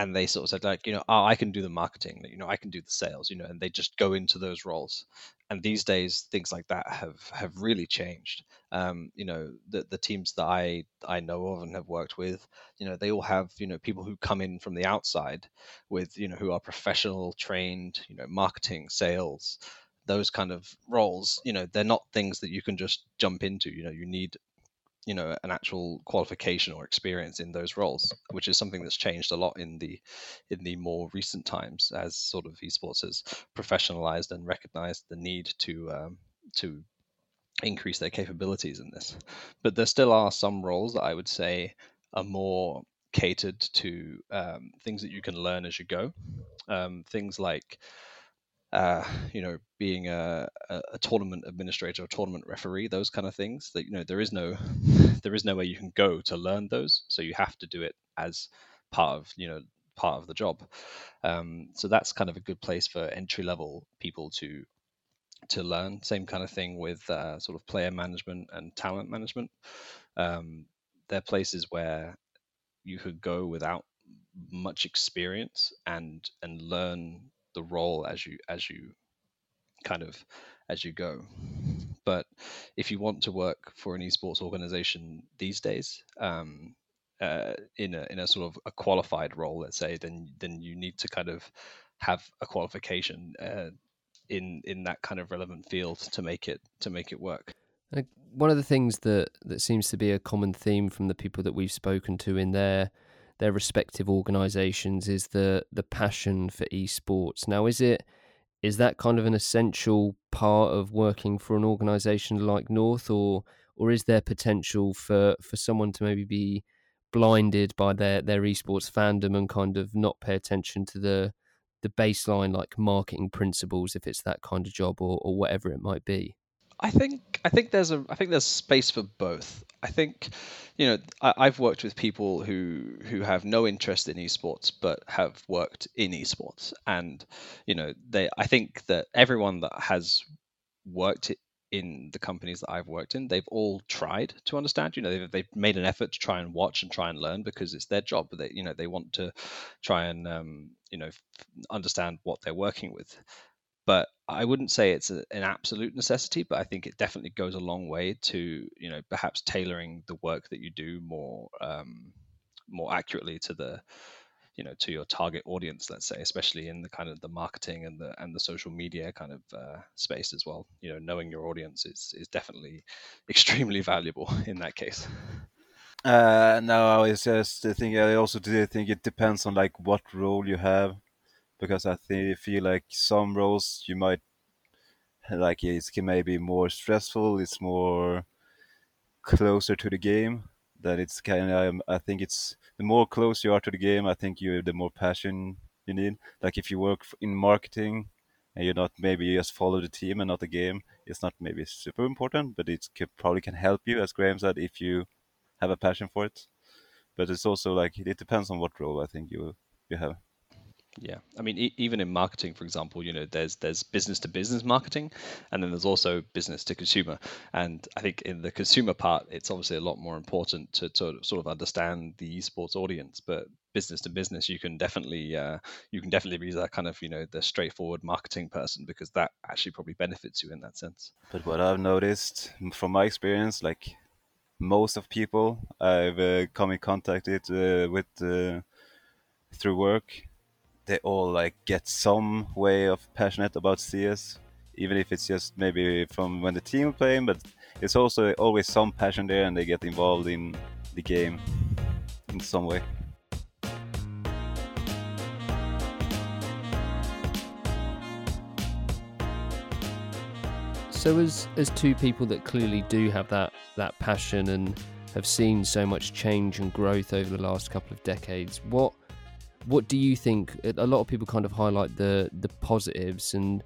and 0.02 0.16
they 0.16 0.26
sort 0.28 0.44
of 0.46 0.50
said 0.50 0.64
like, 0.64 0.88
you 0.88 0.94
know, 0.94 1.04
oh, 1.10 1.24
I 1.26 1.36
can 1.36 1.52
do 1.52 1.62
the 1.62 1.70
marketing, 1.70 2.24
you 2.30 2.38
know, 2.38 2.48
I 2.48 2.56
can 2.58 2.70
do 2.70 2.82
the 2.82 2.92
sales, 2.92 3.30
you 3.30 3.36
know, 3.36 3.46
and 3.46 3.60
they 3.60 3.70
just 3.70 3.98
go 3.98 4.14
into 4.14 4.40
those 4.40 4.66
roles. 4.66 5.06
And 5.50 5.64
these 5.64 5.84
days, 5.84 6.28
things 6.32 6.52
like 6.52 6.68
that 6.68 6.88
have 6.90 7.30
have 7.34 7.58
really 7.58 7.88
changed. 7.88 8.44
Um, 8.72 9.12
you 9.16 9.26
know, 9.26 9.52
the 9.68 9.86
the 9.90 9.98
teams 9.98 10.34
that 10.34 10.44
I 10.46 10.84
I 11.08 11.20
know 11.20 11.48
of 11.48 11.64
and 11.64 11.76
have 11.76 11.88
worked 11.88 12.18
with, 12.18 12.48
you 12.78 12.86
know, 12.88 12.96
they 12.96 13.12
all 13.12 13.22
have 13.24 13.52
you 13.58 13.68
know 13.68 13.80
people 13.80 14.04
who 14.04 14.16
come 14.18 14.42
in 14.42 14.60
from 14.60 14.76
the 14.76 14.86
outside 14.86 15.48
with 15.90 16.18
you 16.18 16.28
know 16.28 16.36
who 16.36 16.52
are 16.52 16.60
professional, 16.60 17.34
trained, 17.34 18.00
you 18.08 18.16
know, 18.16 18.28
marketing, 18.28 18.90
sales 18.90 19.58
those 20.06 20.30
kind 20.32 20.52
of 20.52 20.76
roles, 20.88 21.40
you 21.46 21.54
know, 21.54 21.68
they're 21.68 21.84
not 21.84 22.04
things 22.14 22.40
that 22.40 22.50
you 22.50 22.62
can 22.64 22.76
just 22.78 23.04
jump 23.20 23.44
into. 23.44 23.70
You 23.70 23.84
know, 23.84 23.92
you 23.92 24.08
need, 24.08 24.38
you 25.06 25.14
know, 25.14 25.36
an 25.44 25.52
actual 25.52 26.02
qualification 26.06 26.74
or 26.74 26.86
experience 26.86 27.40
in 27.40 27.52
those 27.52 27.78
roles, 27.78 28.14
which 28.32 28.48
is 28.48 28.58
something 28.58 28.84
that's 28.84 28.98
changed 28.98 29.32
a 29.32 29.36
lot 29.36 29.60
in 29.60 29.78
the 29.80 30.00
in 30.50 30.64
the 30.64 30.76
more 30.76 31.10
recent 31.14 31.46
times 31.46 31.92
as 31.96 32.16
sort 32.16 32.46
of 32.46 32.58
esports 32.64 33.02
has 33.02 33.24
professionalized 33.58 34.32
and 34.32 34.48
recognized 34.48 35.06
the 35.10 35.16
need 35.16 35.52
to 35.60 35.92
um, 35.92 36.18
to 36.58 36.84
increase 37.64 38.00
their 38.00 38.10
capabilities 38.10 38.80
in 38.80 38.90
this. 38.92 39.18
But 39.64 39.76
there 39.76 39.86
still 39.86 40.14
are 40.14 40.32
some 40.32 40.62
roles 40.62 40.94
that 40.94 41.04
I 41.04 41.14
would 41.14 41.28
say 41.28 41.76
are 42.14 42.24
more 42.24 42.84
catered 43.12 43.60
to 43.60 44.20
um, 44.32 44.72
things 44.84 45.02
that 45.02 45.12
you 45.12 45.22
can 45.22 45.36
learn 45.36 45.66
as 45.66 45.80
you 45.80 45.86
go. 45.86 46.14
Um, 46.68 47.04
things 47.10 47.40
like 47.40 47.80
uh, 48.72 49.04
you 49.34 49.42
know, 49.42 49.58
being 49.80 50.10
a, 50.10 50.48
a, 50.70 51.00
tournament 51.00 51.44
administrator 51.48 52.04
a 52.04 52.08
tournament 52.08 52.46
referee, 52.48 52.88
those 52.88 53.10
kind 53.10 53.26
of 53.26 53.34
things. 53.34 53.72
That 53.74 53.86
you 53.86 53.92
know, 53.92 54.04
there 54.04 54.20
is 54.20 54.32
no 54.32 54.56
there 55.24 55.34
is 55.34 55.46
no 55.46 55.56
way 55.56 55.66
you 55.66 55.76
can 55.76 55.92
go 55.96 56.22
to 56.22 56.38
learn 56.38 56.68
those, 56.70 57.04
so 57.08 57.22
you 57.22 57.34
have 57.36 57.58
to 57.60 57.68
do 57.68 57.82
it 57.82 57.96
as 58.18 58.48
part 58.92 59.18
of 59.18 59.34
you 59.36 59.48
know 59.48 59.62
part 59.96 60.22
of 60.22 60.28
the 60.28 60.34
job. 60.34 60.64
Um, 61.24 61.70
so 61.74 61.88
that's 61.88 62.14
kind 62.14 62.30
of 62.30 62.38
a 62.38 62.42
good 62.42 62.62
place 62.62 62.88
for 62.88 63.04
entry 63.06 63.44
level 63.44 63.86
people 64.00 64.30
to 64.38 64.64
to 65.50 65.64
learn. 65.64 66.04
Same 66.04 66.26
kind 66.26 66.44
of 66.44 66.52
thing 66.52 66.78
with 66.78 67.10
uh, 67.10 67.40
sort 67.40 67.56
of 67.56 67.66
player 67.66 67.92
management 67.92 68.50
and 68.54 68.76
talent 68.76 69.10
management. 69.10 69.50
Um, 70.16 70.66
they're 71.08 71.22
places 71.22 71.68
where 71.72 72.18
you 72.84 73.00
could 73.00 73.20
go 73.20 73.48
without 73.48 73.84
much 74.52 74.86
experience 74.86 75.74
and 75.88 76.30
and 76.44 76.62
learn 76.62 77.32
the 77.60 77.76
role 77.76 78.08
as 78.08 78.26
you 78.26 78.38
as 78.48 78.70
you 78.70 78.92
kind 79.84 80.04
of 80.04 80.26
as 80.70 80.84
you 80.86 80.94
go. 80.94 81.22
But 82.06 82.26
if 82.78 82.92
you 82.92 83.00
want 83.00 83.24
to 83.24 83.32
work 83.32 83.74
for 83.76 83.96
an 83.96 84.02
esports 84.02 84.42
organization 84.42 85.24
these 85.38 85.60
days, 85.60 86.04
um, 86.20 86.76
uh, 87.22 87.54
in 87.78 87.94
a 87.96 88.08
in 88.10 88.20
a 88.20 88.28
sort 88.28 88.46
of 88.48 88.60
a 88.66 88.72
qualified 88.72 89.36
role, 89.36 89.60
let's 89.60 89.78
say, 89.78 89.98
then 89.98 90.30
then 90.40 90.62
you 90.62 90.76
need 90.76 90.98
to 91.00 91.08
kind 91.08 91.30
of 91.30 91.52
have 91.98 92.24
a 92.42 92.46
qualification 92.46 93.34
uh, 93.42 93.70
in 94.30 94.62
in 94.64 94.84
that 94.84 95.02
kind 95.02 95.20
of 95.20 95.32
relevant 95.32 95.70
field 95.70 96.00
to 96.00 96.22
make 96.22 96.48
it 96.48 96.62
to 96.80 96.90
make 96.90 97.12
it 97.12 97.20
work. 97.20 97.54
One 98.32 98.52
of 98.52 98.58
the 98.58 98.64
things 98.64 99.00
that 99.00 99.30
that 99.46 99.60
seems 99.60 99.90
to 99.90 99.98
be 99.98 100.12
a 100.12 100.20
common 100.20 100.54
theme 100.54 100.90
from 100.90 101.08
the 101.08 101.16
people 101.16 101.44
that 101.44 101.54
we've 101.54 101.72
spoken 101.72 102.18
to 102.20 102.38
in 102.38 102.52
their 102.52 102.92
their 103.40 103.52
respective 103.52 104.10
organisations 104.10 105.08
is 105.08 105.28
the 105.28 105.64
the 105.72 105.84
passion 105.84 106.50
for 106.50 106.66
esports. 106.66 107.48
Now, 107.48 107.66
is 107.66 107.82
it 107.82 108.04
is 108.62 108.78
that 108.78 108.98
kind 108.98 109.18
of 109.20 109.26
an 109.26 109.34
essential 109.34 110.16
part 110.32 110.74
of 110.74 110.92
working 110.92 111.40
for 111.40 111.56
an 111.56 111.64
organisation 111.64 112.46
like 112.46 112.70
North, 112.70 113.10
or 113.10 113.44
or 113.78 113.92
is 113.92 114.04
there 114.04 114.22
potential 114.22 114.94
for 114.94 115.36
for 115.42 115.56
someone 115.56 115.92
to 115.94 116.04
maybe 116.04 116.26
be 116.26 116.64
blinded 117.12 117.76
by 117.76 117.94
their 117.94 118.22
their 118.22 118.42
esports 118.42 118.92
fandom 118.92 119.36
and 119.36 119.50
kind 119.50 119.78
of 119.78 119.96
not 119.96 120.20
pay 120.20 120.36
attention 120.36 120.86
to 120.86 121.00
the 121.00 121.34
the 121.82 121.90
baseline 121.90 122.54
like 122.54 122.78
marketing 122.78 123.30
principles 123.30 123.96
if 123.96 124.06
it's 124.06 124.22
that 124.22 124.42
kind 124.42 124.68
of 124.68 124.74
job 124.74 125.02
or, 125.02 125.18
or 125.22 125.38
whatever 125.38 125.72
it 125.72 125.82
might 125.82 126.04
be 126.06 126.36
I 126.80 126.92
think 126.92 127.42
I 127.44 127.50
think 127.50 127.72
there's 127.72 127.92
a 127.92 128.06
I 128.10 128.16
think 128.16 128.30
there's 128.30 128.46
space 128.46 128.90
for 128.90 129.04
both. 129.04 129.64
I 129.82 129.88
think, 129.88 130.30
you 130.78 130.88
know, 130.88 130.98
I, 131.22 131.46
have 131.46 131.60
worked 131.60 131.84
with 131.84 131.96
people 131.96 132.44
who 132.44 132.98
who 133.04 133.22
have 133.22 133.46
no 133.46 133.68
interest 133.68 134.10
in 134.10 134.18
esports 134.18 134.72
but 134.82 135.00
have 135.08 135.42
worked 135.48 135.88
in 135.96 136.12
esports, 136.12 136.74
and 136.88 137.26
you 137.66 137.76
know, 137.76 137.94
they 138.10 138.30
I 138.38 138.48
think 138.48 138.86
that 138.88 139.08
everyone 139.14 139.62
that 139.62 139.74
has 139.78 140.24
worked 140.86 141.32
in 141.72 142.10
the 142.14 142.20
companies 142.20 142.62
that 142.62 142.72
I've 142.72 142.88
worked 142.88 143.14
in, 143.16 143.28
they've 143.28 143.48
all 143.50 143.82
tried 143.88 144.34
to 144.46 144.58
understand. 144.58 144.96
You 144.96 145.04
know, 145.04 145.12
they've, 145.12 145.32
they've 145.32 145.56
made 145.56 145.78
an 145.78 145.86
effort 145.86 146.14
to 146.14 146.20
try 146.20 146.40
and 146.40 146.54
watch 146.54 146.82
and 146.84 146.92
try 146.92 147.10
and 147.10 147.20
learn 147.20 147.44
because 147.44 147.74
it's 147.74 147.86
their 147.86 148.02
job. 148.02 148.30
They, 148.32 148.52
you 148.54 148.64
know, 148.64 148.74
they 148.74 148.88
want 148.88 149.14
to 149.14 149.32
try 149.84 150.06
and 150.06 150.28
um, 150.28 150.72
you 150.92 150.98
know 150.98 151.10
understand 151.70 152.20
what 152.24 152.42
they're 152.42 152.54
working 152.54 152.94
with 152.94 153.18
but 153.86 154.08
I 154.30 154.46
wouldn't 154.46 154.72
say 154.72 154.92
it's 154.92 155.10
a, 155.10 155.24
an 155.32 155.44
absolute 155.44 155.96
necessity, 155.96 156.44
but 156.44 156.60
I 156.60 156.64
think 156.64 156.86
it 156.86 156.98
definitely 156.98 157.32
goes 157.32 157.56
a 157.56 157.60
long 157.60 157.88
way 157.88 158.14
to 158.22 158.70
you 158.78 158.90
know 158.90 159.02
perhaps 159.10 159.42
tailoring 159.42 160.04
the 160.08 160.16
work 160.22 160.50
that 160.50 160.60
you 160.60 160.70
do 160.70 161.02
more 161.02 161.50
um, 161.62 162.14
more 162.70 162.94
accurately 162.94 163.40
to 163.40 163.54
the 163.54 163.82
you 164.56 164.64
know 164.64 164.74
to 164.80 164.92
your 164.92 165.06
target 165.06 165.42
audience 165.46 165.90
let's 165.90 166.08
say 166.08 166.18
especially 166.20 166.68
in 166.68 166.82
the 166.82 166.90
kind 166.90 167.10
of 167.10 167.20
the 167.22 167.28
marketing 167.28 167.86
and 167.86 168.00
the 168.00 168.14
and 168.22 168.36
the 168.36 168.40
social 168.40 168.72
media 168.72 169.12
kind 169.12 169.32
of 169.32 169.42
uh, 169.54 169.78
space 169.96 170.34
as 170.34 170.46
well. 170.46 170.68
You 170.82 170.94
know 170.94 171.00
knowing 171.00 171.32
your 171.32 171.48
audience 171.48 171.86
is 171.86 172.14
is 172.16 172.28
definitely 172.28 172.84
extremely 173.30 173.82
valuable 173.82 174.32
in 174.46 174.60
that 174.60 174.76
case. 174.76 175.08
Uh 176.06 176.62
no 176.64 176.88
i 176.88 176.98
was 176.98 177.24
just 177.24 177.62
thinking 177.62 177.98
i 177.98 178.14
also 178.14 178.40
do 178.40 178.66
think 178.66 178.88
it 178.90 179.04
depends 179.04 179.46
on 179.46 179.54
like 179.54 179.78
what 179.80 180.02
role 180.14 180.48
you 180.48 180.56
have 180.56 180.96
because 181.60 181.86
I 181.86 181.96
think 181.96 182.38
feel 182.38 182.64
like 182.64 182.86
some 182.90 183.36
roles 183.36 183.84
you 183.88 183.96
might 183.96 184.22
like 185.32 185.64
it's 185.64 185.92
maybe 185.98 186.38
more 186.38 186.70
stressful. 186.70 187.40
It's 187.40 187.62
more 187.62 188.26
closer 189.22 189.76
to 189.76 189.90
the 189.90 189.98
game. 189.98 190.46
That 190.82 191.00
it's 191.00 191.22
kind 191.22 191.52
of 191.52 191.70
um, 191.70 191.82
I 191.88 191.98
think 191.98 192.22
it's 192.22 192.56
the 192.78 192.86
more 192.86 193.06
close 193.06 193.44
you 193.44 193.54
are 193.54 193.60
to 193.60 193.72
the 193.72 193.78
game. 193.78 194.08
I 194.08 194.14
think 194.14 194.42
you 194.42 194.62
the 194.62 194.74
more 194.74 194.92
passion 194.92 195.58
you 195.86 195.94
need. 195.94 196.18
Like 196.42 196.58
if 196.58 196.72
you 196.72 196.80
work 196.80 197.06
in 197.22 197.36
marketing 197.36 198.10
and 198.56 198.66
you're 198.66 198.74
not 198.74 198.92
maybe 199.00 199.26
you 199.26 199.38
just 199.38 199.54
follow 199.54 199.82
the 199.82 199.90
team 199.90 200.22
and 200.22 200.30
not 200.30 200.40
the 200.40 200.48
game, 200.48 200.82
it's 201.06 201.22
not 201.22 201.34
maybe 201.40 201.66
super 201.66 202.06
important, 202.06 202.56
but 202.56 202.70
it 202.70 202.88
can, 202.96 203.08
probably 203.18 203.42
can 203.42 203.56
help 203.56 203.82
you, 203.86 204.02
as 204.02 204.14
Graham 204.14 204.40
said, 204.40 204.58
if 204.58 204.80
you 204.82 205.06
have 205.62 205.70
a 205.70 205.78
passion 205.78 206.10
for 206.14 206.26
it. 206.26 206.48
But 207.18 207.30
it's 207.30 207.46
also 207.46 207.74
like 207.74 207.98
it 208.00 208.18
depends 208.18 208.50
on 208.50 208.60
what 208.60 208.80
role 208.80 209.02
I 209.02 209.08
think 209.08 209.32
you 209.32 209.56
you 209.90 209.98
have. 209.98 210.16
Yeah, 211.02 211.20
I 211.38 211.42
mean, 211.42 211.58
e- 211.58 211.74
even 211.78 212.02
in 212.02 212.12
marketing, 212.12 212.54
for 212.54 212.66
example, 212.66 213.02
you 213.04 213.14
know, 213.14 213.26
there's 213.26 213.56
there's 213.56 213.84
business 213.84 214.20
to 214.20 214.28
business 214.28 214.66
marketing, 214.66 215.12
and 215.52 215.64
then 215.64 215.72
there's 215.72 215.86
also 215.86 216.22
business 216.34 216.66
to 216.66 216.76
consumer. 216.76 217.18
And 217.54 217.88
I 217.96 218.02
think 218.02 218.24
in 218.24 218.42
the 218.42 218.52
consumer 218.52 218.94
part, 218.94 219.26
it's 219.32 219.50
obviously 219.50 219.78
a 219.78 219.82
lot 219.82 219.98
more 219.98 220.18
important 220.18 220.74
to, 220.74 220.90
to 220.90 221.20
sort 221.22 221.40
of 221.40 221.48
understand 221.48 222.16
the 222.18 222.38
esports 222.38 222.76
audience. 222.76 223.22
But 223.22 223.48
business 223.74 224.02
to 224.02 224.10
business, 224.10 224.50
you 224.50 224.60
can 224.60 224.78
definitely 224.78 225.38
uh, 225.38 225.60
you 225.92 226.02
can 226.02 226.10
definitely 226.10 226.46
be 226.46 226.52
that 226.52 226.72
kind 226.72 226.88
of 226.88 227.02
you 227.02 227.08
know 227.08 227.26
the 227.32 227.42
straightforward 227.42 228.04
marketing 228.04 228.50
person 228.50 228.84
because 228.86 229.10
that 229.12 229.32
actually 229.50 229.72
probably 229.72 229.94
benefits 229.94 230.44
you 230.44 230.52
in 230.52 230.60
that 230.60 230.78
sense. 230.78 231.14
But 231.32 231.46
what 231.46 231.62
I've 231.62 231.80
noticed 231.80 232.52
from 232.74 232.92
my 232.92 233.06
experience, 233.06 233.64
like 233.64 233.96
most 234.60 234.98
of 234.98 235.08
people 235.08 235.60
I've 235.80 236.20
uh, 236.20 236.48
come 236.54 236.72
in 236.72 236.80
contact 236.80 237.28
with, 237.28 237.50
uh, 237.50 237.90
with 237.90 238.08
uh, 238.22 238.60
through 239.54 239.78
work 239.78 240.29
they 240.90 240.98
all 241.04 241.32
like 241.32 241.54
get 241.66 241.88
some 241.88 242.48
way 242.56 242.88
of 242.88 243.14
passionate 243.14 243.56
about 243.56 243.80
CS, 243.80 244.40
even 244.74 244.98
if 244.98 245.12
it's 245.12 245.28
just 245.28 245.56
maybe 245.56 246.06
from 246.12 246.42
when 246.42 246.56
the 246.56 246.62
team 246.62 246.92
playing, 246.92 247.28
but 247.28 247.38
it's 247.80 247.96
also 247.96 248.34
always 248.34 248.66
some 248.66 248.92
passion 248.92 249.28
there, 249.28 249.46
and 249.46 249.56
they 249.56 249.66
get 249.66 249.84
involved 249.84 250.28
in 250.28 250.56
the 250.96 251.04
game 251.04 251.40
in 252.30 252.40
some 252.40 252.66
way. 252.66 252.82
So 260.90 261.20
as 261.20 261.48
as 261.56 261.70
two 261.70 261.94
people 261.94 262.26
that 262.26 262.44
clearly 262.44 262.82
do 262.90 263.12
have 263.12 263.28
that 263.28 263.54
that 263.78 263.98
passion 264.00 264.50
and 264.50 264.76
have 265.14 265.28
seen 265.28 265.64
so 265.64 265.86
much 265.86 266.14
change 266.14 266.60
and 266.60 266.74
growth 266.74 267.14
over 267.14 267.38
the 267.38 267.42
last 267.42 267.70
couple 267.70 267.94
of 267.94 268.02
decades, 268.04 268.60
what 268.70 268.94
what 269.66 269.88
do 269.88 269.98
you 269.98 270.16
think? 270.16 270.58
A 270.64 270.88
lot 270.88 271.02
of 271.02 271.08
people 271.08 271.28
kind 271.28 271.46
of 271.46 271.52
highlight 271.52 271.96
the 271.98 272.30
the 272.34 272.50
positives, 272.62 273.34
and 273.34 273.64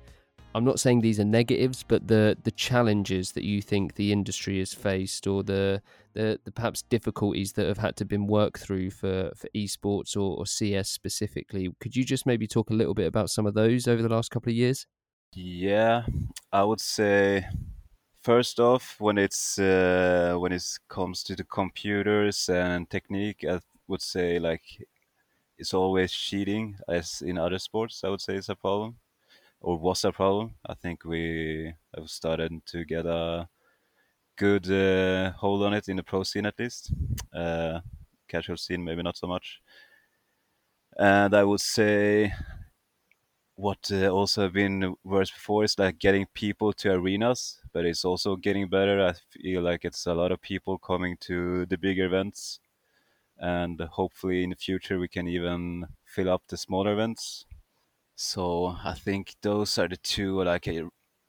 I'm 0.56 0.64
not 0.64 0.80
saying 0.80 1.02
these 1.02 1.20
are 1.20 1.26
negatives, 1.26 1.84
but 1.84 2.08
the 2.08 2.38
the 2.44 2.52
challenges 2.52 3.32
that 3.34 3.44
you 3.44 3.62
think 3.62 3.96
the 3.96 4.12
industry 4.12 4.60
has 4.60 4.74
faced, 4.74 5.28
or 5.28 5.44
the 5.44 5.82
the, 6.14 6.40
the 6.44 6.52
perhaps 6.52 6.84
difficulties 6.84 7.54
that 7.54 7.66
have 7.66 7.80
had 7.80 7.96
to 7.98 8.06
been 8.06 8.28
worked 8.28 8.60
through 8.60 8.92
for 8.92 9.32
for 9.36 9.48
esports 9.56 10.16
or, 10.16 10.38
or 10.38 10.46
CS 10.46 10.90
specifically. 10.90 11.70
Could 11.80 11.96
you 11.96 12.04
just 12.04 12.26
maybe 12.26 12.48
talk 12.48 12.70
a 12.70 12.76
little 12.76 12.94
bit 12.94 13.08
about 13.08 13.30
some 13.30 13.46
of 13.46 13.54
those 13.54 13.88
over 13.88 14.02
the 14.02 14.10
last 14.10 14.30
couple 14.32 14.52
of 14.52 14.56
years? 14.56 14.86
Yeah, 15.36 16.04
I 16.52 16.64
would 16.64 16.82
say 16.82 17.48
first 18.22 18.60
off, 18.60 18.96
when 19.00 19.18
it's 19.18 19.60
uh, 19.60 20.36
when 20.38 20.52
it 20.52 20.64
comes 20.88 21.24
to 21.24 21.36
the 21.36 21.44
computers 21.44 22.50
and 22.50 22.90
technique, 22.90 23.44
I 23.48 23.60
would 23.88 24.02
say 24.02 24.40
like 24.40 24.64
it's 25.58 25.74
always 25.74 26.12
cheating, 26.12 26.78
as 26.88 27.22
in 27.22 27.38
other 27.38 27.60
sports. 27.60 28.04
I 28.04 28.10
would 28.10 28.22
say 28.22 28.36
is 28.36 28.50
a 28.50 28.56
problem, 28.56 28.98
or 29.62 29.78
was 29.78 30.04
a 30.06 30.12
problem. 30.12 30.56
I 30.66 30.74
think 30.76 31.06
we 31.06 31.74
have 31.96 32.10
started 32.10 32.66
to 32.68 32.86
get 32.86 33.06
a 33.06 33.48
good 34.36 34.70
uh, 34.72 35.32
hold 35.34 35.64
on 35.64 35.74
it 35.74 35.90
in 35.90 35.98
the 35.98 36.04
pro 36.04 36.24
scene 36.24 36.46
at 36.46 36.60
least. 36.60 36.94
Uh, 37.34 37.80
casual 38.28 38.58
scene, 38.58 38.84
maybe 38.84 39.04
not 39.04 39.18
so 39.18 39.28
much. 39.28 39.62
And 40.98 41.34
I 41.36 41.44
would 41.44 41.62
say 41.62 42.34
what 43.56 43.90
uh, 43.92 44.08
also 44.10 44.50
been 44.50 44.96
worse 45.04 45.32
before 45.32 45.64
is 45.64 45.78
like 45.78 46.00
getting 46.00 46.26
people 46.34 46.74
to 46.74 46.92
arenas, 46.92 47.60
but 47.72 47.86
it's 47.86 48.06
also 48.06 48.36
getting 48.36 48.68
better. 48.68 49.06
I 49.06 49.14
feel 49.30 49.62
like 49.62 49.86
it's 49.86 50.06
a 50.08 50.14
lot 50.14 50.32
of 50.32 50.42
people 50.42 50.78
coming 50.78 51.18
to 51.22 51.66
the 51.68 51.78
bigger 51.78 52.06
events 52.06 52.60
and 53.44 53.80
hopefully 53.82 54.44
in 54.44 54.52
the 54.52 54.56
future 54.56 54.98
we 54.98 55.10
can 55.10 55.28
even 55.28 55.86
fill 56.06 56.30
up 56.30 56.44
the 56.48 56.58
smaller 56.58 56.94
events. 56.94 57.46
So 58.16 58.78
I 58.84 58.94
think 58.94 59.36
those 59.42 59.78
are 59.78 59.90
the 59.90 59.98
two 59.98 60.42
like 60.44 60.70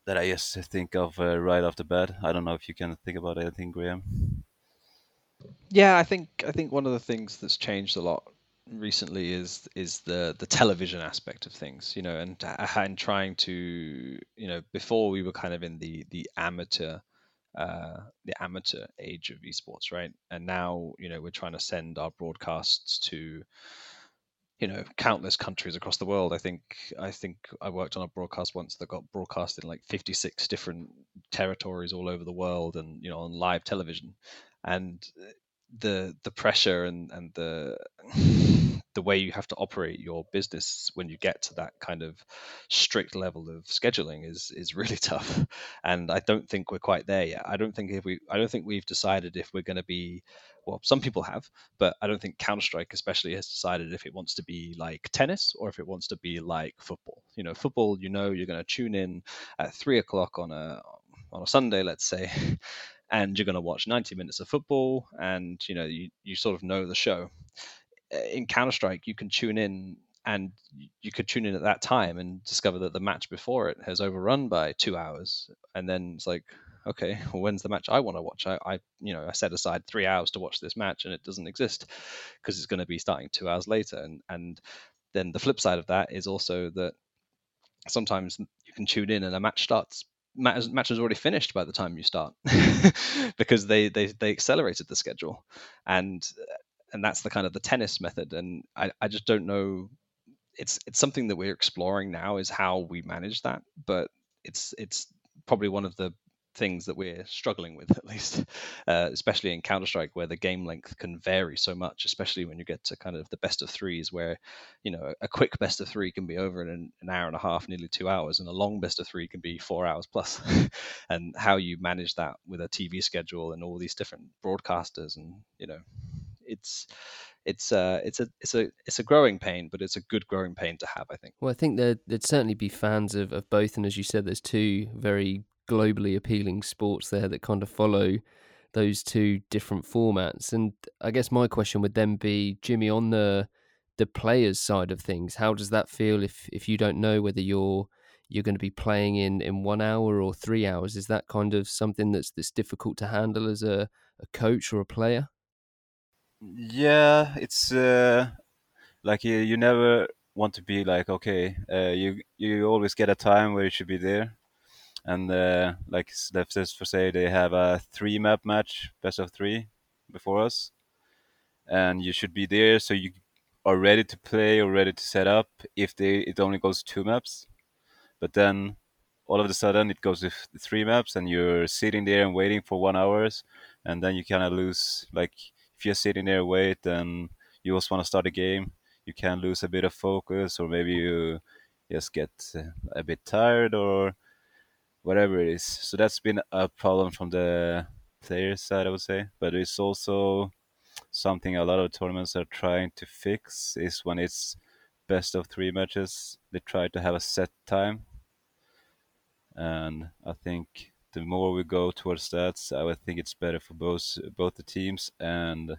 that 0.07 0.19
I 0.19 0.29
just 0.29 0.55
think 0.71 0.95
of 0.95 1.19
uh, 1.19 1.39
right 1.39 1.65
off 1.65 1.77
the 1.77 1.85
bat. 1.85 2.15
I 2.23 2.33
don't 2.33 2.45
know 2.45 2.55
if 2.55 2.69
you 2.69 2.75
can 2.75 2.95
think 3.05 3.19
about 3.19 3.39
anything, 3.39 3.73
Graham. 3.73 4.45
Yeah, 5.71 5.99
I 5.99 6.05
think 6.05 6.29
I 6.47 6.53
think 6.53 6.71
one 6.71 6.87
of 6.87 6.93
the 6.93 7.01
things 7.01 7.39
that's 7.39 7.57
changed 7.57 7.97
a 7.97 8.01
lot 8.01 8.23
recently 8.71 9.33
is 9.33 9.69
is 9.75 10.01
the 10.01 10.37
the 10.39 10.47
television 10.47 11.01
aspect 11.01 11.47
of 11.47 11.53
things, 11.53 11.95
you 11.97 12.03
know, 12.03 12.17
and 12.17 12.37
and 12.77 12.97
trying 12.97 13.35
to 13.37 13.53
you 14.37 14.49
know 14.49 14.63
before 14.73 15.11
we 15.11 15.23
were 15.23 15.33
kind 15.33 15.55
of 15.55 15.65
in 15.65 15.79
the 15.79 16.05
the 16.11 16.31
amateur 16.37 16.99
uh, 17.57 18.01
the 18.25 18.43
amateur 18.43 18.87
age 18.99 19.31
of 19.31 19.39
esports, 19.39 19.93
right? 19.93 20.13
And 20.31 20.47
now, 20.47 20.95
you 20.99 21.09
know, 21.09 21.21
we're 21.21 21.31
trying 21.31 21.53
to 21.53 21.61
send 21.61 21.99
our 21.99 22.11
broadcasts 22.19 22.99
to, 23.11 23.43
you 24.59 24.69
know, 24.69 24.85
countless 24.97 25.37
countries 25.37 25.77
across 25.77 25.97
the 25.97 26.07
world. 26.07 26.33
I 26.33 26.39
think 26.39 26.63
I 26.99 27.11
think 27.11 27.37
I 27.61 27.71
worked 27.71 27.97
on 27.97 28.03
a 28.03 28.09
broadcast 28.09 28.55
once 28.55 28.77
that 28.77 28.89
got 28.89 29.11
broadcast 29.13 29.59
in 29.59 29.69
like 29.69 29.83
56 29.85 30.49
different 30.49 30.91
territories 31.31 31.93
all 31.93 32.09
over 32.09 32.25
the 32.25 32.33
world, 32.33 32.77
and 32.77 33.03
you 33.03 33.11
know, 33.11 33.21
on 33.21 33.33
live 33.33 33.65
television. 33.65 34.15
And 34.65 35.07
uh, 35.21 35.33
the 35.79 36.17
the 36.23 36.31
pressure 36.31 36.85
and 36.85 37.11
and 37.13 37.33
the 37.35 37.77
the 38.95 39.03
way 39.03 39.19
you 39.19 39.33
have 39.33 39.47
to 39.49 39.57
operate 39.57 40.01
your 40.01 40.25
business 40.33 40.91
when 40.95 41.09
you 41.09 41.19
get 41.19 41.43
to 41.43 41.55
that 41.55 41.73
kind 41.81 42.03
of 42.03 42.17
strict 42.69 43.15
level 43.15 43.49
of 43.51 43.65
scheduling 43.65 44.29
is 44.29 44.53
is 44.55 44.75
really 44.75 44.97
tough. 45.01 45.45
And 45.83 46.11
i 46.11 46.21
don't 46.21 46.49
think 46.49 46.71
we're 46.71 46.79
quite 46.79 47.07
there 47.07 47.25
yet. 47.25 47.43
I 47.45 47.57
don't 47.57 47.75
think 47.75 47.91
if 47.91 48.05
we 48.05 48.19
i 48.31 48.39
don't 48.39 48.51
think 48.51 48.67
we've 48.67 48.87
decided 48.87 49.37
if 49.37 49.51
we're 49.53 49.63
going 49.63 49.77
to 49.77 49.85
be 49.85 50.23
well 50.67 50.81
some 50.83 51.01
people 51.01 51.23
have 51.23 51.49
but 51.79 51.95
i 52.01 52.07
don't 52.07 52.21
think 52.21 52.39
counter-strike 52.39 52.93
especially 52.93 53.35
has 53.35 53.47
decided 53.49 53.93
if 53.93 54.07
it 54.07 54.15
wants 54.15 54.35
to 54.35 54.45
be 54.45 54.75
like 54.79 55.09
tennis 55.13 55.55
or 55.59 55.69
if 55.69 55.79
it 55.79 55.87
wants 55.87 56.09
to 56.09 56.17
be 56.19 56.41
like 56.41 56.75
football. 56.79 57.23
You 57.37 57.45
know 57.45 57.55
football 57.55 57.99
you 58.01 58.09
know 58.09 58.31
you're 58.31 58.47
going 58.47 58.65
to 58.65 58.65
tune 58.65 58.95
in 58.95 59.23
at 59.59 59.75
three 59.75 59.99
o'clock 59.99 60.39
on 60.39 60.53
a 60.53 60.81
on 61.33 61.43
a 61.43 61.47
sunday 61.47 61.83
let's 61.83 62.07
say 62.07 62.31
and 63.11 63.39
you're 63.39 63.45
going 63.45 63.55
to 63.55 63.61
watch 63.61 63.87
90 63.87 64.15
minutes 64.15 64.41
of 64.41 64.49
football 64.49 65.07
and 65.21 65.61
you 65.69 65.75
know 65.75 65.85
you, 65.85 66.11
you 66.23 66.37
sort 66.37 66.55
of 66.57 66.63
know 66.63 66.87
the 66.87 66.95
show 66.95 67.31
in 68.33 68.47
Counter 68.47 68.73
Strike, 68.73 69.07
you 69.07 69.15
can 69.15 69.29
tune 69.29 69.59
in 69.59 69.97
and 70.27 70.53
you 71.03 71.13
could 71.13 71.29
tune 71.29 71.45
in 71.45 71.55
at 71.55 71.63
that 71.63 71.83
time 71.83 72.19
and 72.19 72.43
discover 72.45 72.81
that 72.81 72.93
the 72.93 73.01
match 73.01 73.29
before 73.29 73.69
it 73.69 73.79
has 73.85 74.01
overrun 74.01 74.49
by 74.49 74.73
two 74.73 74.97
hours, 74.97 75.51
and 75.75 75.89
then 75.89 76.15
it's 76.17 76.27
like, 76.27 76.45
okay, 76.87 77.19
well, 77.33 77.43
when's 77.43 77.63
the 77.63 77.69
match 77.69 77.89
I 77.89 78.01
want 78.01 78.17
to 78.17 78.23
watch? 78.23 78.47
I, 78.47 78.59
I, 78.65 78.79
you 79.01 79.13
know, 79.13 79.27
I 79.29 79.33
set 79.33 79.53
aside 79.53 79.87
three 79.87 80.07
hours 80.07 80.31
to 80.33 80.41
watch 80.41 80.61
this 80.61 80.77
match, 80.77 81.05
and 81.05 81.13
it 81.13 81.23
doesn't 81.25 81.47
exist 81.47 81.87
because 82.43 82.57
it's 82.57 82.67
going 82.67 82.81
to 82.81 82.87
be 82.87 82.99
starting 82.99 83.29
two 83.33 83.49
hours 83.49 83.69
later. 83.69 83.99
And 83.99 84.23
and 84.29 84.61
then 85.13 85.33
the 85.33 85.39
flip 85.39 85.61
side 85.61 85.79
of 85.79 85.87
that 85.89 86.13
is 86.13 86.27
also 86.27 86.71
that 86.71 86.95
sometimes 87.89 88.39
you 88.39 88.73
can 88.75 88.87
tune 88.87 89.11
in 89.11 89.23
and 89.25 89.35
a 89.35 89.41
match 89.41 89.63
starts 89.63 90.07
match, 90.37 90.69
match 90.69 90.91
is 90.91 90.99
already 90.99 91.15
finished 91.15 91.55
by 91.55 91.65
the 91.65 91.73
time 91.73 91.97
you 91.97 92.03
start 92.03 92.35
because 93.37 93.67
they, 93.67 93.89
they 93.89 94.07
they 94.07 94.31
accelerated 94.31 94.89
the 94.89 94.97
schedule 94.97 95.45
and 95.87 96.27
uh, 96.41 96.55
and 96.95 97.05
that's 97.05 97.23
the 97.23 97.31
kind 97.31 97.47
of 97.47 97.53
the 97.53 97.61
tennis 97.61 98.01
method. 98.01 98.33
And 98.33 98.63
I, 98.75 98.93
I 99.01 99.09
just 99.09 99.27
don't 99.27 99.47
know. 99.47 99.91
It's 100.57 100.79
it's 100.87 101.01
something 101.01 101.29
that 101.29 101.37
we're 101.37 101.53
exploring 101.53 102.13
now 102.13 102.39
is 102.39 102.49
how 102.49 102.87
we 102.89 103.03
manage 103.03 103.43
that, 103.43 103.63
but 103.87 104.09
it's 104.45 104.73
it's 104.79 105.09
probably 105.47 105.69
one 105.69 105.85
of 105.85 105.97
the 105.97 106.15
things 106.55 106.85
that 106.85 106.97
we're 106.97 107.25
struggling 107.27 107.75
with 107.75 107.91
at 107.99 108.05
least 108.05 108.45
uh, 108.87 109.11
especially 109.13 109.53
in 109.53 109.61
counter-strike 109.61 110.11
where 110.15 110.29
the 110.29 110.37
game 110.37 110.65
length 110.65 110.97
can 110.99 111.19
vary 111.19 111.57
so 111.57 111.75
much 111.75 112.05
especially 112.05 112.45
when 112.45 112.61
you 112.61 112.65
get 112.65 112.83
to 112.85 112.97
kind 112.97 113.17
of 113.17 113.29
the 113.31 113.37
best 113.39 113.61
of 113.61 113.69
threes 113.69 114.13
where 114.13 114.39
you 114.85 114.93
know 114.93 115.13
a 115.21 115.27
quick 115.27 115.59
best 115.59 115.81
of 115.81 115.89
three 115.89 116.13
can 116.13 116.27
be 116.27 116.39
over 116.39 116.63
in 116.63 116.93
an 117.03 117.11
hour 117.11 117.27
and 117.27 117.35
a 117.35 117.41
half 117.41 117.69
nearly 117.69 117.89
two 117.89 118.09
hours 118.09 118.39
and 118.39 118.49
a 118.49 118.53
long 118.53 118.79
best 118.79 119.01
of 119.01 119.09
three 119.09 119.27
can 119.27 119.41
be 119.41 119.59
four 119.59 119.85
hours 119.85 120.07
plus 120.07 120.41
and 121.11 121.35
how 121.37 121.57
you 121.57 121.77
manage 121.81 122.15
that 122.15 122.37
with 122.47 122.61
a 122.61 122.69
tv 122.69 123.03
schedule 123.03 123.53
and 123.53 123.65
all 123.65 123.77
these 123.77 123.97
different 123.97 124.25
broadcasters 124.45 125.17
and 125.17 125.35
you 125.59 125.67
know 125.67 125.79
it's 126.47 126.87
it's 127.45 127.73
uh, 127.73 128.01
it's 128.05 128.21
a 128.21 128.29
it's 128.41 128.55
a 128.55 128.69
it's 128.87 128.99
a 128.99 129.03
growing 129.03 129.39
pain, 129.39 129.69
but 129.71 129.83
it's 129.83 129.97
a 129.97 130.01
good 130.03 130.27
growing 130.27 130.55
pain 130.55 130.77
to 130.79 130.87
have. 130.95 131.07
I 131.11 131.17
think. 131.17 131.35
Well, 131.41 131.51
I 131.51 131.55
think 131.55 131.77
there 131.77 131.97
there'd 132.07 132.27
certainly 132.27 132.55
be 132.55 132.69
fans 132.69 133.15
of, 133.15 133.33
of 133.33 133.49
both, 133.51 133.77
and 133.77 133.87
as 133.87 133.97
you 133.97 134.05
said, 134.05 134.25
there's 134.25 134.41
two 134.41 134.89
very 134.97 135.45
globally 135.69 136.17
appealing 136.17 136.63
sports 136.63 137.11
there 137.11 137.29
that 137.29 137.43
kind 137.43 137.63
of 137.63 137.69
follow 137.69 138.19
those 138.75 139.03
two 139.03 139.41
different 139.51 139.85
formats. 139.85 140.53
And 140.53 140.73
I 141.01 141.11
guess 141.11 141.33
my 141.33 141.49
question 141.49 141.81
would 141.81 141.95
then 141.95 142.17
be, 142.17 142.59
Jimmy, 142.61 142.91
on 142.91 143.11
the 143.11 143.49
the 143.97 144.07
players 144.07 144.59
side 144.59 144.91
of 144.91 145.01
things, 145.01 145.37
how 145.37 145.55
does 145.55 145.71
that 145.71 145.89
feel 145.89 146.23
if 146.23 146.49
if 146.53 146.69
you 146.69 146.77
don't 146.77 147.01
know 147.01 147.23
whether 147.23 147.41
you're 147.41 147.87
you're 148.29 148.43
going 148.43 148.55
to 148.55 148.59
be 148.59 148.71
playing 148.71 149.17
in 149.17 149.41
in 149.41 149.63
one 149.63 149.81
hour 149.81 150.21
or 150.21 150.35
three 150.35 150.67
hours? 150.67 150.97
Is 150.97 151.07
that 151.07 151.29
kind 151.29 151.55
of 151.55 151.69
something 151.69 152.13
that's 152.13 152.31
that's 152.31 152.51
difficult 152.51 152.97
to 152.99 153.09
handle 153.09 153.49
as 153.49 153.63
a, 153.63 153.89
a 154.21 154.27
coach 154.33 154.73
or 154.73 154.81
a 154.81 154.87
player? 154.87 155.29
Yeah, 156.53 157.35
it's 157.37 157.73
uh, 157.73 158.29
like 159.05 159.25
you, 159.25 159.37
you 159.39 159.57
never 159.57 160.09
want 160.35 160.55
to 160.55 160.63
be 160.63 160.85
like 160.85 161.09
okay, 161.11 161.57
uh, 161.73 161.91
you 161.91 162.23
you 162.39 162.67
always 162.67 162.95
get 162.95 163.11
a 163.11 163.15
time 163.17 163.55
where 163.55 163.65
you 163.65 163.71
should 163.71 163.87
be 163.89 163.99
there, 163.99 164.37
and 165.07 165.31
uh, 165.31 165.75
like 165.89 166.13
let's 166.35 166.73
for 166.75 166.85
say 166.87 167.11
they 167.13 167.31
have 167.31 167.53
a 167.55 167.81
three 167.93 168.19
map 168.19 168.43
match, 168.45 168.93
best 169.03 169.19
of 169.21 169.33
three, 169.33 169.69
before 170.13 170.43
us, 170.45 170.73
and 171.69 172.03
you 172.03 172.13
should 172.13 172.35
be 172.35 172.47
there 172.47 172.79
so 172.81 172.95
you 172.95 173.13
are 173.67 173.79
ready 173.79 174.05
to 174.05 174.19
play 174.19 174.61
or 174.61 174.71
ready 174.71 174.93
to 174.93 175.03
set 175.05 175.27
up 175.27 175.49
if 175.77 175.97
they 175.97 176.19
it 176.21 176.41
only 176.41 176.59
goes 176.59 176.83
two 176.83 177.05
maps, 177.05 177.47
but 178.21 178.33
then 178.35 178.77
all 179.27 179.41
of 179.41 179.51
a 179.51 179.55
sudden 179.55 179.91
it 179.91 180.01
goes 180.03 180.21
to 180.21 180.31
three 180.61 180.85
maps 180.85 181.17
and 181.17 181.29
you're 181.29 181.67
sitting 181.69 182.05
there 182.05 182.25
and 182.27 182.35
waiting 182.35 182.63
for 182.63 182.81
one 182.81 182.97
hours, 182.97 183.45
and 183.87 184.03
then 184.03 184.15
you 184.17 184.25
kind 184.25 184.43
of 184.45 184.53
lose 184.53 185.07
like 185.13 185.33
if 185.79 185.85
you're 185.85 185.95
sitting 185.95 186.25
there 186.25 186.45
wait 186.45 186.79
then 186.83 187.29
you 187.65 187.75
also 187.75 187.95
want 187.95 188.05
to 188.05 188.07
start 188.07 188.27
a 188.27 188.31
game, 188.31 188.71
you 189.07 189.15
can 189.15 189.41
lose 189.41 189.63
a 189.63 189.69
bit 189.69 189.85
of 189.85 189.95
focus 189.95 190.61
or 190.61 190.69
maybe 190.69 190.93
you 190.93 191.41
just 191.91 192.13
get 192.13 192.31
uh, 192.55 192.63
a 192.93 193.03
bit 193.03 193.21
tired 193.25 193.75
or 193.75 194.15
whatever 195.03 195.41
it 195.41 195.49
is. 195.49 195.65
So 195.65 195.97
that's 195.97 196.21
been 196.21 196.41
a 196.53 196.69
problem 196.69 197.11
from 197.11 197.31
the 197.31 197.87
player 198.23 198.57
side, 198.57 198.87
I 198.87 198.91
would 198.91 199.01
say. 199.01 199.27
But 199.41 199.55
it's 199.55 199.79
also 199.79 200.53
something 201.11 201.57
a 201.57 201.65
lot 201.65 201.81
of 201.81 201.91
tournaments 201.93 202.37
are 202.37 202.45
trying 202.45 202.93
to 202.97 203.07
fix 203.07 203.77
is 203.77 204.05
when 204.05 204.19
it's 204.19 204.57
best 205.09 205.35
of 205.35 205.47
three 205.47 205.71
matches, 205.71 206.39
they 206.53 206.61
try 206.61 206.89
to 206.89 207.01
have 207.01 207.15
a 207.15 207.21
set 207.21 207.51
time. 207.67 208.05
And 209.57 210.09
I 210.25 210.33
think 210.33 210.93
the 211.15 211.25
more 211.25 211.53
we 211.53 211.65
go 211.65 211.91
towards 211.91 212.29
that, 212.31 212.61
I 212.77 212.83
would 212.83 213.01
think 213.05 213.19
it's 213.19 213.35
better 213.35 213.61
for 213.61 213.75
both 213.75 214.19
both 214.37 214.55
the 214.57 214.63
teams 214.63 215.11
and 215.21 215.77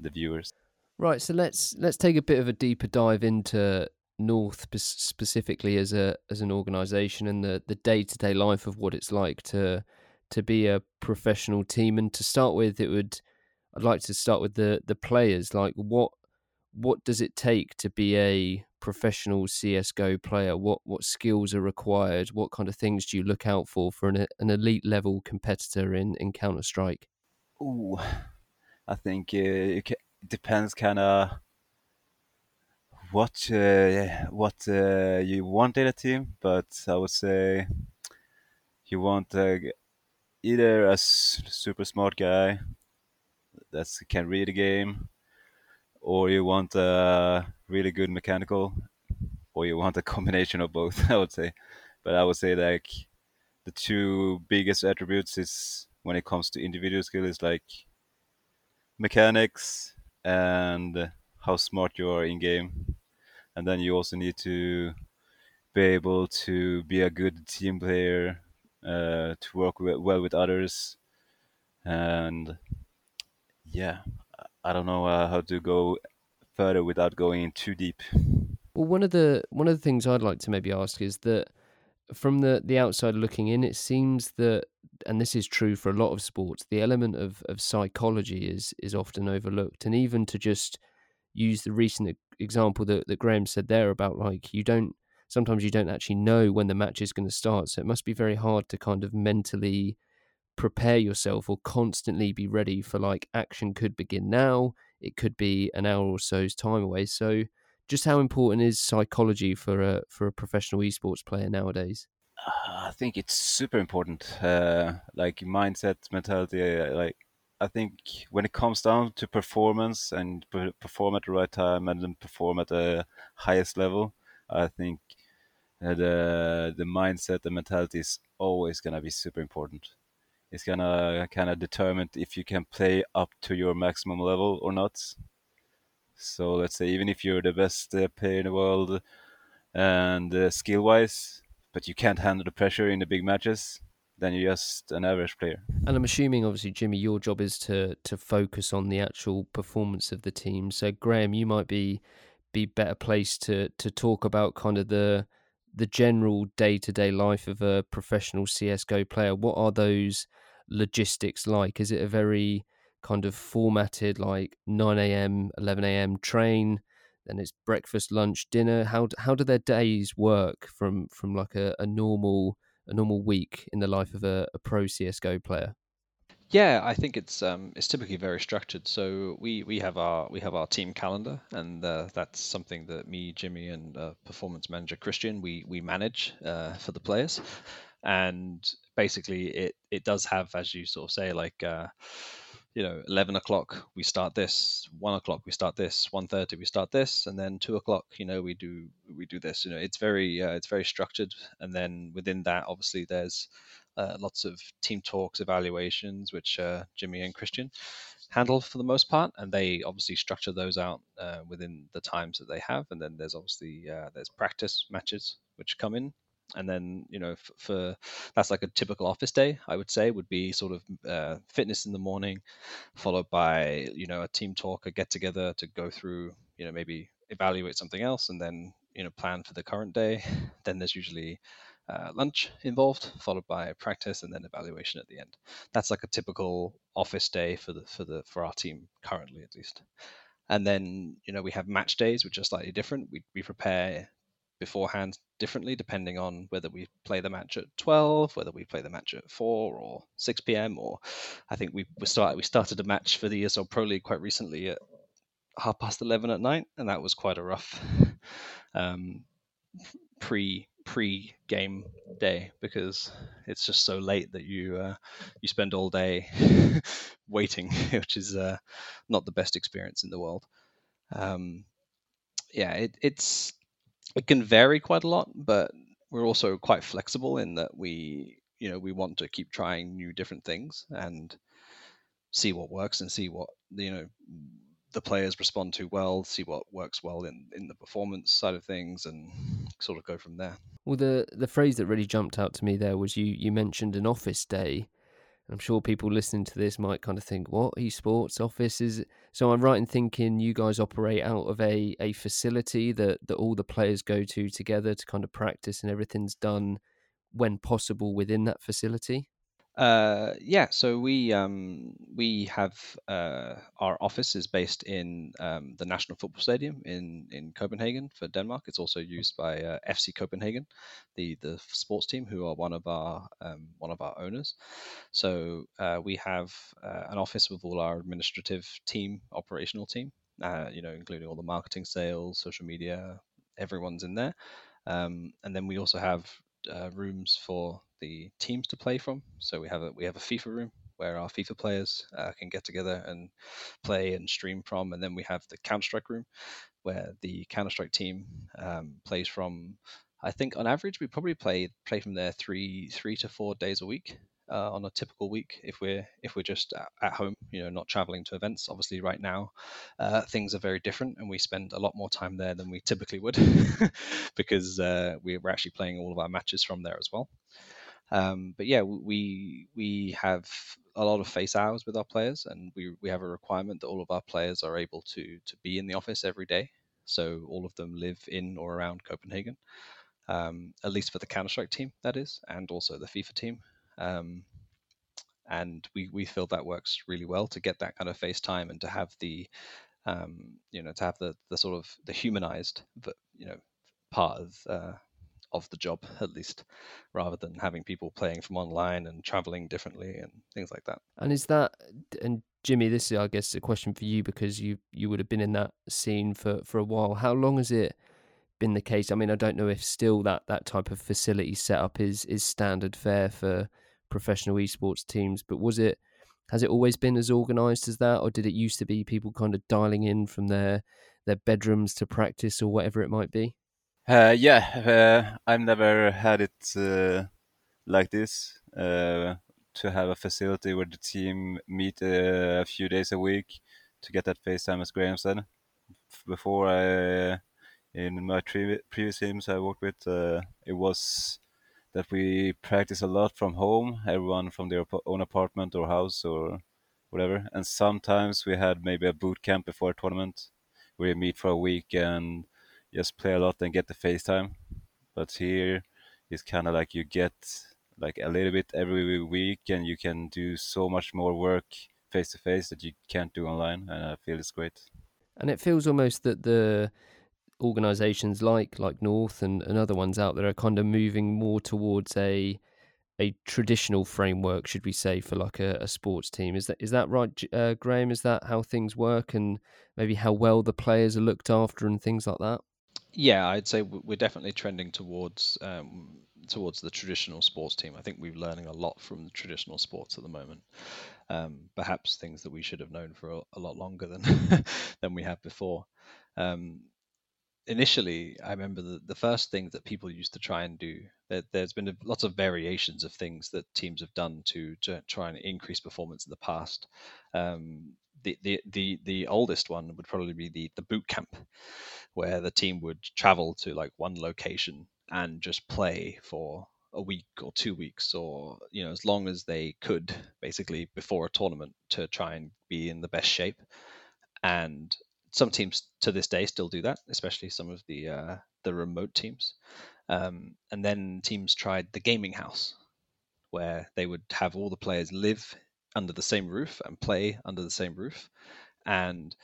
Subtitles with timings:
[0.00, 0.52] the viewers.
[0.98, 5.92] Right, so let's let's take a bit of a deeper dive into North specifically as
[5.92, 9.42] a as an organization and the the day to day life of what it's like
[9.42, 9.84] to
[10.30, 11.98] to be a professional team.
[11.98, 13.20] And to start with, it would
[13.76, 15.54] I'd like to start with the the players.
[15.54, 16.10] Like what
[16.80, 20.56] what does it take to be a professional CS:GO player?
[20.56, 22.28] What what skills are required?
[22.28, 25.94] What kind of things do you look out for for an an elite level competitor
[25.94, 27.08] in in Counter Strike?
[27.60, 28.00] Oh,
[28.86, 29.92] I think uh, it
[30.26, 31.40] depends kind of
[33.10, 37.66] what uh, what uh, you want in a team, but I would say
[38.86, 39.56] you want uh,
[40.42, 42.60] either a super smart guy
[43.72, 45.08] that can read the game,
[46.00, 48.74] or you want a really good mechanical,
[49.54, 51.10] or you want a combination of both.
[51.10, 51.52] I would say,
[52.04, 52.88] but I would say like
[53.64, 57.64] the two biggest attributes is when it comes to individual skill is like
[58.98, 62.96] mechanics and how smart you are in game
[63.56, 64.92] and then you also need to
[65.74, 68.40] be able to be a good team player,
[68.84, 70.96] uh, to work well with others,
[71.84, 72.58] and
[73.70, 73.98] yeah,
[74.68, 75.96] I don't know uh, how to go
[76.54, 78.02] further without going in too deep.
[78.74, 81.48] Well, one of the one of the things I'd like to maybe ask is that
[82.12, 84.64] from the the outside looking in, it seems that,
[85.06, 88.74] and this is true for a lot of sports, the element of of psychology is
[88.78, 90.78] is often overlooked, and even to just
[91.32, 94.94] use the recent example that, that Graham said there about like you don't
[95.28, 97.70] sometimes you don't actually know when the match is going to start.
[97.70, 99.96] So it must be very hard to kind of mentally
[100.58, 104.74] prepare yourself or constantly be ready for like action could begin now.
[105.00, 107.06] It could be an hour or so's time away.
[107.06, 107.44] So
[107.88, 112.08] just how important is psychology for a for a professional esports player nowadays?
[112.66, 114.42] I think it's super important.
[114.42, 116.60] Uh, like mindset, mentality.
[116.62, 117.16] Uh, like
[117.60, 117.92] I think
[118.30, 120.44] when it comes down to performance and
[120.80, 124.14] perform at the right time and then perform at the highest level,
[124.50, 125.00] I think
[125.84, 129.88] uh, the the mindset, the mentality is always gonna be super important.
[130.50, 134.72] It's gonna kind of determine if you can play up to your maximum level or
[134.72, 134.98] not.
[136.16, 139.00] So let's say even if you're the best uh, player in the world
[139.74, 143.80] and uh, skill wise, but you can't handle the pressure in the big matches,
[144.18, 145.62] then you're just an average player.
[145.86, 150.12] And I'm assuming, obviously, Jimmy, your job is to to focus on the actual performance
[150.12, 150.70] of the team.
[150.70, 152.00] So, Graham, you might be
[152.52, 155.26] be better placed to to talk about kind of the
[155.74, 159.34] the general day to day life of a professional CS:GO player.
[159.34, 160.26] What are those
[160.68, 161.80] logistics like?
[161.80, 162.64] Is it a very
[163.02, 166.18] kind of formatted like 9 a.m., 11 a.m.
[166.18, 166.80] train?
[167.26, 168.84] Then it's breakfast, lunch, dinner.
[168.84, 173.68] How how do their days work from from like a, a normal a normal week
[173.72, 175.74] in the life of a, a pro CS:GO player?
[176.50, 178.88] Yeah, I think it's um, it's typically very structured.
[178.88, 183.06] So we, we have our we have our team calendar, and uh, that's something that
[183.06, 187.40] me, Jimmy, and uh, performance manager Christian we we manage uh, for the players.
[188.02, 188.64] And
[188.96, 191.88] basically, it it does have, as you sort of say, like uh,
[192.74, 196.90] you know 11 o'clock we start this 1 o'clock we start this 1.30 we start
[196.90, 199.96] this and then 2 o'clock you know we do we do this you know it's
[199.96, 203.48] very uh, it's very structured and then within that obviously there's
[203.98, 207.70] uh, lots of team talks evaluations which uh, jimmy and christian
[208.30, 212.38] handle for the most part and they obviously structure those out uh, within the times
[212.38, 212.86] that they have.
[212.90, 216.12] And then there's obviously uh, there's practice matches which come in.
[216.56, 217.96] And then you know for, for,
[218.34, 221.84] that's like a typical office day i would say would be sort of uh, fitness
[221.84, 222.40] in the morning
[222.94, 226.72] followed by you know a team talk a get together to go through you know
[226.72, 230.22] maybe evaluate something else and then you know plan for the current day.
[230.64, 231.40] Then there's usually
[231.88, 235.36] uh, lunch involved followed by practice and then evaluation at the end.
[235.72, 239.54] That's like a typical office day for the for the for our team currently at
[239.54, 239.82] least.
[240.48, 243.08] And then you know we have match days which are slightly different.
[243.10, 244.08] We, we prepare
[244.60, 248.90] beforehand differently depending on whether we play the match at 12 whether we play the
[248.90, 250.98] match at 4 or 6 p.m or
[251.48, 254.20] i think we, we started we started a match for the esl pro league quite
[254.20, 254.78] recently at
[255.58, 257.80] half past eleven at night, and that was quite a rough
[258.74, 259.24] um,
[260.20, 261.84] pre pre game
[262.20, 263.12] day because
[263.46, 264.94] it's just so late that you uh,
[265.42, 266.28] you spend all day
[267.28, 268.56] waiting, which is uh,
[269.08, 270.44] not the best experience in the world.
[271.12, 271.64] Um,
[272.52, 273.52] yeah, it, it's
[274.16, 275.70] it can vary quite a lot, but
[276.10, 280.12] we're also quite flexible in that we you know we want to keep trying new
[280.12, 281.36] different things and
[282.32, 284.06] see what works and see what you know
[284.92, 288.64] the players respond to well, see what works well in, in the performance side of
[288.64, 289.30] things, and
[289.80, 290.56] sort of go from there.
[290.84, 293.96] Well, the the phrase that really jumped out to me there was you you mentioned
[293.96, 294.88] an office day.
[295.50, 299.52] I'm sure people listening to this might kind of think, "What esports office is?" So
[299.52, 303.54] I'm right in thinking you guys operate out of a a facility that that all
[303.54, 306.78] the players go to together to kind of practice, and everything's done
[307.32, 309.28] when possible within that facility.
[309.78, 312.74] Uh, yeah, so we um, we have
[313.06, 318.26] uh, our office is based in um, the National Football Stadium in in Copenhagen for
[318.26, 318.64] Denmark.
[318.66, 320.66] It's also used by uh, FC Copenhagen,
[321.14, 324.56] the the sports team, who are one of our um, one of our owners.
[325.12, 330.10] So uh, we have uh, an office with all our administrative team, operational team,
[330.42, 333.20] uh, you know, including all the marketing, sales, social media,
[333.58, 334.34] everyone's in there.
[334.86, 336.30] Um, and then we also have
[336.72, 339.22] uh, rooms for the teams to play from.
[339.38, 342.48] So we have a we have a FIFA room where our FIFA players uh, can
[342.48, 343.30] get together and
[343.84, 346.24] play and stream from, and then we have the Counter Strike room
[346.82, 348.26] where the Counter Strike team
[348.58, 349.76] um, plays from.
[350.22, 353.82] I think on average we probably play play from there three three to four days
[353.82, 354.18] a week
[354.50, 357.86] uh, on a typical week if we're if we're just at home you know not
[357.86, 359.50] traveling to events obviously right now
[359.98, 362.80] uh, things are very different and we spend a lot more time there than we
[362.80, 363.36] typically would
[364.36, 367.28] because uh, we're actually playing all of our matches from there as well
[368.10, 370.48] um, but yeah we we have
[370.96, 373.86] a lot of face hours with our players and we, we have a requirement that
[373.86, 376.70] all of our players are able to to be in the office every day
[377.04, 379.56] so all of them live in or around copenhagen
[380.28, 383.60] um, at least for the Counter Strike team, that is, and also the FIFA team.
[383.98, 384.44] Um,
[385.48, 388.70] and we, we feel that works really well to get that kind of face time
[388.70, 389.48] and to have the
[390.06, 392.82] um, you know to have the, the sort of the humanized
[393.36, 393.58] you know
[394.10, 394.92] part of uh,
[395.52, 396.64] of the job at least
[397.12, 401.00] rather than having people playing from online and traveling differently and things like that.
[401.18, 401.72] And is that
[402.22, 405.28] and jimmy this is i guess a question for you because you you would have
[405.28, 407.14] been in that scene for for a while.
[407.14, 407.96] How long has it
[408.58, 409.10] been the case?
[409.12, 412.42] I mean i don't know if still that that type of facility setup is is
[412.42, 413.68] standard fare for
[414.08, 415.98] professional esports teams, but was it
[416.50, 419.32] has it always been as organized as that or did it used to be people
[419.32, 420.82] kind of dialing in from their
[421.26, 423.54] their bedrooms to practice or whatever it might be?
[424.08, 427.24] Uh, yeah, uh, I've never had it uh,
[427.86, 429.36] like this uh,
[429.74, 433.60] to have a facility where the team meet uh, a few days a week
[434.02, 435.44] to get that face time, as Graham said.
[436.26, 437.38] Before I,
[437.94, 441.38] in my previous teams I worked with, uh, it was
[441.94, 446.60] that we practice a lot from home, everyone from their own apartment or house or
[447.10, 447.48] whatever.
[447.52, 450.48] And sometimes we had maybe a boot camp before a tournament
[450.96, 452.46] where we meet for a week and
[452.94, 454.52] just play a lot and get the FaceTime.
[455.14, 455.82] But here
[456.30, 457.32] it's kind of like you get
[458.00, 461.64] like a little bit every week and you can do so much more work
[462.12, 464.80] face to face that you can't do online and I feel it's great.
[465.36, 466.90] And it feels almost that the
[467.60, 471.60] organizations like like North and, and other ones out there are kind of moving more
[471.60, 472.58] towards a
[473.20, 476.54] a traditional framework, should we say, for like a, a sports team?
[476.54, 478.10] Is that is that right, uh, Graham?
[478.10, 479.58] Is that how things work, and
[479.96, 482.60] maybe how well the players are looked after and things like that?
[483.12, 487.94] Yeah, I'd say we're definitely trending towards um, towards the traditional sports team.
[487.96, 490.62] I think we're learning a lot from the traditional sports at the moment.
[491.30, 494.22] Um, perhaps things that we should have known for a, a lot longer than
[495.00, 495.86] than we have before.
[496.36, 496.80] Um,
[497.66, 501.02] initially, I remember the, the first thing that people used to try and do.
[501.30, 505.28] That there's been lots of variations of things that teams have done to, to try
[505.30, 506.86] and increase performance in the past.
[507.34, 507.94] Um,
[508.28, 511.34] the, the the the oldest one would probably be the the boot camp,
[512.14, 517.26] where the team would travel to like one location and just play for a week
[517.42, 521.74] or two weeks or you know as long as they could basically before a tournament
[521.90, 523.60] to try and be in the best shape
[524.42, 524.96] and
[525.30, 529.14] some teams to this day still do that, especially some of the uh, the remote
[529.14, 529.54] teams.
[530.08, 532.74] Um, and then teams tried the gaming house,
[533.50, 535.54] where they would have all the players live
[535.94, 538.30] under the same roof and play under the same roof.
[538.86, 539.34] And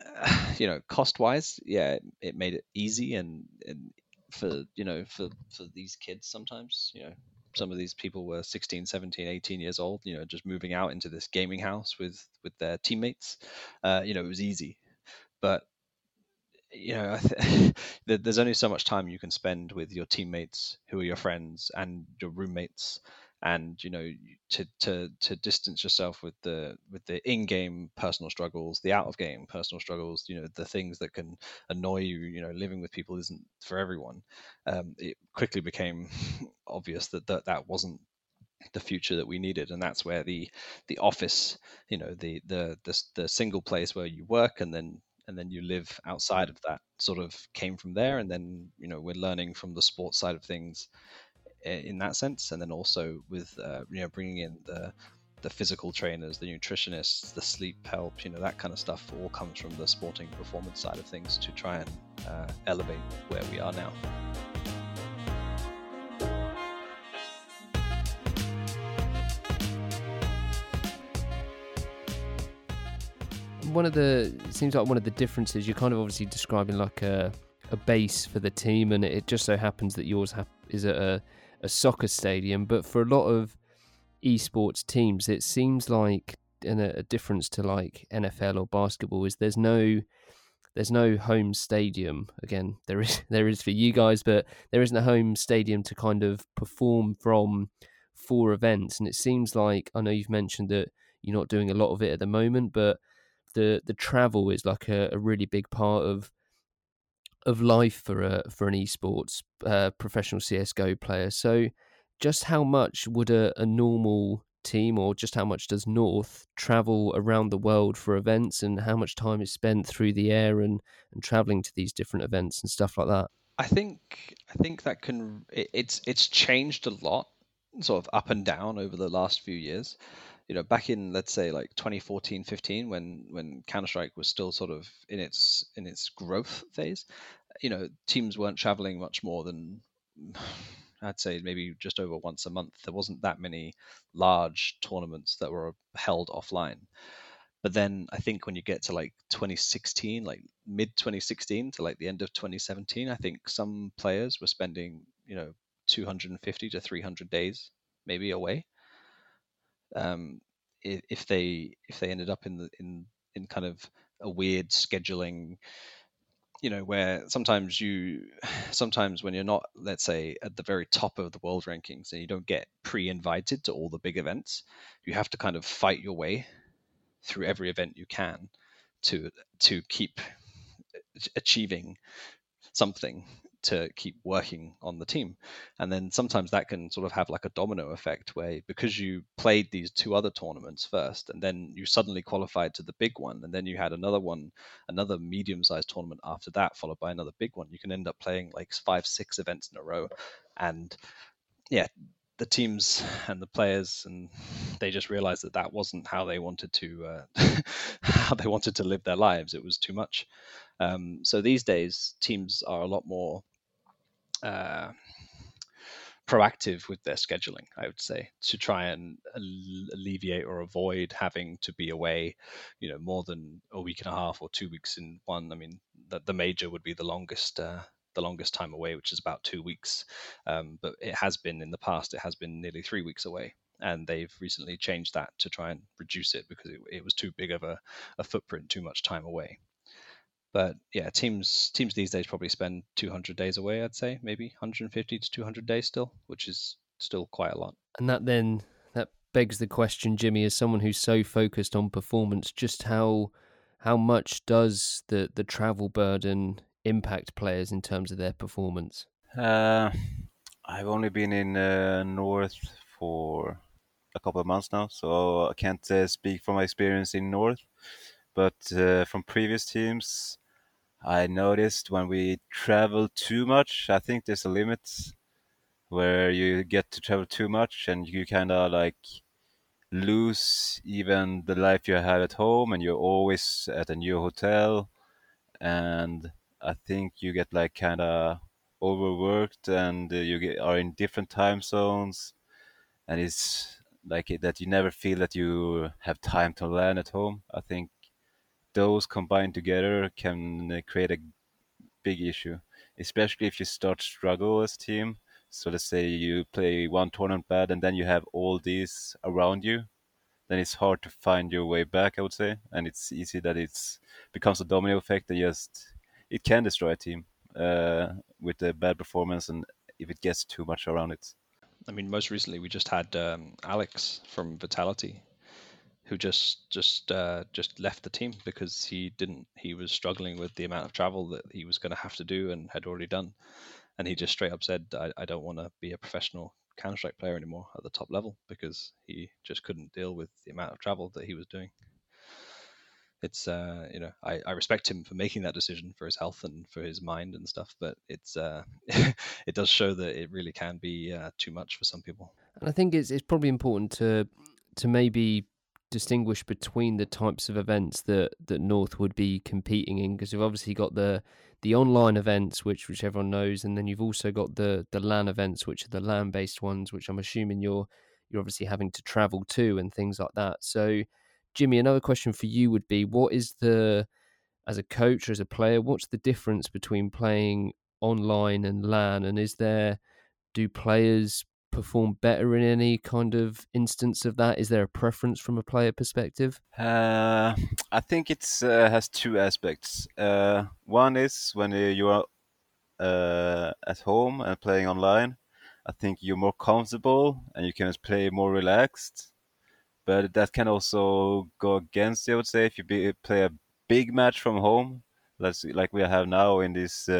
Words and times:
you 0.58 0.66
know, 0.66 0.80
cost 0.88 1.18
wise, 1.18 1.60
yeah, 1.64 1.94
it, 1.94 2.02
it, 2.20 2.36
made 2.36 2.54
it 2.54 2.64
easy 2.74 3.14
and, 3.14 3.44
and 3.66 3.90
for 4.30 4.62
you 4.74 4.84
know 4.84 5.04
for 5.06 5.28
for 5.50 5.64
these 5.74 5.96
kids 5.96 6.28
sometimes 6.28 6.92
you 6.94 7.02
know 7.02 7.12
some 7.56 7.72
of 7.72 7.78
these 7.78 7.94
people 7.94 8.26
were 8.26 8.42
16 8.42 8.84
17 8.84 9.26
18 9.26 9.60
years 9.60 9.78
old 9.78 10.00
you 10.04 10.16
know 10.16 10.24
just 10.24 10.44
moving 10.44 10.74
out 10.74 10.92
into 10.92 11.08
this 11.08 11.28
gaming 11.28 11.60
house 11.60 11.94
with 11.98 12.22
with 12.44 12.56
their 12.58 12.76
teammates 12.78 13.38
uh, 13.84 14.02
you 14.04 14.14
know 14.14 14.20
it 14.20 14.28
was 14.28 14.42
easy 14.42 14.76
but 15.40 15.62
you 16.70 16.92
know 16.94 17.16
th- 17.16 17.72
there's 18.22 18.38
only 18.38 18.54
so 18.54 18.68
much 18.68 18.84
time 18.84 19.08
you 19.08 19.18
can 19.18 19.30
spend 19.30 19.72
with 19.72 19.92
your 19.92 20.06
teammates 20.06 20.76
who 20.88 21.00
are 21.00 21.04
your 21.04 21.16
friends 21.16 21.70
and 21.74 22.04
your 22.20 22.30
roommates 22.30 23.00
and 23.42 23.82
you 23.84 23.90
know 23.90 24.10
to 24.50 24.66
to 24.80 25.08
to 25.20 25.36
distance 25.36 25.84
yourself 25.84 26.22
with 26.22 26.34
the 26.42 26.76
with 26.90 27.04
the 27.06 27.20
in-game 27.30 27.90
personal 27.96 28.30
struggles 28.30 28.80
the 28.80 28.92
out-of-game 28.92 29.46
personal 29.48 29.80
struggles 29.80 30.24
you 30.28 30.40
know 30.40 30.46
the 30.56 30.64
things 30.64 30.98
that 30.98 31.12
can 31.12 31.36
annoy 31.70 31.98
you 31.98 32.18
you 32.18 32.40
know 32.40 32.50
living 32.50 32.80
with 32.80 32.90
people 32.90 33.18
isn't 33.18 33.42
for 33.62 33.78
everyone 33.78 34.20
um, 34.66 34.94
it 34.98 35.16
quickly 35.34 35.60
became 35.60 36.08
obvious 36.66 37.08
that, 37.08 37.26
that 37.26 37.44
that 37.44 37.68
wasn't 37.68 38.00
the 38.72 38.80
future 38.80 39.16
that 39.16 39.26
we 39.26 39.38
needed 39.38 39.70
and 39.70 39.80
that's 39.80 40.04
where 40.04 40.22
the 40.24 40.50
the 40.88 40.98
office 40.98 41.58
you 41.88 41.96
know 41.98 42.14
the 42.14 42.40
the 42.46 42.76
the, 42.84 43.02
the 43.14 43.28
single 43.28 43.62
place 43.62 43.94
where 43.94 44.06
you 44.06 44.24
work 44.26 44.60
and 44.60 44.74
then 44.74 45.00
and 45.28 45.38
then 45.38 45.50
you 45.50 45.62
live 45.62 46.00
outside 46.06 46.48
of 46.48 46.58
that 46.66 46.80
sort 46.98 47.18
of 47.18 47.34
came 47.54 47.76
from 47.76 47.94
there 47.94 48.18
and 48.18 48.30
then 48.30 48.68
you 48.78 48.88
know 48.88 49.00
we're 49.00 49.14
learning 49.14 49.54
from 49.54 49.74
the 49.74 49.82
sports 49.82 50.18
side 50.18 50.34
of 50.34 50.42
things 50.44 50.88
in 51.64 51.98
that 51.98 52.16
sense, 52.16 52.52
and 52.52 52.60
then 52.62 52.70
also 52.70 53.22
with 53.28 53.58
uh, 53.58 53.82
you 53.90 54.00
know 54.00 54.08
bringing 54.08 54.38
in 54.38 54.58
the 54.64 54.92
the 55.42 55.50
physical 55.50 55.92
trainers, 55.92 56.38
the 56.38 56.46
nutritionists, 56.46 57.32
the 57.32 57.42
sleep 57.42 57.86
help, 57.86 58.24
you 58.24 58.30
know 58.30 58.40
that 58.40 58.58
kind 58.58 58.72
of 58.72 58.78
stuff 58.78 59.12
all 59.20 59.28
comes 59.30 59.60
from 59.60 59.74
the 59.76 59.86
sporting 59.86 60.28
performance 60.28 60.80
side 60.80 60.98
of 60.98 61.06
things 61.06 61.38
to 61.38 61.52
try 61.52 61.76
and 61.76 61.90
uh, 62.26 62.46
elevate 62.66 62.98
where 63.28 63.42
we 63.52 63.60
are 63.60 63.72
now. 63.72 63.92
One 73.72 73.84
of 73.84 73.92
the 73.92 74.34
seems 74.50 74.74
like 74.74 74.88
one 74.88 74.96
of 74.96 75.04
the 75.04 75.10
differences 75.10 75.68
you're 75.68 75.76
kind 75.76 75.92
of 75.92 76.00
obviously 76.00 76.26
describing 76.26 76.78
like 76.78 77.02
a 77.02 77.30
a 77.70 77.76
base 77.76 78.24
for 78.24 78.38
the 78.40 78.50
team, 78.50 78.92
and 78.92 79.04
it 79.04 79.26
just 79.26 79.44
so 79.44 79.56
happens 79.56 79.94
that 79.94 80.06
yours 80.06 80.32
ha- 80.32 80.46
is 80.68 80.84
at 80.84 80.96
a 80.96 81.22
a 81.62 81.68
soccer 81.68 82.08
stadium, 82.08 82.64
but 82.64 82.84
for 82.84 83.02
a 83.02 83.06
lot 83.06 83.26
of 83.26 83.56
esports 84.24 84.84
teams, 84.84 85.28
it 85.28 85.42
seems 85.42 85.88
like 85.88 86.38
and 86.64 86.80
a, 86.80 87.02
difference 87.04 87.48
to 87.48 87.62
like 87.62 88.06
NFL 88.12 88.58
or 88.58 88.66
basketball 88.66 89.24
is 89.24 89.36
there's 89.36 89.56
no 89.56 90.00
there's 90.74 90.90
no 90.90 91.16
home 91.16 91.54
stadium. 91.54 92.28
Again, 92.42 92.76
there 92.86 93.00
is 93.00 93.22
there 93.28 93.48
is 93.48 93.62
for 93.62 93.70
you 93.70 93.92
guys, 93.92 94.22
but 94.22 94.46
there 94.70 94.82
isn't 94.82 94.96
a 94.96 95.02
home 95.02 95.36
stadium 95.36 95.82
to 95.84 95.94
kind 95.94 96.22
of 96.22 96.46
perform 96.54 97.14
from 97.14 97.70
for 98.14 98.52
events. 98.52 98.98
And 98.98 99.08
it 99.08 99.14
seems 99.14 99.54
like 99.54 99.90
I 99.94 100.00
know 100.00 100.10
you've 100.10 100.30
mentioned 100.30 100.68
that 100.70 100.90
you're 101.22 101.36
not 101.36 101.48
doing 101.48 101.70
a 101.70 101.74
lot 101.74 101.92
of 101.92 102.02
it 102.02 102.12
at 102.12 102.18
the 102.18 102.26
moment, 102.26 102.72
but 102.72 102.98
the 103.54 103.80
the 103.86 103.94
travel 103.94 104.50
is 104.50 104.64
like 104.64 104.88
a, 104.88 105.08
a 105.12 105.18
really 105.18 105.46
big 105.46 105.70
part 105.70 106.04
of 106.04 106.30
of 107.48 107.62
life 107.62 108.02
for 108.04 108.22
a 108.22 108.42
for 108.50 108.68
an 108.68 108.74
esports 108.74 109.42
uh, 109.64 109.90
professional 109.98 110.40
CS:GO 110.40 110.94
player. 110.96 111.30
So, 111.30 111.68
just 112.20 112.44
how 112.44 112.62
much 112.62 113.08
would 113.08 113.30
a, 113.30 113.58
a 113.60 113.64
normal 113.64 114.44
team, 114.62 114.98
or 114.98 115.14
just 115.14 115.34
how 115.34 115.46
much 115.46 115.66
does 115.66 115.86
North 115.86 116.46
travel 116.56 117.12
around 117.16 117.48
the 117.48 117.58
world 117.58 117.96
for 117.96 118.16
events, 118.16 118.62
and 118.62 118.80
how 118.80 118.96
much 118.96 119.14
time 119.14 119.40
is 119.40 119.50
spent 119.50 119.86
through 119.86 120.12
the 120.12 120.30
air 120.30 120.60
and 120.60 120.80
and 121.12 121.22
traveling 121.22 121.62
to 121.62 121.72
these 121.74 121.92
different 121.92 122.24
events 122.24 122.62
and 122.62 122.70
stuff 122.70 122.98
like 122.98 123.08
that? 123.08 123.30
I 123.56 123.64
think 123.64 124.34
I 124.50 124.62
think 124.62 124.82
that 124.82 125.00
can 125.00 125.46
it, 125.50 125.70
it's 125.72 126.02
it's 126.06 126.28
changed 126.28 126.86
a 126.86 126.90
lot, 126.90 127.28
sort 127.80 128.04
of 128.04 128.10
up 128.12 128.28
and 128.28 128.44
down 128.44 128.78
over 128.78 128.96
the 128.96 129.08
last 129.08 129.40
few 129.40 129.56
years 129.56 129.96
you 130.48 130.54
know 130.54 130.62
back 130.62 130.90
in 130.90 131.12
let's 131.12 131.32
say 131.32 131.52
like 131.52 131.74
2014 131.76 132.42
15 132.42 132.88
when 132.88 133.26
when 133.30 133.62
counter-strike 133.66 134.16
was 134.16 134.28
still 134.28 134.50
sort 134.50 134.70
of 134.70 134.88
in 135.08 135.20
its 135.20 135.66
in 135.76 135.86
its 135.86 136.08
growth 136.08 136.64
phase 136.72 137.04
you 137.60 137.70
know 137.70 137.88
teams 138.06 138.38
weren't 138.38 138.58
traveling 138.58 138.98
much 138.98 139.22
more 139.22 139.44
than 139.44 139.80
I'd 141.02 141.20
say 141.20 141.40
maybe 141.42 141.74
just 141.78 142.00
over 142.00 142.16
once 142.16 142.46
a 142.46 142.50
month. 142.50 142.72
There 142.84 142.94
wasn't 142.94 143.22
that 143.22 143.40
many 143.40 143.74
large 144.14 144.78
tournaments 144.80 145.36
that 145.36 145.52
were 145.52 145.74
held 145.96 146.28
offline. 146.28 146.80
But 147.62 147.72
then 147.74 148.06
I 148.12 148.18
think 148.18 148.46
when 148.46 148.56
you 148.56 148.62
get 148.62 148.82
to 148.84 148.92
like 148.92 149.12
2016, 149.30 150.24
like 150.24 150.42
mid 150.66 150.96
2016 150.96 151.72
to 151.72 151.82
like 151.82 151.98
the 151.98 152.08
end 152.08 152.22
of 152.22 152.32
2017, 152.32 153.08
I 153.08 153.16
think 153.16 153.48
some 153.48 153.92
players 153.98 154.40
were 154.40 154.46
spending, 154.46 155.02
you 155.26 155.34
know, 155.34 155.52
250 155.88 156.70
to 156.70 156.80
300 156.80 157.30
days 157.30 157.70
maybe 158.06 158.30
away. 158.30 158.64
Um, 159.94 160.40
if 160.82 161.26
they 161.26 161.74
if 161.88 161.98
they 161.98 162.10
ended 162.10 162.30
up 162.30 162.46
in 162.46 162.56
the 162.56 162.70
in 162.78 163.06
in 163.34 163.46
kind 163.46 163.66
of 163.66 163.84
a 164.20 164.30
weird 164.30 164.70
scheduling 164.70 165.56
you 166.60 166.70
know 166.70 166.82
where 166.82 167.22
sometimes 167.28 167.80
you 167.80 168.26
sometimes 168.70 169.22
when 169.22 169.34
you're 169.34 169.44
not 169.44 169.64
let's 169.76 170.04
say 170.04 170.36
at 170.42 170.56
the 170.56 170.62
very 170.62 170.86
top 170.86 171.18
of 171.18 171.32
the 171.32 171.38
world 171.42 171.64
rankings 171.64 172.12
and 172.12 172.20
you 172.20 172.26
don't 172.26 172.46
get 172.46 172.66
pre-invited 172.82 173.64
to 173.64 173.72
all 173.72 173.88
the 173.88 173.98
big 173.98 174.16
events 174.16 174.64
you 175.04 175.14
have 175.14 175.30
to 175.30 175.36
kind 175.36 175.56
of 175.56 175.64
fight 175.64 176.00
your 176.00 176.16
way 176.16 176.46
through 177.24 177.46
every 177.46 177.70
event 177.70 177.96
you 177.96 178.06
can 178.06 178.48
to 179.02 179.30
to 179.60 179.82
keep 179.88 180.20
uh, 180.20 181.20
achieving 181.36 181.96
something 182.72 183.24
to 183.62 183.88
keep 183.96 184.16
working 184.24 184.74
on 184.82 184.98
the 184.98 185.06
team. 185.06 185.36
And 185.78 185.92
then 185.92 186.10
sometimes 186.10 186.50
that 186.50 186.68
can 186.68 186.90
sort 186.90 187.06
of 187.06 187.12
have 187.12 187.28
like 187.28 187.44
a 187.44 187.50
domino 187.50 187.90
effect 187.90 188.36
where 188.36 188.60
because 188.66 188.98
you 188.98 189.22
played 189.36 189.70
these 189.70 189.90
two 189.90 190.14
other 190.14 190.30
tournaments 190.30 190.86
first 190.86 191.30
and 191.30 191.42
then 191.42 191.72
you 191.74 191.86
suddenly 191.86 192.22
qualified 192.22 192.74
to 192.74 192.82
the 192.82 192.94
big 192.98 193.12
one 193.18 193.40
and 193.44 193.52
then 193.52 193.66
you 193.66 193.76
had 193.76 193.92
another 193.92 194.20
one, 194.20 194.52
another 194.88 195.18
medium 195.18 195.64
sized 195.64 195.90
tournament 195.90 196.20
after 196.24 196.50
that, 196.52 196.76
followed 196.76 196.98
by 197.00 197.10
another 197.10 197.32
big 197.38 197.52
one, 197.54 197.68
you 197.70 197.78
can 197.78 197.92
end 197.92 198.08
up 198.08 198.18
playing 198.20 198.50
like 198.54 198.72
five, 198.72 199.06
six 199.06 199.38
events 199.38 199.70
in 199.72 199.78
a 199.78 199.82
row. 199.82 200.08
And 200.56 200.94
yeah, 201.70 201.86
the 202.38 202.46
teams 202.46 203.02
and 203.26 203.42
the 203.42 203.46
players 203.46 204.04
and 204.06 204.28
they 204.78 204.90
just 204.90 205.10
realized 205.10 205.42
that 205.42 205.54
that 205.54 205.72
wasn't 205.72 206.06
how 206.06 206.24
they 206.24 206.38
wanted 206.38 206.72
to 206.72 207.04
uh, 207.04 207.22
how 208.02 208.34
they 208.36 208.46
wanted 208.46 208.76
to 208.76 208.84
live 208.84 209.02
their 209.02 209.16
lives 209.16 209.54
it 209.54 209.64
was 209.64 209.76
too 209.76 209.92
much 209.92 210.26
um, 210.80 211.20
so 211.22 211.40
these 211.40 211.64
days, 211.64 212.14
teams 212.20 212.62
are 212.62 212.82
a 212.82 212.86
lot 212.86 213.04
more 213.06 213.42
uh, 214.42 214.88
proactive 216.26 216.88
with 216.88 217.02
their 217.04 217.14
scheduling, 217.14 217.66
I 217.76 217.86
would 217.86 218.00
say, 218.00 218.30
to 218.42 218.58
try 218.58 218.86
and 218.86 219.18
alleviate 219.34 220.44
or 220.44 220.60
avoid 220.60 221.12
having 221.12 221.58
to 221.62 221.72
be 221.72 221.88
away, 221.90 222.36
you 222.80 222.90
know, 222.90 222.98
more 222.98 223.24
than 223.26 223.62
a 223.72 223.80
week 223.80 224.00
and 224.00 224.12
a 224.12 224.16
half 224.16 224.42
or 224.42 224.48
two 224.50 224.68
weeks 224.68 224.98
in 224.98 225.20
one. 225.24 225.50
I 225.50 225.54
mean, 225.54 225.80
the, 226.08 226.20
the 226.24 226.34
major 226.34 226.70
would 226.70 226.82
be 226.82 226.94
the 226.94 227.04
longest. 227.04 227.58
Uh, 227.58 227.80
the 228.14 228.22
longest 228.22 228.52
time 228.52 228.72
away, 228.72 228.96
which 228.96 229.12
is 229.12 229.20
about 229.20 229.44
two 229.44 229.62
weeks, 229.62 230.04
um, 230.46 230.76
but 230.82 230.94
it 231.00 231.14
has 231.14 231.36
been 231.36 231.62
in 231.62 231.70
the 231.70 231.78
past. 231.78 232.14
It 232.14 232.20
has 232.20 232.34
been 232.34 232.60
nearly 232.60 232.82
three 232.82 233.02
weeks 233.02 233.26
away, 233.26 233.54
and 233.80 234.08
they've 234.08 234.34
recently 234.40 234.76
changed 234.76 235.14
that 235.14 235.30
to 235.38 235.48
try 235.48 235.70
and 235.70 235.82
reduce 236.00 236.34
it 236.34 236.46
because 236.48 236.72
it, 236.72 236.80
it 236.90 237.04
was 237.04 237.14
too 237.14 237.30
big 237.36 237.52
of 237.52 237.62
a, 237.62 237.78
a 238.18 238.24
footprint, 238.24 238.70
too 238.70 238.82
much 238.82 239.04
time 239.04 239.24
away. 239.24 239.58
But 240.52 240.76
yeah, 240.94 241.10
teams 241.10 241.70
teams 241.70 241.94
these 241.94 242.10
days 242.10 242.26
probably 242.26 242.48
spend 242.48 242.82
200 242.96 243.36
days 243.36 243.58
away. 243.58 243.82
I'd 243.82 243.94
say 243.94 244.18
maybe 244.22 244.46
150 244.58 245.18
to 245.18 245.30
200 245.30 245.66
days 245.66 245.86
still, 245.86 246.12
which 246.26 246.48
is 246.48 246.76
still 246.98 247.26
quite 247.26 247.52
a 247.52 247.58
lot. 247.58 247.74
And 247.98 248.08
that 248.08 248.24
then 248.24 248.62
that 248.94 249.08
begs 249.32 249.58
the 249.58 249.66
question, 249.66 250.16
Jimmy, 250.16 250.44
as 250.44 250.54
someone 250.54 250.80
who's 250.80 250.98
so 250.98 251.22
focused 251.22 251.76
on 251.76 251.90
performance, 251.90 252.50
just 252.52 252.84
how 252.84 253.30
how 253.78 253.96
much 253.96 254.44
does 254.46 255.02
the 255.08 255.28
the 255.34 255.44
travel 255.44 255.88
burden 255.88 256.60
impact 256.84 257.34
players 257.34 257.70
in 257.70 257.82
terms 257.82 258.10
of 258.10 258.18
their 258.18 258.32
performance? 258.32 259.06
Uh, 259.36 259.90
I've 260.64 260.88
only 260.88 261.10
been 261.10 261.32
in 261.32 261.56
uh, 261.56 262.02
North 262.02 262.54
for 262.98 263.60
a 264.14 264.20
couple 264.20 264.40
of 264.40 264.46
months 264.46 264.70
now, 264.72 264.88
so 264.90 265.48
I 265.48 265.54
can't 265.54 265.90
uh, 265.90 266.06
speak 266.06 266.42
from 266.42 266.56
my 266.56 266.62
experience 266.62 267.14
in 267.14 267.30
North. 267.30 267.60
But 268.34 268.72
uh, 268.72 269.04
from 269.04 269.24
previous 269.24 269.66
teams, 269.66 270.38
I 271.04 271.26
noticed 271.28 271.90
when 271.90 272.08
we 272.08 272.40
travel 272.50 273.08
too 273.14 273.46
much, 273.46 273.90
I 273.90 273.98
think 274.00 274.24
there's 274.26 274.44
a 274.46 274.50
limit 274.50 274.80
where 275.90 276.30
you 276.30 276.64
get 276.64 276.90
to 276.90 277.00
travel 277.00 277.26
too 277.26 277.48
much 277.48 277.86
and 277.88 278.06
you 278.08 278.24
kind 278.26 278.50
of 278.52 278.72
like 278.72 278.96
lose 279.92 280.80
even 280.84 281.42
the 281.46 281.54
life 281.54 281.88
you 281.88 281.94
have 281.94 282.22
at 282.22 282.34
home 282.34 282.72
and 282.72 282.82
you're 282.82 282.96
always 282.96 283.68
at 283.74 283.90
a 283.90 283.96
new 283.96 284.18
hotel 284.20 284.90
and 285.60 286.32
I 286.62 286.74
think 286.86 287.14
you 287.20 287.32
get 287.32 287.52
like 287.52 287.74
kind 287.74 288.00
of 288.00 288.38
overworked 288.82 289.68
and 289.68 290.10
you 290.12 290.38
get, 290.40 290.58
are 290.60 290.78
in 290.78 290.92
different 290.92 291.30
time 291.30 291.62
zones 291.62 292.34
and 293.08 293.20
it's 293.20 293.76
like 294.06 294.28
that 294.40 294.60
you 294.60 294.66
never 294.66 294.90
feel 294.90 295.18
that 295.18 295.34
you 295.34 295.90
have 296.00 296.20
time 296.20 296.54
to 296.54 296.66
learn 296.68 296.98
at 296.98 297.10
home. 297.10 297.42
I 297.54 297.60
think 297.62 297.90
those 298.74 299.06
combined 299.06 299.54
together 299.54 300.10
can 300.16 300.72
uh, 300.72 300.80
create 300.86 301.10
a 301.10 301.18
big 302.02 302.20
issue, 302.20 302.58
especially 302.98 303.46
if 303.46 303.58
you 303.58 303.66
start 303.66 304.02
struggle 304.02 304.62
as 304.62 304.76
team 304.76 305.18
So 305.50 305.70
let's 305.70 305.84
say 305.84 306.06
you 306.06 306.44
play 306.52 306.88
one 306.88 307.10
tournament 307.10 307.46
bad, 307.48 307.70
and 307.70 307.82
then 307.82 307.94
you 307.94 308.04
have 308.04 308.24
all 308.32 308.58
these 308.58 309.16
around 309.24 309.64
you, 309.64 309.84
then 310.48 310.58
it's 310.58 310.74
hard 310.74 311.02
to 311.02 311.10
find 311.10 311.52
your 311.52 311.66
way 311.66 311.84
back. 311.84 312.18
I 312.18 312.22
would 312.22 312.32
say, 312.32 312.56
and 312.72 312.86
it's 312.86 313.12
easy 313.12 313.40
that 313.40 313.56
it's 313.56 313.98
becomes 314.32 314.60
a 314.60 314.64
domino 314.64 314.96
effect 314.98 315.30
and 315.30 315.38
just 315.38 315.94
it 316.30 316.44
can 316.44 316.64
destroy 316.64 316.90
a 316.90 316.96
team 316.96 317.24
uh, 317.56 318.08
with 318.40 318.60
a 318.62 318.74
bad 318.74 318.98
performance 318.98 319.48
and 319.48 319.64
if 319.98 320.10
it 320.10 320.20
gets 320.20 320.44
too 320.44 320.64
much 320.64 320.86
around 320.86 321.12
it. 321.12 321.34
I 321.88 321.92
mean, 321.92 322.10
most 322.10 322.30
recently 322.30 322.58
we 322.58 322.68
just 322.68 322.88
had 322.88 323.14
um, 323.16 323.54
Alex 323.64 324.20
from 324.28 324.58
Vitality, 324.58 325.22
who 326.08 326.16
just 326.16 326.70
just 326.70 327.12
uh, 327.12 327.44
just 327.52 327.78
left 327.78 328.02
the 328.02 328.10
team 328.10 328.32
because 328.44 328.84
he 328.84 329.10
didn't 329.10 329.46
he 329.56 329.74
was 329.74 329.92
struggling 329.92 330.38
with 330.38 330.54
the 330.54 330.64
amount 330.64 330.86
of 330.86 330.92
travel 330.92 331.28
that 331.28 331.44
he 331.50 331.64
was 331.64 331.78
going 331.78 331.90
to 331.90 332.00
have 332.00 332.16
to 332.16 332.24
do 332.24 332.50
and 332.50 332.70
had 332.72 332.86
already 332.86 333.06
done, 333.06 333.32
and 333.98 334.08
he 334.08 334.14
just 334.14 334.32
straight 334.32 334.52
up 334.52 334.62
said, 334.62 334.86
"I, 334.94 335.12
I 335.16 335.24
don't 335.24 335.44
want 335.44 335.58
to 335.58 335.70
be 335.80 335.92
a 335.92 335.98
professional 335.98 336.54
Counter 336.76 336.96
Strike 336.96 337.18
player 337.18 337.36
anymore 337.36 337.66
at 337.76 337.82
the 337.82 337.90
top 337.90 338.08
level 338.10 338.36
because 338.48 338.92
he 339.06 339.30
just 339.44 339.62
couldn't 339.62 339.92
deal 339.92 340.14
with 340.14 340.30
the 340.44 340.52
amount 340.52 340.72
of 340.72 340.78
travel 340.80 341.10
that 341.14 341.24
he 341.24 341.34
was 341.34 341.46
doing." 341.46 341.70
it's 343.22 343.48
uh, 343.48 343.88
you 343.92 344.00
know 344.00 344.12
I, 344.22 344.40
I 344.46 344.52
respect 344.52 344.88
him 344.88 345.04
for 345.04 345.14
making 345.14 345.42
that 345.42 345.54
decision 345.54 345.92
for 345.96 346.04
his 346.04 346.16
health 346.16 346.44
and 346.44 346.68
for 346.70 346.82
his 346.82 347.02
mind 347.02 347.34
and 347.34 347.48
stuff 347.48 347.74
but 347.80 347.96
it's 348.08 348.36
uh, 348.36 348.62
it 348.88 349.54
does 349.54 349.68
show 349.68 349.92
that 349.94 350.20
it 350.20 350.30
really 350.30 350.52
can 350.52 350.76
be 350.76 351.12
uh, 351.12 351.30
too 351.36 351.50
much 351.50 351.76
for 351.76 351.84
some 351.84 352.00
people 352.02 352.32
and 352.60 352.68
i 352.68 352.72
think 352.72 352.94
it's 352.94 353.10
it's 353.10 353.22
probably 353.22 353.48
important 353.48 353.90
to 353.90 354.28
to 354.76 354.86
maybe 354.86 355.46
distinguish 355.90 356.42
between 356.44 356.96
the 356.96 357.06
types 357.06 357.48
of 357.48 357.56
events 357.56 358.02
that 358.02 358.30
that 358.46 358.60
north 358.60 358.98
would 358.98 359.14
be 359.14 359.40
competing 359.40 359.98
in 359.98 360.16
because 360.16 360.32
you've 360.32 360.42
obviously 360.42 360.74
got 360.74 360.94
the 360.94 361.22
the 361.62 361.74
online 361.74 362.16
events 362.16 362.64
which 362.64 362.88
which 362.88 363.02
everyone 363.02 363.30
knows 363.30 363.64
and 363.64 363.76
then 363.76 363.86
you've 363.86 364.00
also 364.00 364.30
got 364.30 364.54
the 364.54 364.86
the 364.92 365.00
lan 365.00 365.28
events 365.28 365.66
which 365.66 365.84
are 365.84 365.88
the 365.88 366.00
lan 366.00 366.30
based 366.30 366.60
ones 366.60 366.92
which 366.92 367.08
i'm 367.08 367.18
assuming 367.18 367.62
you're 367.62 367.86
you're 368.30 368.40
obviously 368.40 368.66
having 368.66 368.90
to 368.90 369.02
travel 369.02 369.44
to 369.48 369.78
and 369.78 369.92
things 369.94 370.18
like 370.20 370.32
that 370.34 370.58
so 370.60 371.02
Jimmy, 371.58 371.78
another 371.80 371.98
question 371.98 372.32
for 372.32 372.46
you 372.46 372.70
would 372.70 372.86
be 372.86 373.04
what 373.04 373.32
is 373.32 373.54
the, 373.60 374.06
as 374.68 374.78
a 374.78 374.82
coach 374.84 375.28
or 375.28 375.32
as 375.32 375.40
a 375.40 375.44
player, 375.44 375.80
what's 375.80 376.06
the 376.06 376.18
difference 376.18 376.68
between 376.68 377.10
playing 377.10 377.72
online 378.00 378.64
and 378.64 378.84
LAN? 378.84 379.24
And 379.24 379.40
is 379.40 379.56
there, 379.56 379.98
do 380.54 380.68
players 380.68 381.44
perform 381.70 382.18
better 382.20 382.56
in 382.56 382.62
any 382.62 382.98
kind 382.98 383.34
of 383.34 383.66
instance 383.72 384.24
of 384.24 384.36
that? 384.36 384.58
Is 384.58 384.68
there 384.68 384.82
a 384.82 384.88
preference 384.88 385.40
from 385.40 385.58
a 385.58 385.62
player 385.62 385.92
perspective? 385.92 386.60
Uh, 386.76 387.54
I 387.92 388.00
think 388.00 388.30
it 388.30 388.46
uh, 388.62 388.90
has 388.90 389.08
two 389.08 389.38
aspects. 389.38 390.06
Uh, 390.16 390.64
one 390.84 391.16
is 391.16 391.52
when 391.54 391.72
you 391.72 392.08
are 392.08 392.24
uh, 392.98 393.72
at 393.86 394.00
home 394.00 394.40
and 394.40 394.60
playing 394.60 394.86
online, 394.86 395.36
I 395.86 395.92
think 395.92 396.18
you're 396.20 396.36
more 396.36 396.52
comfortable 396.52 397.42
and 397.54 397.64
you 397.64 397.72
can 397.72 397.92
play 398.02 398.30
more 398.30 398.52
relaxed 398.52 399.30
but 400.08 400.32
that 400.32 400.54
can 400.54 400.66
also 400.66 401.50
go 401.58 401.76
against. 401.76 402.30
I 402.30 402.34
would 402.34 402.46
say 402.46 402.64
if 402.64 402.78
you 402.78 402.84
be, 402.84 403.12
play 403.22 403.42
a 403.42 403.50
big 403.88 404.14
match 404.14 404.40
from 404.40 404.56
home, 404.56 405.02
let's 405.38 405.64
like 405.64 405.92
we 405.92 406.00
have 406.00 406.26
now 406.26 406.60
in 406.60 406.72
these 406.72 407.10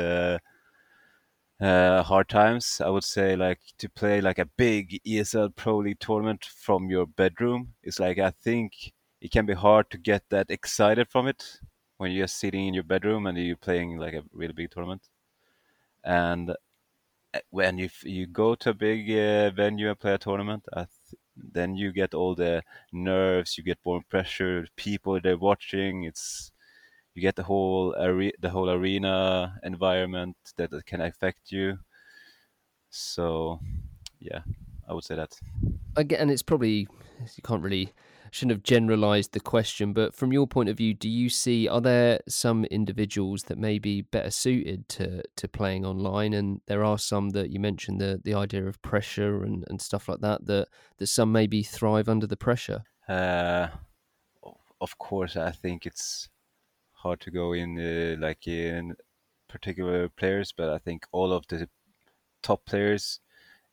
uh, 1.61 2.03
hard 2.03 2.29
times. 2.29 2.81
I 2.85 2.89
would 2.89 3.05
say 3.05 3.37
like 3.37 3.61
to 3.79 3.89
play 3.89 4.21
like 4.21 4.39
a 4.39 4.49
big 4.57 5.01
ESL 5.07 5.55
Pro 5.55 5.79
League 5.79 6.01
tournament 6.01 6.45
from 6.45 6.91
your 6.91 7.07
bedroom 7.07 7.75
is 7.83 7.99
like 8.01 8.19
I 8.19 8.31
think 8.31 8.93
it 9.21 9.31
can 9.31 9.47
be 9.47 9.55
hard 9.55 9.91
to 9.91 9.99
get 9.99 10.23
that 10.31 10.51
excited 10.51 11.09
from 11.09 11.27
it 11.27 11.61
when 11.97 12.13
you're 12.13 12.29
sitting 12.29 12.69
in 12.69 12.75
your 12.75 12.85
bedroom 12.85 13.27
and 13.27 13.37
you're 13.37 13.57
playing 13.57 13.99
like 13.99 14.15
a 14.15 14.23
really 14.33 14.53
big 14.53 14.71
tournament. 14.71 15.03
And 16.05 16.51
uh, 16.51 17.41
when 17.51 17.79
you 17.79 17.91
you 18.05 18.27
go 18.27 18.55
to 18.55 18.71
a 18.71 18.75
big 18.75 19.11
uh, 19.11 19.51
venue 19.51 19.89
and 19.89 19.99
play 19.99 20.15
a 20.15 20.19
tournament, 20.19 20.65
I 20.75 20.87
then 21.37 21.77
you 21.77 21.93
get 21.93 22.15
all 22.15 22.35
the 22.35 22.63
nerves, 22.93 23.57
you 23.57 23.65
get 23.65 23.79
more 23.85 24.03
pressure, 24.09 24.67
people 24.77 25.21
they're 25.21 25.37
watching. 25.37 26.05
It's 26.05 26.53
you 27.19 27.23
get 27.23 27.35
the 27.35 27.43
whole 27.43 27.95
are- 27.97 28.33
the 28.39 28.51
whole 28.51 28.71
arena 28.71 29.59
environment 29.65 30.37
that 30.57 30.71
can 30.87 31.01
affect 31.01 31.51
you. 31.51 31.79
So, 32.91 33.61
yeah, 34.21 34.43
I 34.89 34.95
would 34.95 35.05
say 35.05 35.17
that. 35.17 35.33
Again, 35.97 36.31
it's 36.31 36.45
probably 36.45 36.87
you 37.21 37.43
can't 37.43 37.63
really 37.63 37.93
shouldn't 38.31 38.53
have 38.53 38.63
generalized 38.63 39.33
the 39.33 39.41
question, 39.41 39.93
but 39.93 40.15
from 40.15 40.33
your 40.33 40.47
point 40.47 40.69
of 40.69 40.77
view, 40.77 40.95
do 40.95 41.09
you 41.09 41.29
see 41.29 41.67
are 41.67 41.81
there 41.81 42.21
some 42.29 42.65
individuals 42.67 43.45
that 43.45 43.59
may 43.59 43.79
be 43.79 44.03
better 44.03 44.31
suited 44.31 44.89
to 44.91 45.23
to 45.37 45.49
playing 45.49 45.85
online, 45.85 46.33
and 46.33 46.61
there 46.67 46.85
are 46.85 46.99
some 46.99 47.31
that 47.31 47.51
you 47.51 47.59
mentioned 47.59 48.01
the 48.01 48.21
the 48.25 48.35
idea 48.35 48.65
of 48.67 48.81
pressure 48.83 49.43
and, 49.43 49.65
and 49.69 49.83
stuff 49.83 50.09
like 50.09 50.21
that 50.21 50.47
that 50.47 50.69
that 50.99 51.07
some 51.09 51.33
maybe 51.33 51.65
thrive 51.65 52.09
under 52.09 52.29
the 52.29 52.37
pressure. 52.37 52.85
Uh, 53.09 53.69
of 54.81 54.97
course, 54.99 55.37
I 55.37 55.51
think 55.51 55.85
it's 55.85 56.29
hard 57.09 57.21
to 57.21 57.31
go 57.31 57.53
in 57.53 57.79
uh, 57.79 58.17
like 58.21 58.47
in 58.47 58.97
particular 59.49 60.09
players, 60.09 60.53
but 60.53 60.69
I 60.71 60.79
think 60.79 61.07
all 61.13 61.33
of 61.33 61.47
the 61.49 61.69
top 62.43 62.65
players 62.65 63.21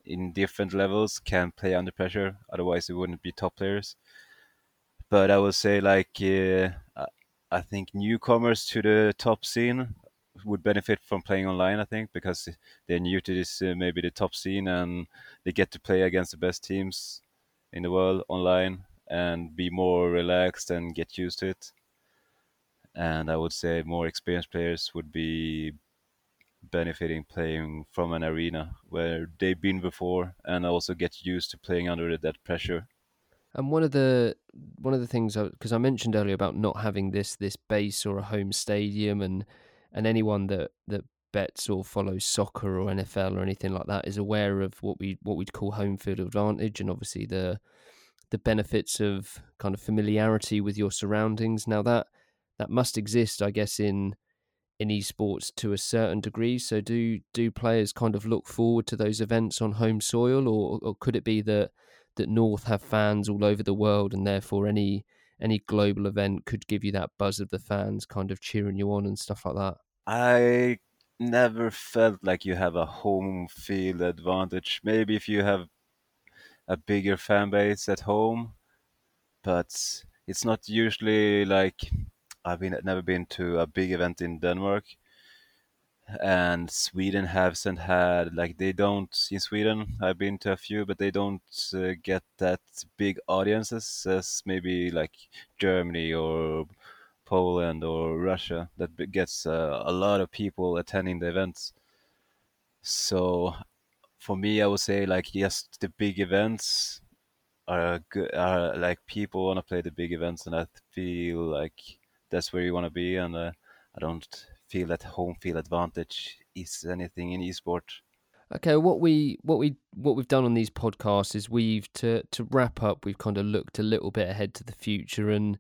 in 0.06 0.34
different 0.34 0.74
levels 0.74 1.20
can 1.20 1.52
play 1.52 1.76
under 1.76 1.92
pressure. 1.92 2.38
Otherwise, 2.50 2.90
it 2.90 2.94
wouldn't 2.94 3.22
be 3.22 3.32
top 3.32 3.56
players 3.58 3.96
but 5.10 5.32
I 5.32 5.38
would 5.38 5.56
say 5.56 5.82
like 5.82 6.22
uh, 6.22 6.70
I 7.52 7.62
think 7.62 7.90
newcomers 7.94 8.66
to 8.68 8.82
the 8.82 9.14
top 9.18 9.46
scene 9.46 9.96
would 10.44 10.64
benefit 10.64 11.00
from 11.02 11.22
playing 11.22 11.48
online. 11.48 11.80
I 11.80 11.86
think 11.86 12.12
because 12.12 12.50
they're 12.88 13.00
new 13.00 13.22
to 13.22 13.34
this 13.34 13.62
uh, 13.62 13.74
maybe 13.78 14.02
the 14.02 14.12
top 14.12 14.36
scene 14.36 14.68
and 14.68 15.08
they 15.44 15.52
get 15.52 15.72
to 15.72 15.80
play 15.80 16.02
against 16.02 16.32
the 16.32 16.38
best 16.38 16.64
teams 16.64 17.22
in 17.72 17.84
the 17.84 17.92
world 17.92 18.24
online 18.28 18.86
and 19.08 19.56
be 19.56 19.70
more 19.70 20.10
relaxed 20.10 20.72
and 20.72 20.96
get 20.96 21.18
used 21.18 21.40
to 21.40 21.48
it. 21.48 21.72
And 22.96 23.30
I 23.30 23.36
would 23.36 23.54
say 23.54 23.84
more 23.86 24.08
experienced 24.08 24.52
players 24.52 24.92
would 24.94 25.12
be 25.12 25.74
benefiting 26.72 27.24
playing 27.24 27.86
from 27.92 28.14
an 28.14 28.24
arena 28.24 28.76
where 28.90 29.28
they've 29.40 29.62
been 29.62 29.80
before 29.82 30.34
and 30.46 30.66
also 30.66 30.96
get 30.96 31.24
used 31.24 31.52
to 31.52 31.58
playing 31.60 31.88
under 31.88 32.18
that 32.18 32.44
pressure 32.44 32.88
and 33.56 33.72
one 33.72 33.84
of 33.84 33.92
the 33.92 34.36
one 34.76 34.94
of 34.94 35.00
the 35.00 35.08
things 35.08 35.36
because 35.36 35.72
I, 35.72 35.78
I, 35.78 35.80
mentioned 35.80 36.16
earlier 36.16 36.36
about 36.36 36.58
not 36.58 36.82
having 36.82 37.12
this 37.12 37.36
this 37.38 37.56
base 37.56 38.06
or 38.06 38.18
a 38.18 38.24
home 38.24 38.52
stadium, 38.52 39.22
and 39.22 39.46
and 39.94 40.06
anyone 40.06 40.48
that 40.48 40.72
that 40.88 41.06
bets 41.32 41.70
or 41.70 41.84
follows 41.84 42.26
soccer 42.26 42.80
or 42.80 42.88
NFL 42.88 43.36
or 43.36 43.42
anything 43.42 43.74
like 43.74 43.88
that 43.88 44.08
is 44.08 44.18
aware 44.18 44.62
of 44.62 44.84
what 44.84 45.00
we 45.00 45.18
what 45.24 45.38
we'd 45.38 45.54
call 45.54 45.72
home 45.72 45.98
field 45.98 46.20
advantage, 46.20 46.82
and 46.82 46.90
obviously 46.90 47.26
the 47.26 47.60
the 48.30 48.38
benefits 48.38 49.00
of 49.00 49.42
kind 49.58 49.74
of 49.74 49.80
familiarity 49.80 50.60
with 50.60 50.78
your 50.78 50.92
surroundings. 50.92 51.66
Now 51.66 51.82
that 51.84 52.08
that 52.58 52.70
must 52.70 52.98
exist, 52.98 53.42
I 53.42 53.52
guess, 53.52 53.80
in 53.80 54.16
in 54.78 54.90
esports 54.90 55.54
to 55.56 55.72
a 55.72 55.78
certain 55.78 56.20
degree. 56.20 56.60
So 56.60 56.82
do 56.82 57.20
do 57.34 57.52
players 57.52 57.94
kind 57.94 58.16
of 58.16 58.26
look 58.26 58.48
forward 58.48 58.88
to 58.88 58.96
those 58.98 59.22
events 59.22 59.62
on 59.62 59.74
home 59.74 60.02
soil, 60.02 60.48
or 60.48 60.80
or 60.82 60.96
could 60.96 61.16
it 61.16 61.24
be 61.24 61.42
that 61.42 61.72
that 62.16 62.30
North 62.30 62.66
have 62.66 62.82
fans 62.82 63.30
all 63.30 63.44
over 63.44 63.64
the 63.64 63.74
world, 63.74 64.14
and 64.14 64.26
therefore 64.26 64.68
any 64.68 65.06
any 65.42 65.60
global 65.60 66.08
event 66.08 66.46
could 66.46 66.68
give 66.68 66.84
you 66.84 66.92
that 66.94 67.12
buzz 67.18 67.40
of 67.40 67.50
the 67.50 67.60
fans 67.60 68.06
kind 68.06 68.32
of 68.32 68.40
cheering 68.40 68.78
you 68.78 68.92
on 68.92 69.06
and 69.06 69.20
stuff 69.20 69.46
like 69.46 69.56
that. 69.56 69.78
I 70.08 70.80
never 71.20 71.72
felt 71.72 72.20
like 72.24 72.46
you 72.46 72.56
have 72.56 72.76
a 72.76 72.86
home 72.86 73.48
field 73.50 74.02
advantage. 74.02 74.82
Maybe 74.84 75.16
if 75.16 75.28
you 75.28 75.44
have 75.44 75.68
a 76.68 76.78
bigger 76.78 77.18
fan 77.18 77.50
base 77.50 77.90
at 77.90 78.02
home, 78.02 78.54
but 79.44 80.04
it's 80.28 80.46
not 80.46 80.68
usually 80.68 81.46
like 81.46 81.92
I've 82.46 82.60
been 82.60 82.78
never 82.84 83.02
been 83.02 83.26
to 83.38 83.60
a 83.60 83.68
big 83.68 83.92
event 83.92 84.22
in 84.22 84.40
Denmark 84.40 84.86
and 86.22 86.70
Sweden 86.70 87.26
hasn't 87.26 87.80
had 87.80 88.36
like 88.36 88.58
they 88.58 88.72
don't 88.74 89.28
in 89.32 89.40
Sweden. 89.40 89.98
I've 90.02 90.18
been 90.18 90.38
to 90.40 90.52
a 90.52 90.58
few, 90.58 90.86
but 90.86 90.98
they 91.00 91.12
don't 91.12 91.42
uh, 91.74 91.94
get 92.04 92.24
that 92.38 92.60
big 92.98 93.18
audiences 93.28 94.06
as 94.08 94.44
maybe 94.46 94.92
like 94.92 95.16
Germany 95.58 96.14
or 96.14 96.66
Poland 97.26 97.84
or 97.84 98.20
Russia 98.20 98.70
that 98.78 99.12
gets 99.12 99.46
uh, 99.46 99.84
a 99.86 99.92
lot 99.92 100.22
of 100.22 100.32
people 100.32 100.78
attending 100.78 101.20
the 101.20 101.30
events. 101.30 101.74
So 102.84 103.54
for 104.20 104.38
me, 104.38 104.62
I 104.62 104.68
would 104.68 104.80
say 104.80 105.06
like 105.06 105.36
yes, 105.36 105.68
the 105.80 105.90
big 105.90 106.20
events 106.20 107.02
are 107.68 108.00
good. 108.10 108.34
Are 108.36 108.76
like 108.78 109.00
people 109.08 109.48
want 109.48 109.58
to 109.60 109.64
play 109.64 109.82
the 109.82 109.92
big 109.92 110.14
events, 110.14 110.48
and 110.48 110.56
I 110.56 110.68
feel 110.92 111.42
like 111.42 112.00
that's 112.36 112.52
where 112.52 112.64
you 112.64 112.74
want 112.74 112.86
to 112.86 112.92
be, 112.92 113.16
and 113.16 113.36
uh, 113.36 113.52
I 113.96 114.00
don't 114.00 114.28
feel 114.68 114.88
that 114.88 115.04
home 115.04 115.36
field 115.40 115.58
advantage 115.58 116.38
is 116.54 116.86
anything 116.90 117.32
in 117.32 117.42
esport. 117.42 117.82
Okay, 118.54 118.76
what 118.76 119.00
we 119.00 119.40
what 119.42 119.58
we 119.58 119.78
what 119.96 120.16
we've 120.16 120.28
done 120.28 120.46
on 120.46 120.54
these 120.54 120.70
podcasts 120.70 121.36
is 121.36 121.50
we've 121.50 121.92
to 121.94 122.24
to 122.32 122.44
wrap 122.52 122.84
up. 122.84 123.06
We've 123.06 123.18
kind 123.18 123.38
of 123.38 123.46
looked 123.46 123.80
a 123.80 123.84
little 123.84 124.12
bit 124.12 124.30
ahead 124.30 124.54
to 124.56 124.64
the 124.64 124.74
future, 124.74 125.32
and 125.32 125.58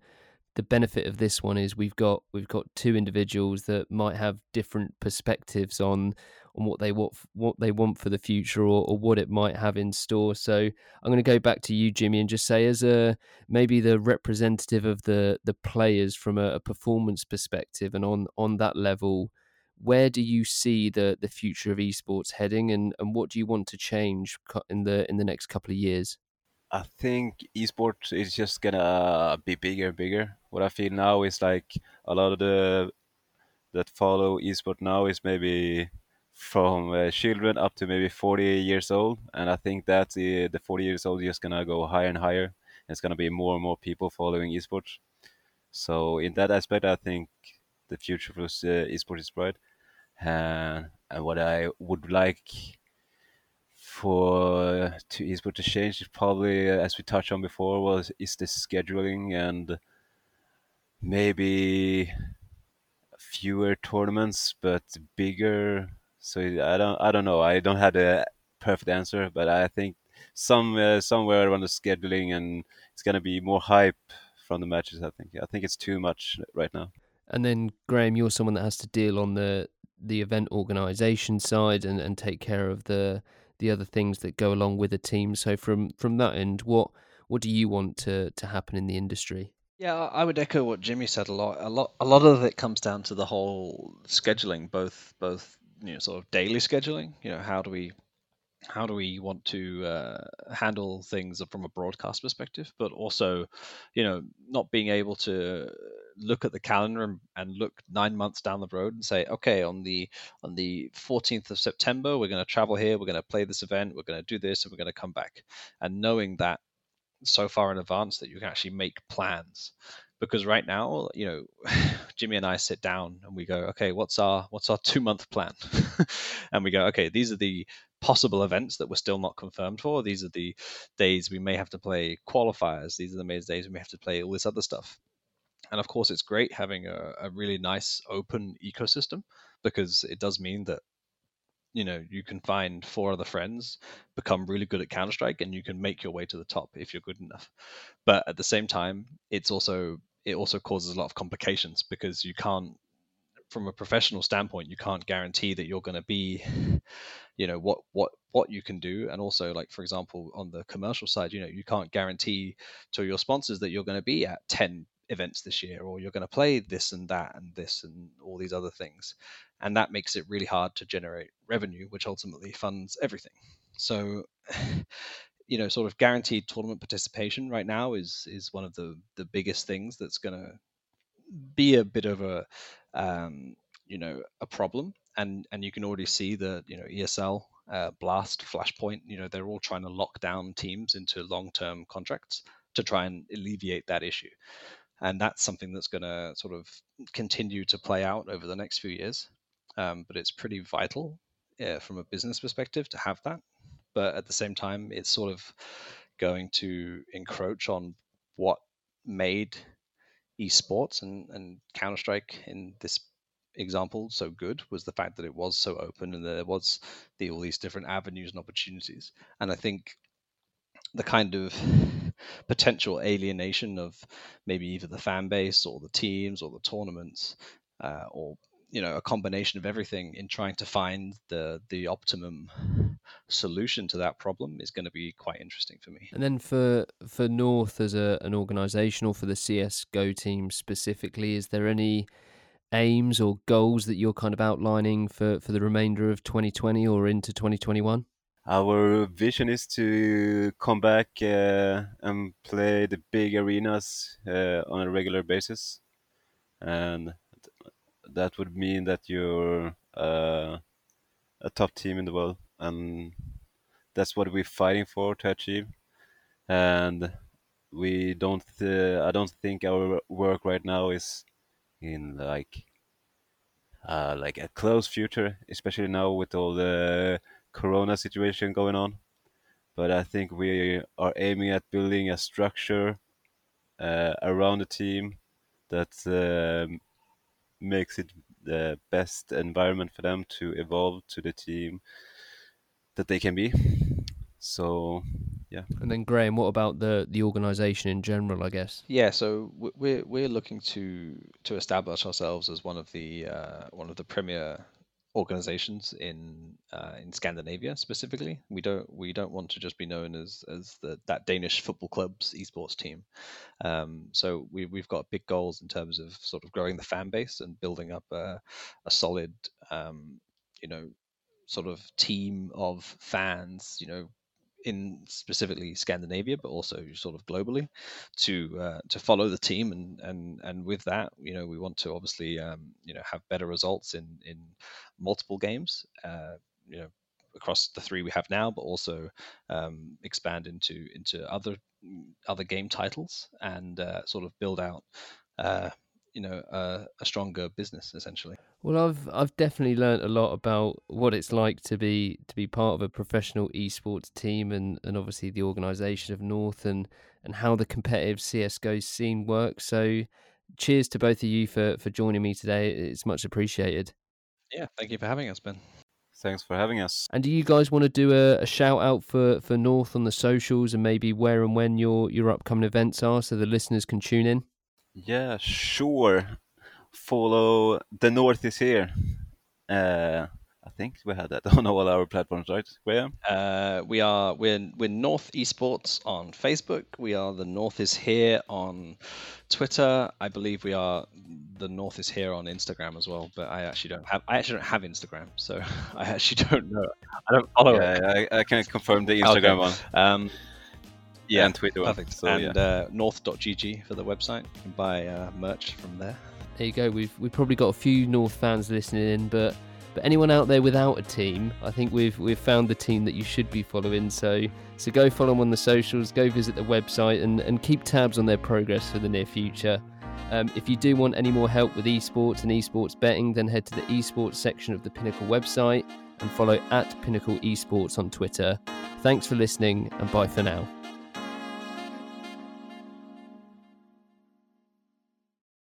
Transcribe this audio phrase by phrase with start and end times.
[0.56, 4.38] the benefit of this one is we've got we've got two individuals that might have
[4.54, 6.14] different perspectives on
[6.58, 9.56] on what they want what they want for the future or, or what it might
[9.58, 10.36] have in store.
[10.36, 13.80] So I'm going to go back to you, Jimmy, and just say as a maybe
[13.80, 18.76] the representative of the the players from a, a performance perspective and on on that
[18.76, 19.32] level
[19.82, 23.45] where do you see the the future of esports heading and and what do you
[23.45, 24.38] want to change
[24.70, 26.18] in the in the next couple of years
[26.72, 31.24] i think esports is just gonna uh, be bigger and bigger what i feel now
[31.24, 31.74] is like
[32.06, 32.89] a lot of the
[33.74, 35.89] that follow esports now is maybe
[36.36, 40.60] from uh, children up to maybe 40 years old and i think that the, the
[40.60, 42.54] 40 years old is just gonna go higher and higher
[42.90, 45.00] it's gonna be more and more people following esports.
[45.72, 47.30] So in that aspect i think
[47.90, 49.58] the future for uh, esports is bright.
[50.22, 52.44] And what I would like
[53.76, 58.46] for to esports to change is probably as we touched on before was is the
[58.46, 59.78] scheduling and
[61.02, 62.12] maybe
[63.20, 64.84] fewer tournaments but
[65.18, 65.90] bigger
[66.26, 68.26] so I don't I don't know I don't have the
[68.60, 69.96] perfect answer but I think
[70.34, 72.64] some uh, somewhere around the scheduling and
[72.94, 73.96] it's gonna be more hype
[74.48, 76.92] from the matches I think I think it's too much right now
[77.28, 79.70] and then Graham, you're someone that has to deal on the
[80.00, 83.24] the event organization side and, and take care of the
[83.60, 85.36] the other things that go along with a team.
[85.36, 86.92] So from from that end, what
[87.28, 89.54] what do you want to to happen in the industry?
[89.78, 91.58] Yeah, I would echo what Jimmy said a lot.
[91.60, 95.94] A lot a lot of it comes down to the whole scheduling, both both you
[95.94, 97.14] know sort of daily scheduling.
[97.22, 97.92] You know, how do we
[98.68, 100.24] how do we want to uh,
[100.54, 103.46] handle things from a broadcast perspective, but also,
[103.94, 105.70] you know, not being able to
[106.18, 109.64] look at the calendar and, and look nine months down the road and say, okay,
[109.64, 110.10] on the
[110.44, 113.64] on the 14th of September, we're going to travel here, we're going to play this
[113.64, 115.44] event, we're going to do this, and we're going to come back,
[115.82, 116.60] and knowing that
[117.24, 119.72] so far in advance that you can actually make plans
[120.20, 121.45] because right now you know
[122.16, 125.30] jimmy and i sit down and we go okay what's our what's our two month
[125.30, 125.51] plan?
[126.51, 127.68] And we go okay these are the
[128.05, 130.03] possible events that we're still not confirmed for.
[130.03, 130.55] These are the
[130.95, 132.97] days we may have to play qualifiers.
[132.97, 134.99] These are the main days we may have to play all this other stuff.
[135.72, 139.24] And of course it's great having a, a really nice open ecosystem
[139.63, 140.82] because it does mean that
[141.76, 143.78] you know you can find four other friends
[144.16, 146.70] become really good at counter strike and you can make your way to the top
[146.74, 147.52] if you're good enough.
[148.06, 152.24] But at the same time it's also it also causes a lot of complications because
[152.24, 152.72] you can't
[153.50, 156.44] from a professional standpoint you can't guarantee that you're going to be
[157.38, 159.10] you know what what what you can do.
[159.12, 162.56] And also like for example on the commercial side you know you can't guarantee
[162.94, 166.12] to your sponsors that you're going to be at 10 events this year or you're
[166.12, 169.16] going to play this and that and this and all these other things
[169.62, 173.34] and that makes it really hard to generate revenue which ultimately funds everything.
[173.78, 174.24] So
[175.47, 179.26] you know sort of guaranteed tournament participation right now is is one of the the
[179.26, 180.53] biggest things that's going to
[181.56, 182.45] be a bit of a
[182.93, 184.93] um, you know a problem.
[185.18, 189.28] And and you can already see the you know esl uh, blast flashpoint you know
[189.28, 192.43] they're all trying to lock down teams into long-term contracts
[192.76, 194.30] to try and alleviate that issue
[195.06, 196.68] and that's something that's going to sort of
[197.14, 199.30] continue to play out over the next few years.
[199.78, 201.20] Um, but it's pretty vital
[201.64, 203.39] uh, from a business perspective to have that.
[203.93, 205.53] But at the same time, it's sort of
[206.20, 207.93] going to encroach on
[208.36, 208.58] what
[209.06, 209.56] made
[210.41, 212.99] esports and, and Counter Strike in this
[213.58, 216.80] example so good was the fact that it was so open and there was
[217.20, 219.12] the, all these different avenues and opportunities.
[219.39, 219.97] And I think
[220.96, 221.54] the kind of
[222.48, 223.96] potential alienation of
[224.48, 227.36] maybe either the fan base or the teams or the tournaments
[227.82, 228.36] uh, or
[228.72, 232.50] you know a combination of everything in trying to find the the optimum
[233.30, 236.10] solution to that problem is going to be quite interesting for me.
[236.12, 240.52] And then for for north as a, an organization or for the cs go team
[240.52, 242.08] specifically is there any
[242.74, 247.08] aims or goals that you're kind of outlining for for the remainder of 2020 or
[247.08, 248.06] into 2021
[248.48, 254.89] our vision is to come back uh, and play the big arenas uh, on a
[254.89, 255.82] regular basis,
[256.62, 257.14] and
[258.14, 260.58] that would mean that you're uh,
[261.41, 263.14] a top team in the world, and
[263.93, 265.68] that's what we're fighting for to achieve.
[266.48, 267.12] And
[267.72, 271.26] we don't, I don't think our work right now is
[271.82, 272.66] in like
[273.88, 277.20] uh, like a close future, especially now with all the
[277.60, 278.91] corona situation going on
[279.78, 282.99] but i think we are aiming at building a structure
[283.80, 285.18] uh, around the team
[285.70, 286.80] that um,
[287.60, 288.12] makes it
[288.43, 291.82] the best environment for them to evolve to the team
[292.95, 293.51] that they can be.
[294.39, 295.03] So
[295.49, 295.64] yeah.
[295.82, 298.84] And then graham what about the the organization in general i guess?
[298.88, 303.89] Yeah so we're we're looking to to establish ourselves as one of the uh, one
[303.89, 304.66] of the premier
[305.16, 308.41] organizations in uh, in Scandinavia specifically.
[308.49, 311.89] We don't we don't want to just be known as as the that Danish football
[311.89, 313.03] club's esports team.
[313.63, 317.09] Um, so we we've got big goals in terms of sort of growing the fan
[317.09, 318.41] base and building up a,
[318.86, 319.34] a solid
[319.72, 320.20] um,
[320.61, 320.89] you know
[321.47, 323.78] sort of team of fans.
[323.80, 324.09] You know
[324.66, 327.68] in specifically Scandinavia, but also sort of globally,
[328.18, 331.78] to uh, to follow the team, and and and with that, you know, we want
[331.78, 334.38] to obviously um, you know have better results in in
[334.99, 336.36] multiple games, uh,
[336.68, 336.88] you know,
[337.36, 339.09] across the three we have now, but also
[339.49, 341.55] um, expand into into other
[342.28, 344.84] other game titles and uh, sort of build out
[345.38, 345.70] uh,
[346.16, 348.38] you know a, a, stronger business essentially.
[348.63, 352.47] Well i've i've definitely learned a lot about what it's like to be to be
[352.47, 356.88] part of a professional esports team and and obviously the organization of north and
[357.24, 359.66] and how the competitive csgo scene works.
[359.66, 360.03] So
[360.57, 362.72] cheers to both of you for for joining me today.
[362.72, 363.93] It's much appreciated.
[364.51, 365.59] Yeah thank you for having us ben.
[366.18, 367.07] Thanks for having us.
[367.11, 370.05] And do you guys want to do a, a shout out for for north on
[370.05, 373.84] the socials and maybe where and when your your upcoming events are so the listeners
[373.84, 374.43] can tune in
[374.96, 376.26] yeah, sure.
[376.93, 378.91] Follow The North is Here.
[379.68, 380.28] Uh,
[380.66, 382.68] I think we had that on all our platforms, right?
[382.86, 383.10] Where?
[383.28, 386.86] Uh, we are we're we're North Esports on Facebook.
[386.98, 388.96] We are the North is Here on
[389.50, 390.10] Twitter.
[390.20, 391.06] I believe we are
[391.58, 393.30] the North is Here on Instagram as well.
[393.36, 395.62] But I actually don't have I actually don't have Instagram, so
[395.96, 396.88] I actually don't know.
[397.30, 397.76] I don't follow.
[397.76, 398.30] Yeah, it.
[398.32, 399.58] I, I can confirm the Instagram okay.
[399.58, 399.74] one.
[399.93, 400.30] Um,
[401.28, 401.84] yeah, and Twitter.
[401.84, 402.14] Perfect.
[402.14, 402.62] So, and yeah.
[402.62, 404.44] uh, north.gg for the website.
[404.44, 406.18] You can buy uh, merch from there.
[406.58, 406.90] There you go.
[406.90, 409.56] We've we've probably got a few North fans listening in, but
[409.94, 413.14] but anyone out there without a team, I think we've we've found the team that
[413.14, 414.10] you should be following.
[414.10, 414.46] So
[414.78, 418.18] so go follow them on the socials, go visit the website, and and keep tabs
[418.18, 419.82] on their progress for the near future.
[420.32, 423.66] Um, if you do want any more help with esports and esports betting, then head
[423.68, 425.86] to the esports section of the Pinnacle website
[426.20, 428.58] and follow at Pinnacle Esports on Twitter.
[429.02, 430.68] Thanks for listening, and bye for now.